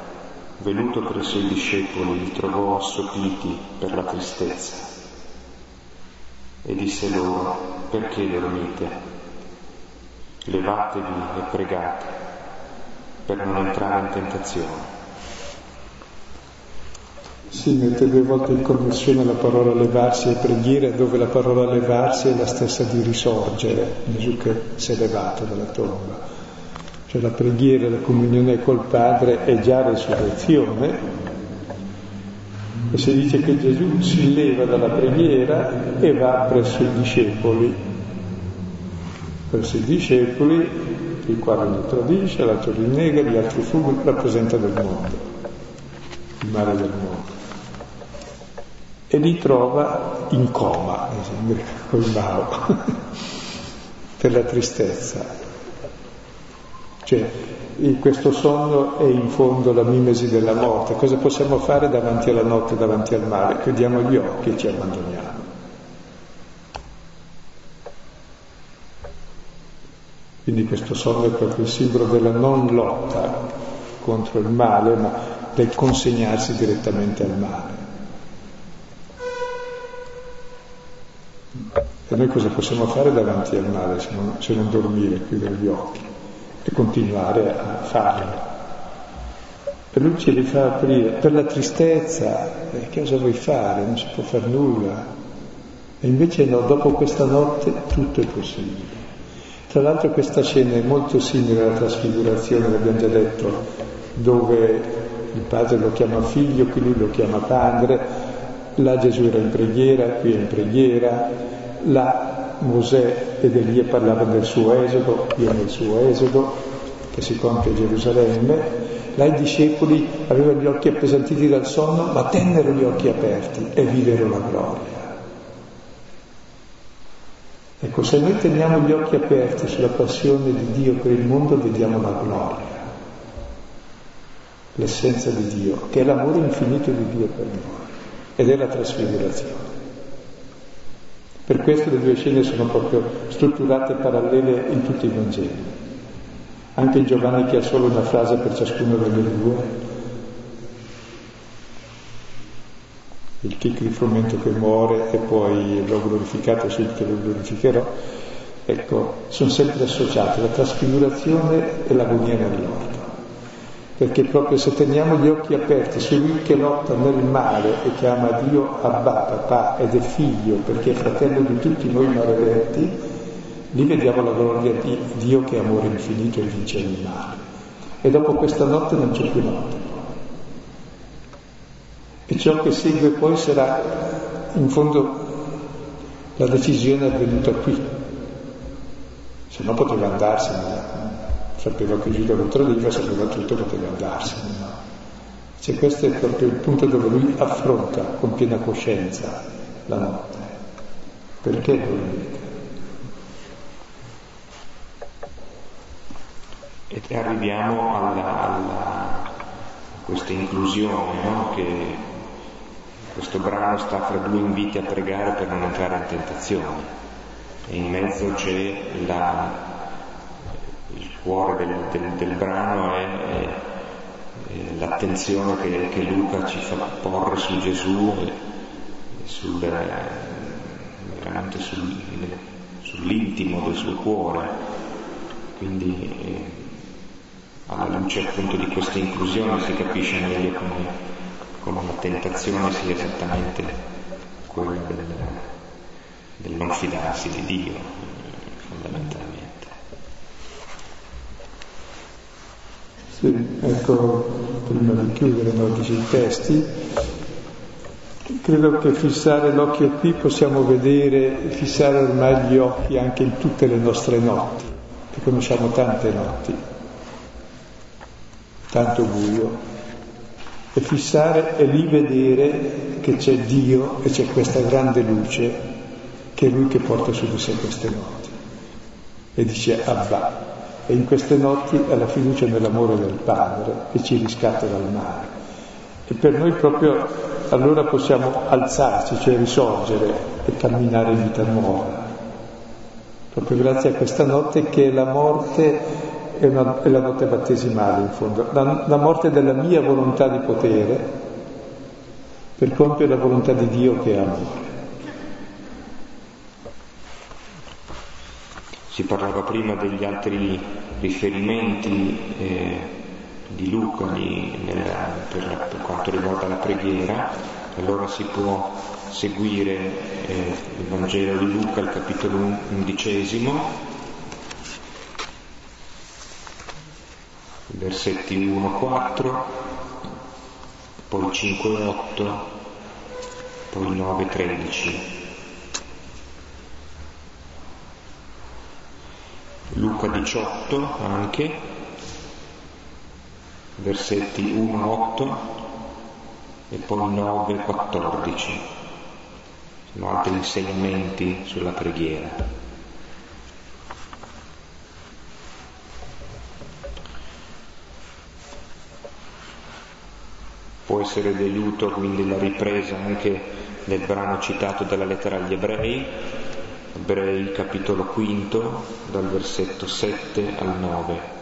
venuto 0.57 1.01
presso 1.01 1.37
i 1.37 1.47
discepoli, 1.47 2.19
li 2.19 2.31
trovò 2.31 2.77
assopiti 2.77 3.57
per 3.77 3.93
la 3.93 4.03
tristezza 4.03 4.89
e 6.63 6.75
disse 6.75 7.09
loro, 7.09 7.87
perché 7.89 8.29
dormite? 8.29 9.17
Levatevi 10.45 11.21
e 11.37 11.41
pregate 11.51 12.05
per 13.25 13.45
non 13.45 13.67
entrare 13.67 14.07
in 14.07 14.09
tentazione. 14.13 14.98
Si 17.49 17.73
mette 17.73 18.07
due 18.07 18.21
volte 18.21 18.51
in 18.51 18.61
connessione 18.61 19.25
la 19.25 19.33
parola 19.33 19.73
levarsi 19.73 20.29
e 20.29 20.33
preghiera, 20.33 20.91
dove 20.91 21.17
la 21.17 21.25
parola 21.25 21.71
levarsi 21.71 22.27
è 22.27 22.37
la 22.37 22.45
stessa 22.45 22.83
di 22.83 23.01
risorgere, 23.01 23.95
Gesù 24.05 24.37
che 24.37 24.53
si 24.75 24.91
è 24.91 24.95
levato 24.95 25.45
dalla 25.45 25.65
tomba. 25.65 26.27
Cioè 27.07 27.19
la 27.21 27.29
preghiera, 27.29 27.89
la 27.89 27.97
comunione 27.97 28.61
col 28.61 28.85
Padre 28.87 29.45
è 29.45 29.59
già 29.61 29.81
resurrezione, 29.81 30.97
e 32.91 32.97
si 32.97 33.13
dice 33.13 33.39
che 33.39 33.57
Gesù 33.57 33.99
si 33.99 34.33
leva 34.33 34.65
dalla 34.65 34.89
preghiera 34.89 35.99
e 35.99 36.13
va 36.13 36.47
presso 36.49 36.83
i 36.83 36.87
discepoli, 36.99 37.73
presso 39.49 39.77
i 39.77 39.83
discepoli, 39.83 40.69
il 41.25 41.39
quale 41.39 41.67
lo 41.67 41.81
tradisce, 41.85 42.45
l'altro 42.45 42.71
rinnega, 42.73 43.21
gli 43.21 43.37
altri 43.37 43.63
fuggono, 43.63 44.01
rappresenta 44.03 44.57
del 44.57 44.71
mondo, 44.71 45.07
il 46.41 46.49
male 46.49 46.75
del 46.75 46.89
mondo. 46.89 47.28
E 49.11 49.17
li 49.17 49.39
trova 49.39 50.27
in 50.29 50.51
coma, 50.51 51.09
col 51.89 52.09
bao, 52.11 52.47
per 54.17 54.31
la 54.31 54.41
tristezza. 54.41 55.25
Cioè, 57.03 57.31
questo 57.99 58.31
sonno 58.31 58.99
è 58.99 59.05
in 59.05 59.29
fondo 59.29 59.73
la 59.73 59.81
mimesi 59.81 60.29
della 60.29 60.53
morte. 60.53 60.93
Cosa 60.93 61.15
possiamo 61.15 61.57
fare 61.57 61.89
davanti 61.89 62.29
alla 62.29 62.43
notte, 62.43 62.77
davanti 62.77 63.15
al 63.15 63.25
mare? 63.25 63.61
Chiudiamo 63.63 64.01
gli 64.01 64.15
occhi 64.15 64.49
e 64.49 64.57
ci 64.57 64.67
abbandoniamo. 64.67 65.37
Quindi 70.43 70.65
questo 70.65 70.93
sonno 70.93 71.25
è 71.25 71.29
proprio 71.29 71.63
il 71.63 71.71
simbolo 71.71 72.05
della 72.05 72.31
non 72.31 72.67
lotta 72.67 73.47
contro 74.01 74.39
il 74.39 74.49
male, 74.49 74.95
ma 74.95 75.11
del 75.55 75.73
consegnarsi 75.73 76.55
direttamente 76.55 77.23
al 77.23 77.37
male. 77.37 77.78
E 82.11 82.15
noi 82.15 82.27
cosa 82.27 82.47
possiamo 82.47 82.87
fare 82.87 83.13
davanti 83.13 83.55
al 83.55 83.69
male 83.69 83.99
se 83.99 84.09
non, 84.11 84.35
se 84.39 84.55
non 84.55 84.69
dormire, 84.69 85.27
chiudere 85.27 85.55
gli 85.55 85.67
occhi 85.67 86.01
e 86.63 86.71
continuare 86.71 87.55
a 87.55 87.83
farlo? 87.83 88.47
E 89.91 89.99
lui 89.99 90.17
ce 90.17 90.31
li 90.31 90.43
fa 90.43 90.65
aprire. 90.65 91.11
Per 91.11 91.33
la 91.33 91.43
tristezza, 91.43 92.71
eh, 92.71 92.89
che 92.89 93.01
cosa 93.01 93.17
vuoi 93.17 93.33
fare? 93.33 93.83
Non 93.83 93.97
si 93.97 94.07
può 94.13 94.23
fare 94.23 94.47
nulla. 94.47 95.17
E 95.99 96.07
invece 96.07 96.45
no, 96.45 96.61
dopo 96.61 96.91
questa 96.91 97.25
notte 97.25 97.73
tutto 97.87 98.21
è 98.21 98.25
possibile. 98.25 98.97
Tra 99.67 99.81
l'altro 99.81 100.09
questa 100.09 100.41
scena 100.41 100.73
è 100.73 100.81
molto 100.81 101.19
simile 101.19 101.63
alla 101.63 101.75
trasfigurazione, 101.75 102.69
l'abbiamo 102.69 102.97
già 102.97 103.07
detto, 103.07 103.65
dove 104.15 104.81
il 105.33 105.41
padre 105.41 105.77
lo 105.77 105.91
chiama 105.91 106.21
figlio, 106.23 106.65
qui 106.65 106.81
lui 106.81 106.95
lo 106.97 107.09
chiama 107.11 107.37
padre, 107.37 107.99
là 108.81 108.97
Gesù 108.97 109.23
era 109.23 109.37
in 109.37 109.49
preghiera, 109.49 110.05
qui 110.05 110.33
è 110.33 110.35
in 110.35 110.47
preghiera, 110.47 111.29
là 111.83 112.57
Mosè 112.59 113.37
ed 113.41 113.55
Elia 113.55 113.83
parlavano 113.83 114.33
del 114.33 114.43
suo 114.43 114.83
esodo, 114.83 115.27
qui 115.33 115.45
è 115.45 115.51
nel 115.51 115.69
suo 115.69 116.07
esodo, 116.07 116.53
che 117.13 117.21
si 117.21 117.37
compie 117.37 117.71
a 117.71 117.75
Gerusalemme, 117.75 118.61
là 119.15 119.25
i 119.25 119.33
discepoli 119.33 120.07
avevano 120.27 120.61
gli 120.61 120.65
occhi 120.65 120.89
appesantiti 120.89 121.47
dal 121.47 121.65
sonno, 121.65 122.11
ma 122.13 122.25
tennero 122.25 122.71
gli 122.71 122.83
occhi 122.83 123.07
aperti 123.07 123.67
e 123.73 123.83
videro 123.83 124.29
la 124.29 124.39
gloria. 124.49 124.97
Ecco, 127.81 128.03
se 128.03 128.19
noi 128.19 128.37
teniamo 128.37 128.79
gli 128.79 128.91
occhi 128.91 129.15
aperti 129.15 129.67
sulla 129.67 129.87
passione 129.87 130.51
di 130.53 130.71
Dio 130.73 130.93
per 130.95 131.11
il 131.11 131.25
mondo, 131.25 131.57
vediamo 131.57 132.01
la 132.01 132.19
gloria, 132.21 132.65
l'essenza 134.75 135.29
di 135.29 135.47
Dio, 135.47 135.87
che 135.89 136.01
è 136.01 136.03
l'amore 136.03 136.39
infinito 136.39 136.91
di 136.91 137.05
Dio 137.15 137.27
per 137.27 137.45
noi, 137.45 137.78
ed 138.39 138.49
è 138.49 138.55
la 138.55 138.67
trasfigurazione. 138.67 139.67
Per 141.43 141.57
questo 141.61 141.89
le 141.89 141.99
due 141.99 142.15
scene 142.15 142.41
sono 142.43 142.67
proprio 142.67 143.03
strutturate 143.27 143.95
parallele 143.95 144.67
in 144.69 144.81
tutti 144.83 145.07
i 145.07 145.09
Vangeli. 145.09 145.63
Anche 146.75 146.99
in 146.99 147.05
Giovanni 147.05 147.49
che 147.49 147.57
ha 147.57 147.61
solo 147.61 147.87
una 147.87 148.01
frase 148.01 148.37
per 148.37 148.55
ciascuno 148.55 148.95
delle 148.95 149.37
due, 149.37 149.63
il 153.41 153.57
chicco 153.57 153.83
di 153.83 153.89
frumento 153.89 154.39
che 154.39 154.51
muore 154.51 155.11
e 155.11 155.17
poi 155.17 155.85
l'ho 155.85 156.01
glorificato, 156.01 156.69
sì 156.69 156.87
che 156.95 157.03
lo 157.03 157.19
glorificherò, 157.21 157.93
ecco, 158.63 159.15
sono 159.27 159.49
sempre 159.49 159.83
associate 159.83 160.39
la 160.39 160.47
trasfigurazione 160.47 161.85
e 161.89 161.93
l'agonia 161.93 162.37
nell'orto. 162.37 162.98
Perché 163.99 164.23
proprio 164.23 164.57
se 164.57 164.73
teniamo 164.73 165.17
gli 165.17 165.27
occhi 165.27 165.53
aperti 165.53 165.99
su 165.99 166.17
lui 166.17 166.41
che 166.41 166.55
lotta 166.55 166.93
nel 166.93 167.15
male 167.15 167.83
e 167.83 167.93
chiama 167.97 168.31
Dio 168.43 168.81
Abba, 168.81 169.11
papà 169.11 169.77
ed 169.77 169.93
è 169.93 169.99
figlio 169.99 170.55
perché 170.55 170.91
è 170.91 170.93
fratello 170.93 171.41
di 171.41 171.59
tutti 171.59 171.91
noi 171.91 172.07
maledetti, 172.07 172.89
lì 173.71 173.83
vediamo 173.83 174.23
la 174.23 174.31
gloria 174.31 174.71
di 174.71 174.97
Dio 175.17 175.43
che 175.43 175.57
è 175.57 175.59
amore 175.59 175.87
infinito 175.87 176.39
e 176.39 176.43
vince 176.43 176.77
il 176.77 176.97
male. 177.03 177.35
E 178.01 178.09
dopo 178.09 178.35
questa 178.35 178.63
notte 178.63 178.95
non 178.95 179.11
c'è 179.11 179.29
più 179.29 179.43
notte 179.43 179.79
e 182.31 182.37
ciò 182.37 182.61
che 182.61 182.71
segue 182.71 183.09
poi 183.09 183.35
sarà 183.35 183.81
in 184.53 184.69
fondo 184.69 185.27
la 186.35 186.45
decisione 186.45 187.07
avvenuta 187.07 187.51
qui. 187.51 187.75
Se 189.49 189.63
no 189.63 189.73
poteva 189.73 190.11
andarsene, 190.11 191.08
sapeva 191.59 191.99
che 191.99 192.09
Giuda 192.11 192.33
lo 192.35 192.47
tradiva, 192.47 192.89
sapeva 192.89 193.25
tutto, 193.25 193.55
poteva 193.55 193.89
andarsene. 193.89 194.87
Cioè 195.59 195.75
questo 195.75 196.05
è 196.05 196.09
proprio 196.11 196.47
il 196.47 196.55
punto 196.55 196.85
dove 196.85 197.09
lui 197.09 197.35
affronta 197.37 198.01
con 198.01 198.33
piena 198.33 198.57
coscienza 198.57 199.43
la 199.87 199.97
notte. 199.97 200.37
Perché 201.41 201.77
dormite? 201.77 202.37
E 206.87 207.17
arriviamo 207.17 207.95
alla, 207.95 208.41
alla, 208.41 209.31
questa 210.05 210.31
inclusione 210.31 211.23
no? 211.23 211.51
che 211.53 211.95
questo 213.13 213.37
brano 213.39 213.77
sta 213.77 214.01
fra 214.01 214.17
due 214.17 214.39
inviti 214.39 214.77
a 214.77 214.83
pregare 214.83 215.33
per 215.33 215.47
non 215.49 215.63
entrare 215.63 215.97
in 215.97 216.05
tentazione 216.07 216.97
e 217.67 217.75
in 217.75 217.89
mezzo 217.89 218.33
c'è 218.33 218.81
la, 219.05 219.78
cuore 221.23 221.65
del, 221.65 221.75
del, 221.91 222.11
del 222.13 222.35
brano 222.35 222.95
è, 222.95 223.05
è, 223.05 224.75
l'attenzione 224.77 225.61
che, 225.61 225.89
che, 225.89 226.01
Luca 226.03 226.45
ci 226.45 226.59
fa 226.59 226.75
porre 226.75 227.37
su 227.37 227.59
Gesù 227.59 228.13
sul, 229.25 229.59
veramente 231.19 231.59
sul, 231.59 232.01
sull'intimo 232.81 233.67
del 233.67 233.75
suo 233.75 233.95
cuore. 233.95 234.77
Quindi 235.57 236.17
eh, 236.23 236.67
alla 237.67 237.97
luce 237.97 238.27
appunto 238.27 238.55
di 238.55 238.67
questa 238.67 238.97
inclusione 238.97 239.61
si 239.61 239.73
capisce 239.75 240.19
meglio 240.19 240.57
come 240.57 241.09
come 241.59 241.85
la 241.85 241.93
tentazione 241.99 242.71
sia 242.71 242.93
esattamente 242.93 243.63
quella 244.47 244.71
del, 244.71 245.05
del 246.37 246.53
non 246.53 246.71
fidarsi 246.71 247.29
di 247.29 247.45
Dio, 247.45 247.73
fondamentalmente. 248.67 249.28
Sì, 253.19 253.35
ecco, 253.59 254.63
prima 254.65 254.93
di 254.93 255.11
chiudere 255.11 255.51
no, 255.51 255.67
dice 255.67 255.91
i 255.91 256.05
testi, 256.09 256.65
credo 258.41 258.77
che 258.77 258.93
fissare 258.93 259.51
l'occhio 259.51 259.89
qui 259.99 260.13
possiamo 260.13 260.63
vedere, 260.63 261.49
fissare 261.49 261.97
ormai 261.97 262.47
gli 262.47 262.57
occhi 262.57 262.97
anche 262.97 263.23
in 263.23 263.37
tutte 263.37 263.67
le 263.67 263.75
nostre 263.75 264.19
notti, 264.19 264.63
che 265.11 265.21
conosciamo 265.21 265.67
tante 265.71 266.11
notti, 266.11 266.55
tanto 268.69 269.03
buio, 269.03 269.57
e 270.73 270.79
fissare 270.79 271.57
e 271.57 271.65
lì 271.65 271.87
vedere 271.87 272.99
che 273.01 273.17
c'è 273.17 273.37
Dio 273.39 274.01
e 274.01 274.09
c'è 274.09 274.27
questa 274.27 274.61
grande 274.61 275.01
luce 275.01 275.51
che 276.35 276.47
è 276.47 276.49
Lui 276.49 276.69
che 276.69 276.79
porta 276.79 277.11
su 277.11 277.29
di 277.29 277.37
sé 277.37 277.51
queste 277.55 277.89
notti. 277.89 278.29
E 279.35 279.43
dice 279.43 279.83
Abba. 279.83 280.58
E 280.89 280.93
in 280.93 281.05
queste 281.05 281.37
notti 281.37 281.79
ha 281.91 281.95
la 281.95 282.07
fiducia 282.07 282.47
nell'amore 282.47 282.97
del 282.97 283.13
Padre 283.23 283.71
che 283.91 284.01
ci 284.01 284.17
riscatta 284.17 284.65
dal 284.65 284.91
male. 284.91 285.37
E 286.07 286.15
per 286.15 286.33
noi 286.33 286.51
proprio 286.53 287.05
allora 287.49 287.83
possiamo 287.83 288.31
alzarci, 288.47 289.19
cioè 289.19 289.37
risorgere 289.37 290.11
e 290.45 290.57
camminare 290.57 291.11
in 291.11 291.25
vita 291.25 291.43
nuova. 291.43 292.07
Proprio 293.31 293.57
grazie 293.57 293.91
a 293.91 293.93
questa 293.93 294.25
notte 294.25 294.63
che 294.69 294.87
è 294.87 294.91
la 294.91 295.05
morte 295.05 295.79
è, 296.39 296.45
una, 296.47 296.81
è 296.81 296.89
la 296.89 297.01
notte 297.01 297.25
battesimale 297.25 298.01
in 298.01 298.09
fondo, 298.09 298.47
la, 298.51 298.85
la 298.87 298.97
morte 298.97 299.29
della 299.29 299.53
mia 299.53 299.81
volontà 299.81 300.27
di 300.27 300.39
potere 300.39 300.97
per 302.57 302.73
compiere 302.73 303.15
la 303.15 303.21
volontà 303.21 303.53
di 303.53 303.67
Dio 303.67 303.99
che 303.99 304.15
è 304.15 304.17
amore. 304.17 304.68
Si 308.89 309.03
parlava 309.03 309.43
prima 309.43 309.75
degli 309.75 310.03
altri 310.03 310.59
riferimenti 310.99 312.19
eh, 312.39 312.79
di 313.47 313.69
Luca 313.69 314.05
di, 314.07 314.57
nella, 314.63 315.15
per, 315.29 315.67
per, 315.69 315.81
quanto 315.81 316.11
riguarda 316.11 316.47
la 316.47 316.55
preghiera, 316.55 317.31
allora 317.77 318.07
si 318.07 318.23
può 318.23 318.71
seguire 319.09 320.27
eh, 320.27 320.55
il 320.77 320.85
Vangelo 320.85 321.37
di 321.37 321.51
Luca, 321.51 321.79
il 321.79 321.89
capitolo 321.89 322.37
undicesimo, 322.37 323.87
versetti 327.67 328.37
1-4, 328.37 329.43
poi 331.07 331.25
5-8, 331.27 332.33
poi 333.71 333.97
9-13. 333.97 335.18
Luca 339.89 340.07
18 340.07 340.97
anche, 341.03 341.51
versetti 343.77 344.43
1-8 344.53 345.35
e 346.69 346.75
poi 346.77 347.15
9-14. 347.15 348.51
Sono 349.91 350.15
altri 350.15 350.33
insegnamenti 350.33 351.41
sulla 351.45 351.71
preghiera. 351.71 352.29
Può 360.85 361.01
essere 361.01 361.35
d'aiuto 361.35 361.89
quindi 361.91 362.27
la 362.27 362.37
ripresa 362.37 362.95
anche 362.95 363.41
del 363.85 364.05
brano 364.05 364.39
citato 364.39 364.83
dalla 364.83 365.05
lettera 365.05 365.37
agli 365.37 365.53
ebrei, 365.53 366.05
ebrei 366.95 367.51
capitolo 367.51 368.05
quinto, 368.05 368.85
dal 369.11 369.27
versetto 369.27 369.87
7 369.87 370.55
al 370.59 370.79
9. 370.79 371.37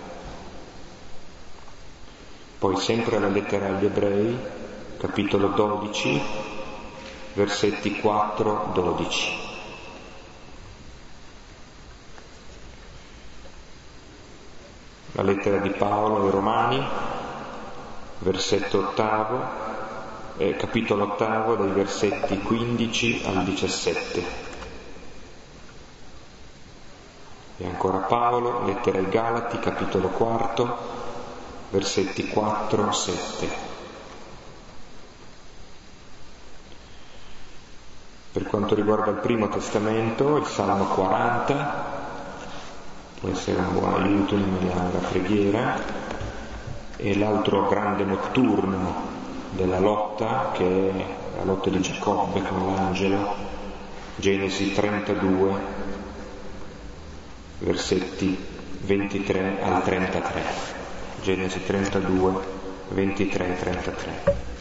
Poi 2.59 2.75
sempre 2.77 3.19
la 3.19 3.27
lettera 3.27 3.67
agli 3.67 3.85
ebrei, 3.85 4.35
capitolo 4.97 5.49
12, 5.49 6.21
versetti 7.33 8.01
4-12. 8.01 9.45
La 15.11 15.21
lettera 15.21 15.57
di 15.57 15.69
Paolo 15.69 16.25
ai 16.25 16.31
Romani, 16.31 16.83
versetto 18.19 18.79
ottavo, 18.79 19.65
eh, 20.37 20.55
capitolo 20.55 21.03
ottavo, 21.03 21.55
dai 21.55 21.71
versetti 21.71 22.39
15 22.39 23.23
al 23.25 23.43
17. 23.43 24.46
E 27.57 27.65
ancora 27.65 27.97
Paolo, 27.97 28.65
lettera 28.65 28.99
ai 28.99 29.09
Galati, 29.09 29.57
capitolo 29.59 30.09
quarto, 30.09 30.77
versetti 31.69 32.31
4-7. 32.31 33.47
Per 38.31 38.43
quanto 38.43 38.75
riguarda 38.75 39.09
il 39.09 39.17
primo 39.17 39.49
testamento, 39.49 40.37
il 40.37 40.45
Salmo 40.45 40.85
40, 40.85 41.85
può 43.19 43.29
essere 43.29 43.57
un 43.59 43.73
buon 43.73 44.03
aiuto 44.03 44.35
nella 44.35 44.99
preghiera, 45.09 46.05
e 46.97 47.17
l'altro 47.17 47.67
grande 47.67 48.03
notturno 48.03 49.15
della 49.51 49.79
lotta, 49.79 50.51
che 50.53 50.89
è 50.89 51.37
la 51.37 51.43
lotta 51.43 51.69
di 51.69 51.79
Giacobbe 51.79 52.41
con 52.43 52.73
l'angelo, 52.75 53.35
Genesi 54.15 54.73
32, 54.73 55.86
versetti 57.59 58.37
23 58.81 59.61
al 59.61 59.83
33. 59.83 60.41
Genesi 61.21 61.63
32, 61.63 62.43
23 62.89 63.47
e 63.47 63.59
33. 63.59 64.56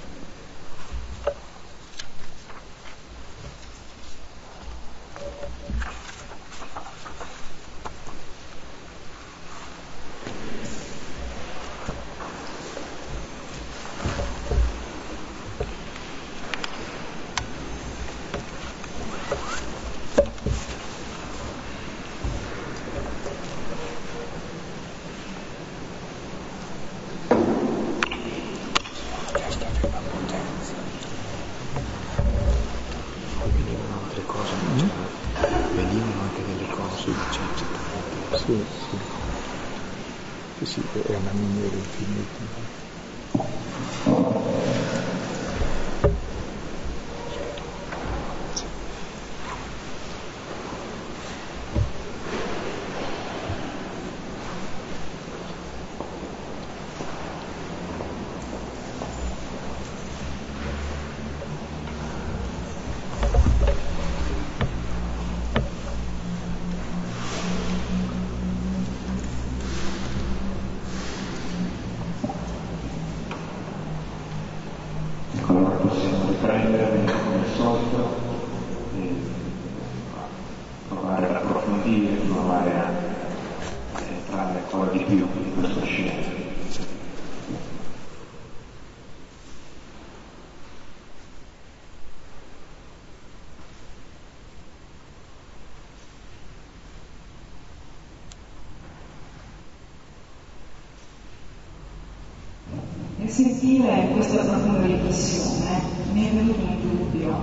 Sentire 103.37 104.09
questa 104.14 104.45
profonda 104.45 104.87
riflessione 104.87 105.82
mi 106.14 106.26
è 106.26 106.30
venuto 106.32 106.59
un 106.59 106.76
dubbio. 106.80 107.34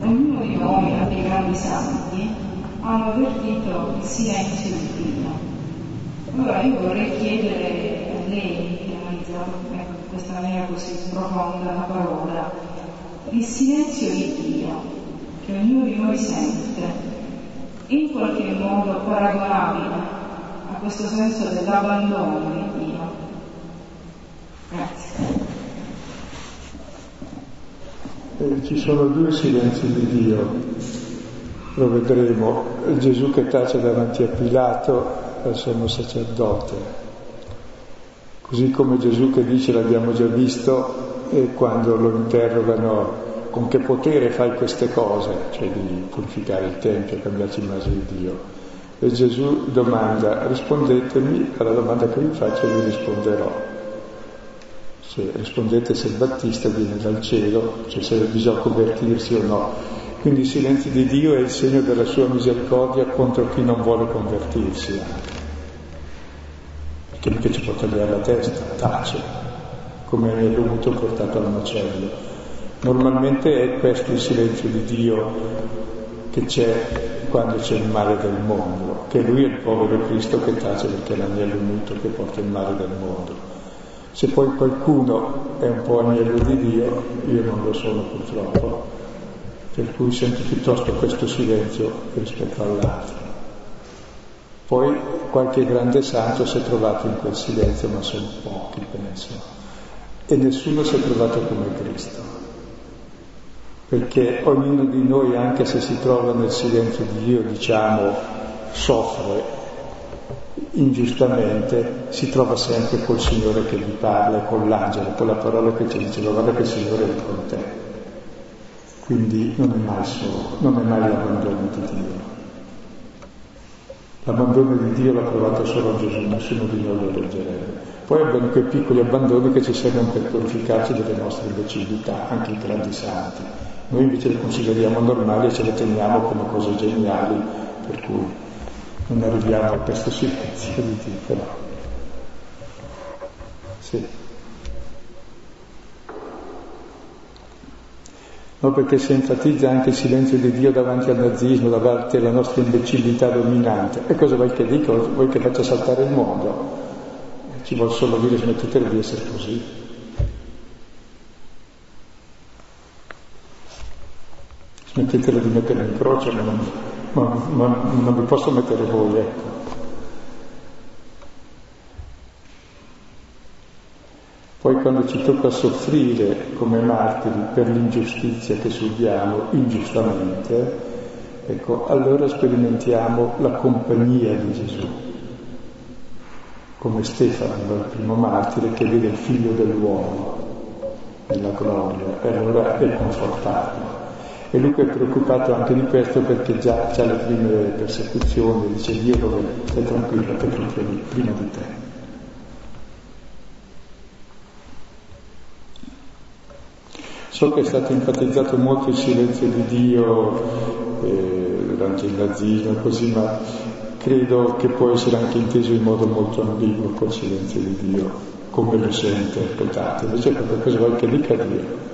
Ognuno 0.00 0.40
di 0.40 0.56
noi, 0.56 0.90
anche 0.98 1.16
i 1.16 1.22
grandi 1.22 1.54
santi, 1.54 2.28
hanno 2.80 3.12
avvertito 3.12 3.94
il 4.00 4.04
silenzio 4.04 4.70
di 4.70 4.88
Dio. 4.96 5.50
Allora 6.34 6.62
io 6.62 6.80
vorrei 6.80 7.18
chiedere 7.18 8.10
a 8.16 8.28
lei, 8.30 8.78
che 8.78 8.94
ha 8.94 9.06
analizzato 9.06 9.50
ecco, 9.70 9.98
in 10.02 10.08
questa 10.08 10.32
maniera 10.32 10.64
così 10.64 10.92
profonda 11.10 11.72
la 11.72 11.80
parola, 11.80 12.52
il 13.28 13.44
silenzio 13.44 14.10
di 14.12 14.34
Dio 14.40 14.82
che 15.44 15.58
ognuno 15.58 15.84
di 15.84 15.96
noi 15.96 16.16
sente, 16.16 16.80
in 17.88 18.10
qualche 18.12 18.50
modo 18.52 19.00
paragonabile 19.00 19.94
a 20.72 20.74
questo 20.80 21.06
senso 21.06 21.50
dell'abbandono 21.50 22.50
di 22.50 22.84
Dio. 22.84 23.20
Ci 28.62 28.78
sono 28.78 29.06
due 29.06 29.32
silenzi 29.32 29.92
di 29.92 30.06
Dio, 30.06 30.54
lo 31.74 31.90
vedremo, 31.90 32.64
Gesù 32.98 33.32
che 33.32 33.48
tace 33.48 33.80
davanti 33.80 34.22
a 34.22 34.28
Pilato 34.28 35.04
al 35.42 35.56
sommo 35.56 35.88
sacerdote, 35.88 36.74
così 38.40 38.70
come 38.70 38.98
Gesù 38.98 39.32
che 39.32 39.44
dice 39.44 39.72
l'abbiamo 39.72 40.12
già 40.12 40.26
visto 40.26 41.26
e 41.30 41.54
quando 41.54 41.96
lo 41.96 42.14
interrogano 42.14 43.12
con 43.50 43.66
che 43.66 43.80
potere 43.80 44.30
fai 44.30 44.54
queste 44.54 44.92
cose, 44.92 45.34
cioè 45.50 45.68
di 45.68 46.04
purificare 46.08 46.66
il 46.66 46.78
Tempio, 46.78 47.18
cambiarci 47.20 47.60
immagine 47.60 48.02
di 48.06 48.16
Dio. 48.18 48.38
E 49.00 49.10
Gesù 49.10 49.70
domanda, 49.72 50.46
rispondetemi? 50.46 51.54
Alla 51.56 51.72
domanda 51.72 52.06
che 52.08 52.20
vi 52.20 52.32
faccio 52.32 52.62
e 52.62 52.74
vi 52.74 52.84
risponderò 52.84 53.71
se 55.12 55.30
rispondete 55.34 55.94
se 55.94 56.06
il 56.06 56.14
Battista 56.14 56.68
viene 56.68 56.96
dal 56.96 57.20
cielo, 57.20 57.84
cioè 57.88 58.02
se 58.02 58.16
bisogna 58.24 58.60
convertirsi 58.60 59.34
o 59.34 59.42
no. 59.42 59.74
Quindi 60.20 60.40
il 60.40 60.46
silenzio 60.46 60.90
di 60.90 61.06
Dio 61.06 61.34
è 61.34 61.40
il 61.40 61.50
segno 61.50 61.80
della 61.80 62.04
sua 62.04 62.28
misericordia 62.28 63.06
contro 63.06 63.48
chi 63.52 63.62
non 63.62 63.82
vuole 63.82 64.06
convertirsi 64.10 65.00
mica 67.30 67.50
ci 67.50 67.60
può 67.60 67.72
tagliare 67.74 68.10
la 68.10 68.18
testa, 68.18 68.60
tace, 68.76 69.20
come 70.06 70.38
è 70.38 70.50
dovuto 70.50 70.90
portato 70.90 71.38
al 71.38 71.50
macello. 71.50 72.10
Normalmente 72.80 73.62
è 73.62 73.78
questo 73.78 74.12
il 74.12 74.20
silenzio 74.20 74.68
di 74.68 74.84
Dio 74.84 75.30
che 76.30 76.44
c'è 76.46 77.26
quando 77.30 77.56
c'è 77.56 77.76
il 77.76 77.88
male 77.88 78.16
del 78.16 78.40
mondo, 78.44 79.04
che 79.08 79.20
lui 79.20 79.44
è 79.44 79.46
il 79.46 79.58
povero 79.58 80.06
Cristo 80.06 80.42
che 80.42 80.56
tace 80.56 80.86
perché 80.88 81.14
è 81.14 81.16
l'agnello 81.16 81.60
muto 81.60 81.94
che 82.00 82.08
porta 82.08 82.40
il 82.40 82.46
male 82.46 82.76
del 82.76 82.90
mondo. 82.98 83.51
Se 84.12 84.28
poi 84.28 84.54
qualcuno 84.56 85.58
è 85.58 85.68
un 85.68 85.82
po' 85.82 86.00
agnello 86.00 86.38
di 86.44 86.56
Dio, 86.58 87.02
io 87.28 87.42
non 87.44 87.64
lo 87.64 87.72
sono 87.72 88.02
purtroppo, 88.02 88.84
per 89.74 89.94
cui 89.96 90.12
sento 90.12 90.42
piuttosto 90.42 90.92
questo 90.92 91.26
silenzio 91.26 91.90
rispetto 92.14 92.62
all'altro. 92.62 93.16
Poi 94.66 94.98
qualche 95.30 95.64
grande 95.64 96.02
santo 96.02 96.44
si 96.44 96.58
è 96.58 96.62
trovato 96.62 97.06
in 97.06 97.16
quel 97.18 97.34
silenzio, 97.34 97.88
ma 97.88 98.02
sono 98.02 98.26
pochi, 98.42 98.84
penso, 98.90 99.28
e 100.26 100.36
nessuno 100.36 100.82
si 100.82 100.96
è 100.96 101.00
trovato 101.00 101.40
come 101.40 101.74
Cristo. 101.82 102.20
Perché 103.88 104.42
ognuno 104.44 104.84
di 104.84 105.02
noi, 105.02 105.36
anche 105.36 105.64
se 105.64 105.80
si 105.80 105.98
trova 106.00 106.32
nel 106.32 106.50
silenzio 106.50 107.04
di 107.04 107.24
Dio, 107.24 107.42
diciamo, 107.42 108.14
soffre 108.72 109.60
ingiustamente 110.72 112.06
si 112.10 112.30
trova 112.30 112.56
sempre 112.56 113.04
col 113.04 113.20
Signore 113.20 113.64
che 113.66 113.76
gli 113.76 113.92
parla, 113.98 114.38
con 114.40 114.68
l'angelo, 114.68 115.10
con 115.16 115.26
la 115.26 115.34
parola 115.34 115.72
che 115.72 115.88
ci 115.88 115.98
dice 115.98 116.20
guarda 116.20 116.52
che 116.52 116.62
il 116.62 116.68
Signore 116.68 117.04
è 117.04 117.22
con 117.24 117.46
te. 117.48 117.80
Quindi 119.04 119.52
non 119.56 119.72
è 119.72 119.76
mai 119.76 120.04
solo, 120.04 120.56
non 120.58 120.78
è 120.78 120.82
mai 120.82 121.00
l'abbandono 121.00 121.68
di 121.74 121.80
Dio. 121.80 122.30
L'abbandono 124.24 124.76
di 124.76 124.92
Dio 124.92 125.12
l'ha 125.12 125.28
provato 125.28 125.64
solo 125.64 125.96
Gesù, 125.98 126.20
nessuno 126.28 126.64
di 126.64 126.80
noi 126.80 127.00
lo 127.00 127.20
reggerebbe. 127.20 127.90
Poi 128.06 128.20
abbiamo 128.22 128.48
quei 128.48 128.64
piccoli 128.64 129.00
abbandoni 129.00 129.52
che 129.52 129.62
ci 129.62 129.72
servono 129.72 130.10
per 130.10 130.22
purificarci 130.22 130.92
delle 130.92 131.16
nostre 131.16 131.48
imbecillità, 131.48 132.28
anche 132.28 132.52
i 132.52 132.58
grandi 132.58 132.92
santi. 132.92 133.42
Noi 133.88 134.02
invece 134.02 134.28
li 134.28 134.40
consideriamo 134.40 135.00
normali 135.00 135.46
e 135.46 135.52
ce 135.52 135.62
li 135.62 135.74
teniamo 135.74 136.20
come 136.20 136.42
cose 136.50 136.76
geniali, 136.76 137.40
per 137.86 138.00
cui 138.02 138.24
non 139.08 139.22
arriviamo 139.22 139.72
a 139.72 139.78
questo 139.78 140.10
silenzio 140.10 140.82
di 140.82 140.98
Dio, 141.04 141.14
però. 141.26 141.60
Sì. 143.80 144.06
No, 148.60 148.70
perché 148.70 148.96
si 148.96 149.12
enfatizza 149.12 149.68
anche 149.68 149.88
il 149.88 149.94
silenzio 149.96 150.38
di 150.38 150.52
Dio 150.52 150.70
davanti 150.70 151.10
al 151.10 151.18
nazismo, 151.18 151.68
davanti 151.68 152.16
alla 152.16 152.30
nostra 152.30 152.62
imbecillità 152.62 153.28
dominante. 153.28 154.02
E 154.06 154.14
cosa 154.14 154.36
vuoi 154.36 154.52
che 154.52 154.64
dica? 154.64 154.92
Vuoi 154.92 155.28
che 155.28 155.40
faccia 155.40 155.64
saltare 155.64 156.04
il 156.04 156.10
mondo? 156.10 156.78
Ci 157.64 157.74
vuole 157.74 157.90
solo 157.90 158.18
dire 158.18 158.36
smettetela 158.36 158.88
di 158.88 158.98
essere 158.98 159.28
così. 159.30 159.62
Smettetela 164.92 165.40
di 165.40 165.48
mettere 165.48 165.84
in 165.84 165.98
croce, 165.98 166.30
ma 166.30 166.42
non, 166.42 166.60
ma, 167.12 167.34
ma 167.50 167.66
non 167.66 168.14
vi 168.14 168.24
posso 168.26 168.50
mettere 168.50 168.84
voi, 168.84 169.16
ecco. 169.18 169.50
Poi 174.62 174.80
quando 174.80 175.08
ci 175.08 175.20
tocca 175.24 175.50
soffrire 175.50 176.54
come 176.56 176.78
martiri 176.80 177.34
per 177.52 177.68
l'ingiustizia 177.68 178.54
che 178.56 178.70
subiamo 178.70 179.46
ingiustamente, 179.50 180.78
ecco, 181.46 181.86
allora 181.88 182.28
sperimentiamo 182.28 183.34
la 183.38 183.50
compagnia 183.50 184.36
di 184.36 184.52
Gesù, 184.52 184.86
come 186.78 187.02
Stefano, 187.02 187.74
il 187.74 187.86
primo 187.90 188.14
martire 188.14 188.72
che 188.74 188.86
vede 188.86 189.08
il 189.08 189.16
figlio 189.16 189.50
dell'uomo 189.50 190.36
nella 191.26 191.50
gloria, 191.50 192.22
e 192.22 192.36
allora 192.36 192.78
è 192.78 192.96
confortato. 192.96 194.01
E 194.54 194.58
Luca 194.58 194.82
è 194.82 194.84
preoccupato 194.84 195.54
anche 195.54 195.72
di 195.72 195.80
questo 195.86 196.20
perché 196.20 196.58
già 196.58 196.90
ha 196.90 197.04
le 197.04 197.14
prime 197.24 197.48
persecuzioni, 197.74 198.74
dice 198.74 199.00
Dio 199.00 199.16
dove 199.16 199.42
stai 199.64 199.82
tranquillo, 199.82 200.36
te 200.36 200.46
prima 200.46 201.32
di 201.32 201.50
te. 201.50 201.60
So 207.30 207.50
che 207.52 207.60
è 207.60 207.64
stato 207.64 207.92
enfatizzato 207.92 208.58
molto 208.58 208.90
il 208.90 208.94
silenzio 208.96 209.48
di 209.48 209.64
Dio 209.68 211.02
eh, 211.02 211.64
il 212.04 212.12
nazismo 212.12 212.72
e 212.72 212.82
così, 212.82 213.10
ma 213.10 213.38
credo 213.96 214.56
che 214.56 214.68
può 214.68 214.92
essere 214.92 215.16
anche 215.16 215.38
inteso 215.38 215.72
in 215.72 215.82
modo 215.82 216.06
molto 216.06 216.42
ambiguo 216.42 216.90
quel 216.90 217.10
silenzio 217.10 217.58
di 217.58 217.76
Dio, 217.80 218.10
come 218.50 218.76
lo 218.76 218.92
si 218.92 219.06
è 219.06 219.16
interpretato. 219.16 220.04
Invece 220.04 220.32
proprio 220.32 220.58
cosa 220.58 220.76
vuoi 220.76 220.96
che 220.96 221.08
dica 221.08 221.34
Dio? 221.36 221.91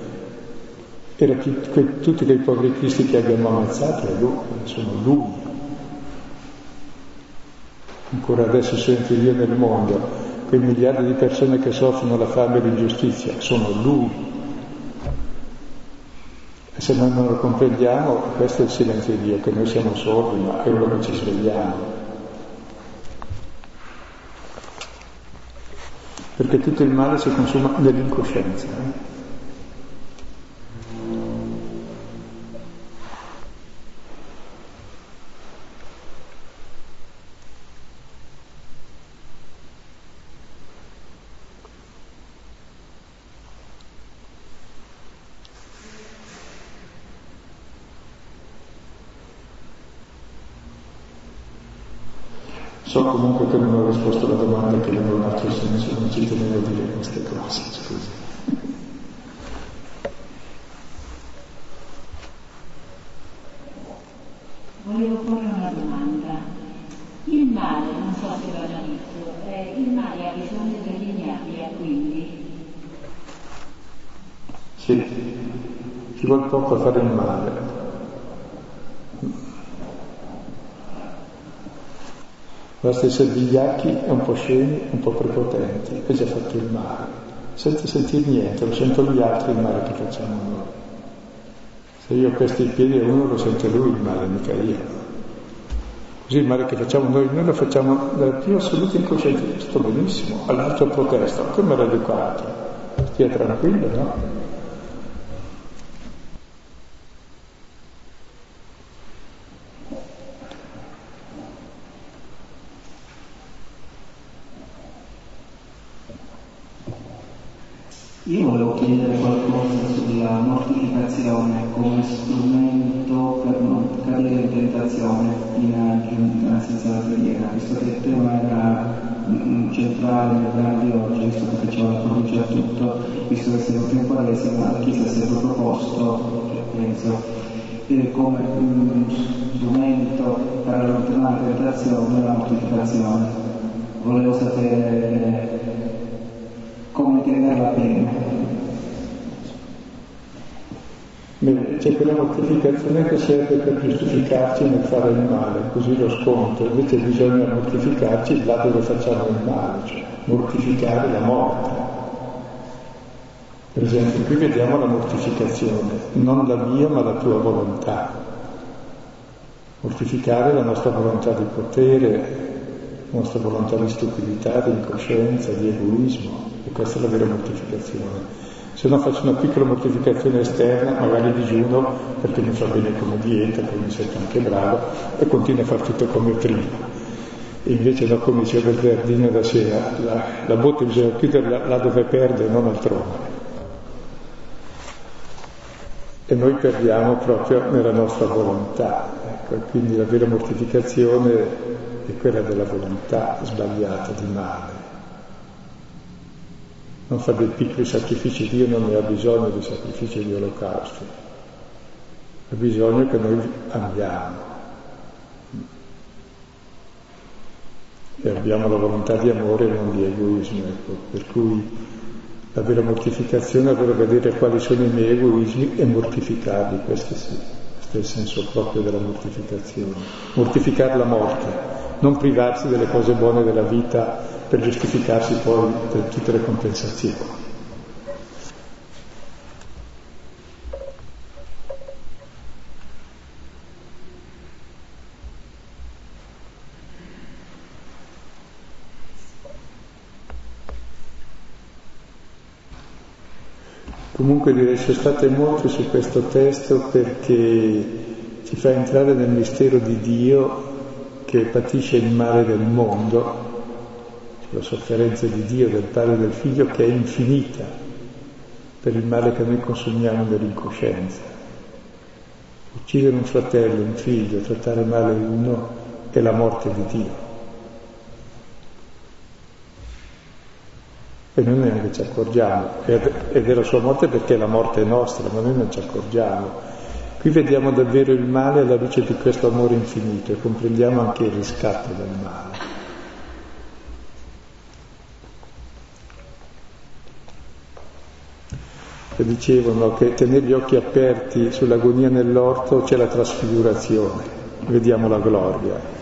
Era 1.21 1.35
que, 1.35 1.99
tutti 1.99 2.23
quei 2.23 2.37
poveri 2.37 2.71
cristi 2.71 3.03
che 3.05 3.17
abbiamo 3.17 3.49
ammazzato, 3.49 4.07
è 4.07 4.19
lui, 4.21 4.37
sono 4.63 4.91
lui. 5.03 5.23
Ancora 8.11 8.43
adesso 8.43 8.77
senti 8.77 9.19
Dio 9.19 9.33
nel 9.33 9.49
mondo, 9.49 9.99
quei 10.47 10.61
miliardi 10.61 11.07
di 11.07 11.13
persone 11.15 11.59
che 11.59 11.73
soffrono 11.73 12.15
la 12.15 12.25
fame 12.25 12.59
e 12.59 12.61
l'ingiustizia, 12.61 13.33
sono 13.39 13.69
lui. 13.81 14.09
E 16.73 16.79
se 16.79 16.93
noi 16.93 17.11
non 17.11 17.25
lo 17.25 17.35
comprendiamo, 17.35 18.13
questo 18.37 18.61
è 18.61 18.65
il 18.65 18.71
silenzio 18.71 19.13
di 19.15 19.23
Dio, 19.23 19.41
che 19.41 19.51
noi 19.51 19.65
siamo 19.65 19.93
sordi, 19.95 20.39
ma 20.39 20.63
è 20.63 20.69
quello 20.69 20.99
che 20.99 21.03
ci 21.03 21.13
svegliamo. 21.15 21.97
Perché 26.37 26.59
tutto 26.59 26.83
il 26.83 26.91
male 26.91 27.17
si 27.17 27.29
consuma 27.29 27.77
nell'incoscienza. 27.77 28.67
Eh? 28.67 28.98
So 52.99 53.05
comunque 53.05 53.47
che 53.47 53.55
non 53.55 53.73
ho 53.75 53.87
risposto 53.87 54.25
alla 54.25 54.43
domanda 54.43 54.77
che 54.81 54.89
avevo 54.89 55.15
un 55.15 55.23
altro 55.23 55.49
senso, 55.49 55.97
non 55.97 56.11
ci 56.11 56.27
tenevo 56.27 56.57
a 56.57 56.69
dire 56.69 56.91
queste 56.95 57.23
cose, 57.23 57.61
scusi. 57.71 58.09
Volevo 64.83 65.15
porre 65.15 65.45
una 65.45 65.71
domanda. 65.73 66.41
Il 67.23 67.45
male, 67.45 67.85
non 67.85 68.13
so 68.19 68.35
se 68.43 68.51
l'ha 68.51 68.67
già 68.67 68.81
detto, 68.85 69.47
eh, 69.47 69.75
il 69.77 69.91
male 69.91 70.27
ha 70.27 70.33
bisogno 70.33 70.75
dell'ignavia, 70.83 71.69
quindi? 71.77 72.51
Sì, 74.75 75.05
ci 76.17 76.25
vuole 76.25 76.47
poco 76.47 76.75
a 76.75 76.79
fare 76.79 76.99
il 76.99 77.05
male. 77.05 77.58
Basta 82.81 83.07
essere 83.07 83.29
vigliacchi 83.29 83.93
un 84.05 84.21
po' 84.21 84.35
scemi, 84.35 84.81
un 84.91 84.99
po' 84.99 85.11
prepotenti, 85.11 86.01
e 86.07 86.13
già 86.13 86.25
fatto 86.25 86.55
il 86.55 86.63
male, 86.63 87.07
senza 87.55 87.85
sentire 87.85 88.29
niente, 88.29 88.65
lo 88.65 88.73
sentono 88.73 89.11
gli 89.11 89.21
altri 89.21 89.51
il 89.51 89.57
male 89.57 89.83
che 89.83 89.93
facciamo 90.01 90.35
noi. 90.49 90.63
Se 92.07 92.13
io 92.13 92.29
ho 92.29 92.31
questi 92.31 92.63
piedi 92.63 92.97
a 92.97 93.03
uno 93.03 93.25
lo 93.25 93.37
sente 93.37 93.67
lui 93.67 93.89
il 93.89 93.97
male, 93.97 94.27
mica 94.27 94.53
io. 94.53 94.77
Così 96.25 96.37
il 96.37 96.47
male 96.47 96.65
che 96.67 96.77
facciamo 96.77 97.09
noi, 97.09 97.27
noi 97.33 97.43
lo 97.43 97.53
facciamo 97.53 98.11
dalla 98.15 98.35
più 98.35 98.55
assoluta 98.55 98.95
incoscienza, 98.95 99.43
sto 99.57 99.79
benissimo, 99.79 100.43
all'altro 100.45 100.85
protesto, 100.85 101.43
come 101.51 101.75
l'ho 101.75 101.83
educato? 101.83 102.43
Stia 103.11 103.27
tranquillo, 103.27 103.87
no? 103.89 104.37
Io 118.29 118.47
volevo 118.47 118.73
chiedere 118.89 119.19
qualcosa 119.19 119.85
sulla 119.93 120.39
mortificazione 120.39 121.63
come 121.73 122.01
strumento 122.01 123.43
per 123.45 123.61
non 123.61 123.87
cadere 124.03 124.41
in 124.41 124.49
tentazione 124.49 125.29
in 125.59 125.73
aggiunta 125.75 126.59
senza 126.65 126.89
la 126.89 126.97
preghiera, 126.97 127.49
visto 127.53 127.77
che 127.77 127.85
il 127.85 128.01
tema 128.01 128.41
era 128.41 129.25
mm, 129.29 129.71
centrale 129.71 130.39
nel 130.39 130.51
brano 130.55 130.81
di 130.81 130.91
oggi, 130.91 131.25
visto 131.25 131.45
che 131.49 131.65
faceva 131.67 131.91
la 131.91 131.99
pronuncia 131.99 132.39
a 132.39 132.43
tutto, 132.45 132.99
visto 133.27 133.51
che 133.51 133.59
siamo 133.59 133.85
in 133.91 134.07
quaresima, 134.07 134.71
la 134.71 134.79
Chiesa 134.79 135.07
si 135.07 135.21
è 135.21 135.25
proposto, 135.27 136.49
penso, 136.75 137.37
come 138.11 138.39
um, 138.57 139.05
strumento 139.55 140.39
per 140.63 140.73
allontanare 140.73 141.41
la 141.41 141.47
tentazione 141.47 142.23
la 142.23 142.33
mortificazione. 142.33 143.27
Volevo 144.01 144.33
sapere 144.33 145.59
come 146.91 147.23
tenerla 147.23 147.69
bene. 147.69 148.38
C'è 151.41 151.95
quella 151.95 152.21
mortificazione 152.21 153.07
che 153.07 153.17
serve 153.17 153.55
per 153.55 153.79
giustificarci 153.79 154.65
nel 154.65 154.83
fare 154.83 155.11
il 155.11 155.19
male, 155.19 155.61
così 155.71 155.97
lo 155.97 156.09
sconto, 156.09 156.65
invece 156.65 156.97
bisogna 156.97 157.53
mortificarci 157.53 158.43
là 158.43 158.57
dove 158.57 158.81
facciamo 158.81 159.27
il 159.27 159.45
male, 159.45 159.79
cioè 159.85 160.03
mortificare 160.25 161.09
la 161.09 161.19
morte. 161.19 161.69
Per 163.71 163.83
esempio, 163.83 164.23
qui 164.23 164.35
vediamo 164.35 164.79
la 164.79 164.87
mortificazione, 164.87 165.93
non 166.13 166.45
la 166.45 166.57
mia 166.57 166.89
ma 166.89 167.03
la 167.03 167.13
tua 167.13 167.37
volontà. 167.37 168.11
Mortificare 169.79 170.51
la 170.51 170.63
nostra 170.63 170.89
volontà 170.89 171.31
di 171.31 171.45
potere, 171.55 172.17
la 173.11 173.17
nostra 173.17 173.39
volontà 173.39 173.77
di 173.77 173.87
stupidità, 173.87 174.59
di 174.59 174.71
incoscienza, 174.71 175.53
di 175.53 175.69
egoismo. 175.69 176.49
E 176.65 176.71
questa 176.73 176.99
è 176.99 177.01
la 177.01 177.07
vera 177.07 177.23
mortificazione. 177.23 178.48
Se 178.79 178.87
no 178.87 178.97
faccio 178.99 179.23
una 179.23 179.37
piccola 179.37 179.65
mortificazione 179.65 180.39
esterna, 180.39 181.01
magari 181.01 181.33
digiuno, 181.33 181.97
perché 182.21 182.39
mi 182.39 182.53
fa 182.53 182.63
bene 182.63 182.97
come 182.97 183.17
dieta, 183.17 183.59
poi 183.59 183.77
mi 183.77 183.91
sento 183.91 184.17
anche 184.17 184.39
bravo, 184.39 184.79
e 185.17 185.27
continuo 185.27 185.63
a 185.63 185.65
fare 185.65 185.81
tutto 185.81 186.05
come 186.05 186.31
prima. 186.35 186.61
E 187.65 187.73
invece 187.73 188.05
no, 188.05 188.19
come 188.19 188.43
diceva 188.43 188.69
il 188.69 188.77
Verdino 188.77 189.27
da 189.27 189.43
sera, 189.43 189.81
la, 190.01 190.23
la 190.45 190.55
botte 190.55 190.85
bisogna 190.85 191.13
chiuderla 191.17 191.67
là 191.67 191.77
dove 191.77 192.03
perde, 192.05 192.47
non 192.47 192.67
altrove. 192.67 193.17
E 196.25 196.35
noi 196.35 196.53
perdiamo 196.53 197.17
proprio 197.17 197.69
nella 197.69 197.91
nostra 197.91 198.27
volontà. 198.27 199.11
Ecco, 199.27 199.55
quindi 199.71 199.97
la 199.97 200.05
vera 200.05 200.25
mortificazione 200.25 201.47
è 202.05 202.15
quella 202.17 202.39
della 202.39 202.63
volontà 202.63 203.39
sbagliata, 203.43 204.13
di 204.17 204.31
male. 204.31 204.78
Non 207.09 207.19
fa 207.19 207.33
dei 207.33 207.47
piccoli 207.47 207.85
sacrifici, 207.85 208.49
Dio 208.49 208.67
non 208.67 208.87
ne 208.87 208.95
ha 208.95 209.01
bisogno 209.01 209.49
di 209.49 209.61
sacrifici 209.61 210.23
di 210.23 210.33
olocausti, 210.33 211.03
ha 212.51 212.55
bisogno 212.55 213.07
che 213.07 213.17
noi 213.17 213.51
andiamo. 213.69 214.49
e 218.21 218.29
abbiamo 218.29 218.67
la 218.67 218.75
volontà 218.75 219.15
di 219.15 219.29
amore 219.29 219.65
e 219.65 219.71
non 219.71 219.95
di 219.95 220.03
egoismo. 220.03 220.65
Ecco. 220.65 220.97
Per 221.11 221.25
cui 221.27 221.77
la 222.53 222.61
vera 222.61 222.81
mortificazione 222.81 223.71
è 223.71 223.73
a 223.73 223.93
vedere 223.93 224.37
quali 224.37 224.59
sono 224.59 224.83
i 224.83 224.89
miei 224.89 225.17
egoismi 225.17 225.77
e 225.77 225.85
mortificarli, 225.85 226.81
questo 226.85 227.15
sì, 227.15 227.37
questo 227.75 227.97
è 227.97 227.99
il 227.99 228.05
senso 228.05 228.45
proprio 228.51 228.81
della 228.81 228.99
mortificazione. 228.99 229.95
Mortificare 230.33 230.97
la 230.97 231.05
morte, 231.05 231.47
non 231.99 232.17
privarsi 232.17 232.67
delle 232.67 232.89
cose 232.89 233.13
buone 233.13 233.43
della 233.43 233.61
vita 233.61 234.37
per 234.49 234.61
giustificarsi 234.61 235.35
poi 235.43 235.71
per 235.91 236.01
tutte 236.09 236.31
le 236.31 236.43
compensazioni. 236.43 237.37
Comunque 254.13 254.53
direi 254.53 254.75
state 254.77 255.29
molto 255.29 255.69
su 255.69 255.89
questo 255.89 256.23
testo 256.23 256.79
perché 256.91 257.87
ci 258.43 258.55
fa 258.55 258.71
entrare 258.71 259.13
nel 259.13 259.29
mistero 259.29 259.77
di 259.77 259.97
Dio 260.01 260.77
che 261.23 261.41
patisce 261.41 261.97
il 261.97 262.11
male 262.11 262.43
del 262.43 262.59
mondo, 262.59 263.48
la 264.51 264.61
sofferenza 264.61 265.25
di 265.25 265.45
Dio, 265.45 265.69
del 265.69 265.83
Padre 265.83 266.13
e 266.13 266.17
del 266.17 266.31
Figlio 266.31 266.65
che 266.67 266.85
è 266.85 266.87
infinita 266.87 267.63
per 268.81 268.95
il 268.95 269.05
male 269.05 269.33
che 269.33 269.43
noi 269.43 269.59
consumiamo 269.59 270.23
nell'incoscienza. 270.23 271.21
Uccidere 272.81 273.15
un 273.15 273.25
fratello, 273.25 273.83
un 273.83 273.95
figlio, 273.95 274.39
trattare 274.41 274.83
male 274.83 275.13
uno 275.13 275.69
è 276.11 276.19
la 276.19 276.31
morte 276.31 276.71
di 276.73 276.85
Dio. 276.85 277.27
e 281.39 281.41
noi 281.41 281.57
neanche 281.57 281.91
ci 281.91 282.01
accorgiamo. 282.01 282.83
È 282.85 283.53
la 283.53 283.63
sua 283.63 283.79
morte 283.79 284.07
perché 284.07 284.37
la 284.37 284.45
morte 284.45 284.81
è 284.81 284.85
nostra, 284.85 285.29
ma 285.31 285.39
noi 285.41 285.55
non 285.55 285.71
ci 285.71 285.79
accorgiamo. 285.79 286.67
Qui 287.19 287.29
vediamo 287.31 287.71
davvero 287.71 288.13
il 288.13 288.23
male 288.23 288.61
alla 288.61 288.75
luce 288.75 289.03
di 289.03 289.13
questo 289.15 289.47
amore 289.47 289.73
infinito 289.73 290.31
e 290.31 290.39
comprendiamo 290.39 291.01
anche 291.01 291.25
il 291.25 291.31
riscatto 291.31 291.89
del 291.93 292.09
male. 292.21 292.68
Dicevano 299.21 299.93
che 299.93 300.13
tenere 300.13 300.45
gli 300.45 300.53
occhi 300.53 300.75
aperti 300.75 301.51
sull'agonia 301.51 302.09
nell'orto 302.09 302.81
c'è 302.81 302.95
la 302.95 303.07
trasfigurazione, 303.07 304.23
vediamo 304.67 305.07
la 305.07 305.19
gloria. 305.19 305.97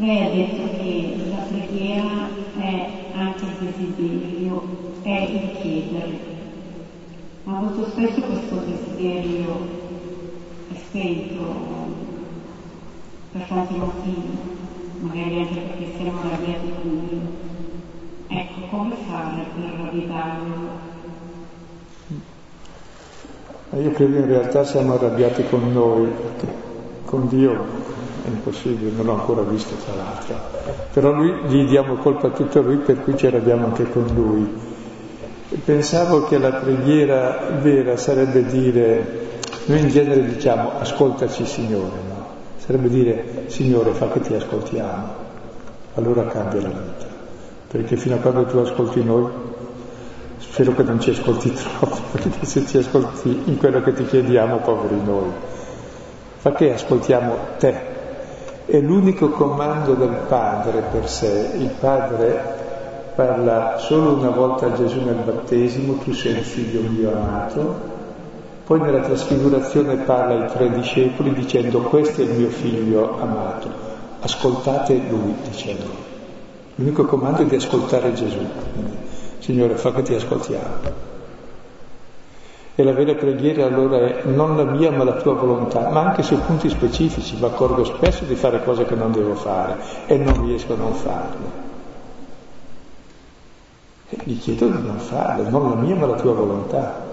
Lei 0.00 0.22
ha 0.24 0.30
detto 0.30 0.78
che 0.78 1.14
la 1.28 1.42
preghiera 1.42 2.30
è 2.58 2.90
anche 3.12 3.44
il 3.44 3.52
desiderio, 3.60 4.62
è 5.02 5.28
il 5.30 5.58
chiedere, 5.60 6.18
ma 7.44 7.60
molto 7.60 7.84
spesso 7.90 8.22
questo 8.22 8.62
desiderio 8.64 9.58
è 10.72 10.76
spento 10.86 11.54
per 13.32 13.42
tanti 13.42 13.74
motivi, 13.74 14.38
magari 15.00 15.38
anche 15.40 15.60
perché 15.60 15.92
siamo 15.94 16.20
arrabbiati 16.20 16.72
con 16.80 17.06
Dio. 17.06 18.38
Ecco, 18.38 18.60
come 18.70 18.94
fare 19.06 19.44
per 19.54 19.80
ravvivarlo? 19.80 20.88
Credo 24.00 24.16
in 24.16 24.28
realtà 24.28 24.64
siamo 24.64 24.94
arrabbiati 24.94 25.44
con 25.50 25.74
noi, 25.74 26.10
con 27.04 27.28
Dio 27.28 27.52
è 28.24 28.28
impossibile, 28.28 28.92
non 28.96 29.04
l'ho 29.04 29.12
ancora 29.12 29.42
visto 29.42 29.74
tra 29.74 29.94
l'altro, 29.94 30.36
però 30.90 31.12
lui, 31.12 31.34
gli 31.48 31.68
diamo 31.68 31.96
colpa 31.96 32.28
a 32.28 32.30
tutto 32.30 32.62
lui 32.62 32.76
per 32.78 33.02
cui 33.02 33.14
ci 33.18 33.26
arrabbiamo 33.26 33.66
anche 33.66 33.90
con 33.90 34.06
lui. 34.14 34.50
Pensavo 35.66 36.24
che 36.24 36.38
la 36.38 36.50
preghiera 36.50 37.58
vera 37.60 37.98
sarebbe 37.98 38.46
dire, 38.46 39.28
noi 39.66 39.80
in 39.80 39.88
genere 39.88 40.24
diciamo 40.24 40.78
ascoltaci 40.78 41.44
Signore, 41.44 41.96
no? 42.08 42.26
Sarebbe 42.56 42.88
dire 42.88 43.44
Signore 43.48 43.92
fa 43.92 44.08
che 44.08 44.20
ti 44.20 44.32
ascoltiamo, 44.32 45.08
allora 45.96 46.24
cambia 46.24 46.62
la 46.62 46.68
vita, 46.68 47.06
perché 47.68 47.98
fino 47.98 48.14
a 48.14 48.18
quando 48.18 48.46
tu 48.46 48.56
ascolti 48.56 49.04
noi, 49.04 49.30
spero 50.50 50.74
che 50.74 50.82
non 50.82 51.00
ci 51.00 51.10
ascolti 51.10 51.52
troppo, 51.52 51.96
perché 52.12 52.44
se 52.44 52.66
ci 52.66 52.78
ascolti 52.78 53.42
in 53.46 53.56
quello 53.56 53.80
che 53.82 53.92
ti 53.92 54.04
chiediamo, 54.04 54.58
poveri 54.58 55.00
noi, 55.02 55.30
che 56.56 56.74
ascoltiamo 56.74 57.34
te, 57.58 57.88
è 58.66 58.80
l'unico 58.80 59.30
comando 59.30 59.94
del 59.94 60.16
Padre 60.28 60.82
per 60.90 61.08
sé. 61.08 61.52
Il 61.56 61.70
Padre 61.78 62.58
parla 63.14 63.78
solo 63.78 64.14
una 64.14 64.30
volta 64.30 64.66
a 64.66 64.72
Gesù 64.72 65.00
nel 65.04 65.22
battesimo, 65.24 65.94
tu 65.94 66.12
sei 66.12 66.38
il 66.38 66.44
figlio 66.44 66.80
mio 66.82 67.12
amato, 67.12 67.98
poi 68.64 68.80
nella 68.80 69.00
trasfigurazione 69.00 69.96
parla 69.98 70.44
ai 70.44 70.50
tre 70.50 70.70
discepoli 70.70 71.32
dicendo 71.32 71.80
questo 71.80 72.22
è 72.22 72.24
il 72.24 72.30
mio 72.30 72.48
figlio 72.48 73.20
amato, 73.20 73.68
ascoltate 74.20 75.00
lui, 75.08 75.34
dicendo. 75.48 76.08
L'unico 76.76 77.04
comando 77.04 77.42
è 77.42 77.44
di 77.44 77.56
ascoltare 77.56 78.12
Gesù. 78.14 78.38
Signore, 79.40 79.74
fa 79.76 79.92
che 79.92 80.02
ti 80.02 80.14
ascoltiamo. 80.14 81.08
E 82.74 82.82
la 82.82 82.92
vera 82.92 83.14
preghiera 83.14 83.66
allora 83.66 83.98
è 83.98 84.22
non 84.24 84.56
la 84.56 84.64
mia 84.64 84.90
ma 84.90 85.04
la 85.04 85.16
tua 85.16 85.34
volontà, 85.34 85.90
ma 85.90 86.00
anche 86.00 86.22
su 86.22 86.38
punti 86.40 86.68
specifici, 86.70 87.36
mi 87.38 87.44
accorgo 87.44 87.84
spesso 87.84 88.24
di 88.24 88.34
fare 88.34 88.62
cose 88.62 88.84
che 88.84 88.94
non 88.94 89.12
devo 89.12 89.34
fare 89.34 89.76
e 90.06 90.16
non 90.16 90.46
riesco 90.46 90.74
a 90.74 90.76
non 90.76 90.94
farle. 90.94 91.68
E 94.08 94.18
gli 94.24 94.38
chiedo 94.38 94.68
di 94.68 94.86
non 94.86 94.98
farle, 94.98 95.50
non 95.50 95.68
la 95.68 95.76
mia 95.76 95.96
ma 95.96 96.06
la 96.06 96.14
tua 96.14 96.32
volontà. 96.32 97.09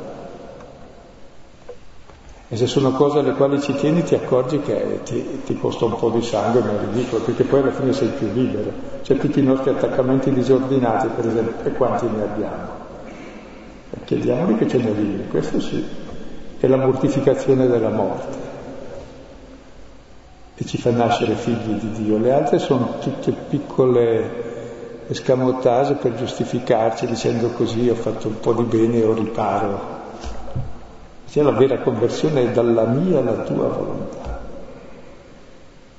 E 2.50 2.56
se 2.56 2.66
sono 2.66 2.92
cose 2.92 3.20
alle 3.20 3.34
quali 3.34 3.62
ci 3.62 3.74
tieni 3.74 4.04
ti 4.04 4.16
accorgi 4.16 4.60
che 4.60 5.02
ti, 5.04 5.42
ti 5.44 5.58
costa 5.58 5.86
un 5.86 5.96
po' 5.98 6.10
di 6.10 6.22
sangue, 6.22 6.62
ma 6.62 6.72
è 6.72 6.86
ridicolo, 6.86 7.24
perché 7.24 7.44
poi 7.44 7.60
alla 7.60 7.72
fine 7.72 7.92
sei 7.92 8.08
più 8.10 8.30
libero. 8.32 8.72
Cioè 9.02 9.18
tutti 9.18 9.40
i 9.40 9.44
nostri 9.44 9.72
attaccamenti 9.72 10.32
disordinati, 10.32 11.08
per 11.08 11.28
esempio, 11.28 11.70
e 11.70 11.74
quanti 11.74 12.06
ne 12.08 12.24
abbiamo? 12.24 12.86
Chiediamogli 14.06 14.58
che 14.58 14.68
ce 14.70 14.78
ne 14.78 14.92
vive, 14.92 15.24
questo 15.26 15.60
sì, 15.60 15.84
è 16.58 16.68
la 16.68 16.78
mortificazione 16.78 17.68
della 17.68 17.90
morte 17.90 18.46
e 20.56 20.66
ci 20.66 20.78
fa 20.78 20.92
nascere 20.92 21.36
figli 21.36 21.74
di 21.74 21.92
Dio. 21.92 22.18
Le 22.18 22.32
altre 22.32 22.58
sono 22.58 22.98
tutte 23.00 23.32
piccole 23.32 25.06
escamotage 25.08 25.96
per 25.96 26.16
giustificarci 26.16 27.06
dicendo 27.06 27.50
così 27.50 27.90
ho 27.90 27.96
fatto 27.96 28.28
un 28.28 28.40
po' 28.40 28.54
di 28.54 28.64
bene 28.64 28.96
e 28.98 29.04
ho 29.04 29.14
riparo. 29.14 29.97
Cioè 31.30 31.44
la 31.44 31.52
vera 31.52 31.78
conversione 31.80 32.44
è 32.44 32.52
dalla 32.52 32.86
mia 32.86 33.20
alla 33.20 33.44
tua 33.44 33.68
volontà. 33.68 34.40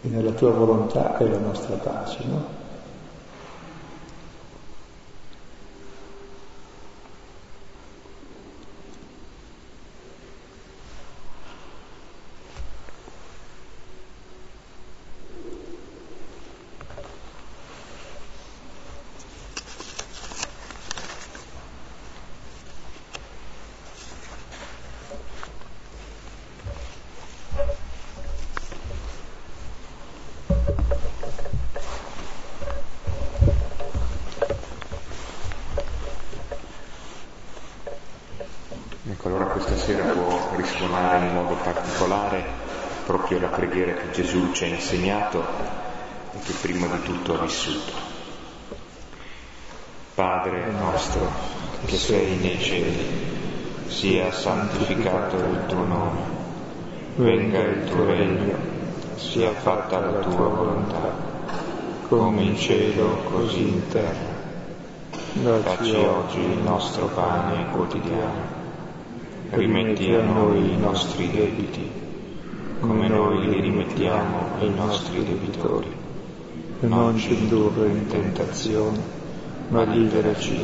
E 0.00 0.08
nella 0.08 0.30
tua 0.32 0.50
volontà 0.50 1.16
è 1.18 1.24
la 1.24 1.38
nostra 1.38 1.76
pace, 1.76 2.18
no? 2.26 2.57
Insegnato 44.88 45.44
e 46.32 46.38
che 46.42 46.52
prima 46.62 46.86
di 46.86 47.02
tutto 47.02 47.34
ha 47.34 47.42
vissuto. 47.42 47.92
Padre 50.14 50.70
nostro 50.70 51.30
che 51.84 51.96
sei 51.96 52.36
nei 52.38 52.58
cieli, 52.58 53.06
sia 53.86 54.32
santificato 54.32 55.36
il 55.36 55.66
tuo 55.66 55.84
nome, 55.84 56.20
venga 57.16 57.58
il 57.58 57.84
tuo 57.84 58.06
regno, 58.06 58.56
sia 59.16 59.52
fatta 59.52 59.98
la 60.00 60.20
tua 60.20 60.48
volontà, 60.48 61.14
come 62.08 62.42
in 62.42 62.56
cielo 62.56 63.18
così 63.30 63.68
in 63.68 63.88
terra. 63.88 64.36
Dacci 65.34 65.94
oggi 65.96 66.40
il 66.40 66.58
nostro 66.62 67.06
pane 67.08 67.70
quotidiano. 67.70 68.56
Rimetti 69.50 70.12
a 70.14 70.22
noi 70.22 70.72
i 70.72 70.76
nostri 70.78 71.30
debiti, 71.30 71.97
come 72.80 73.08
noi 73.08 73.48
li 73.48 73.60
rimettiamo 73.60 74.58
ai 74.58 74.72
nostri 74.72 75.24
debitori. 75.24 75.90
Non 76.80 77.18
ci 77.18 77.34
indurre 77.34 77.88
in 77.88 78.06
tentazione, 78.06 78.98
ma 79.68 79.82
liberaci 79.82 80.60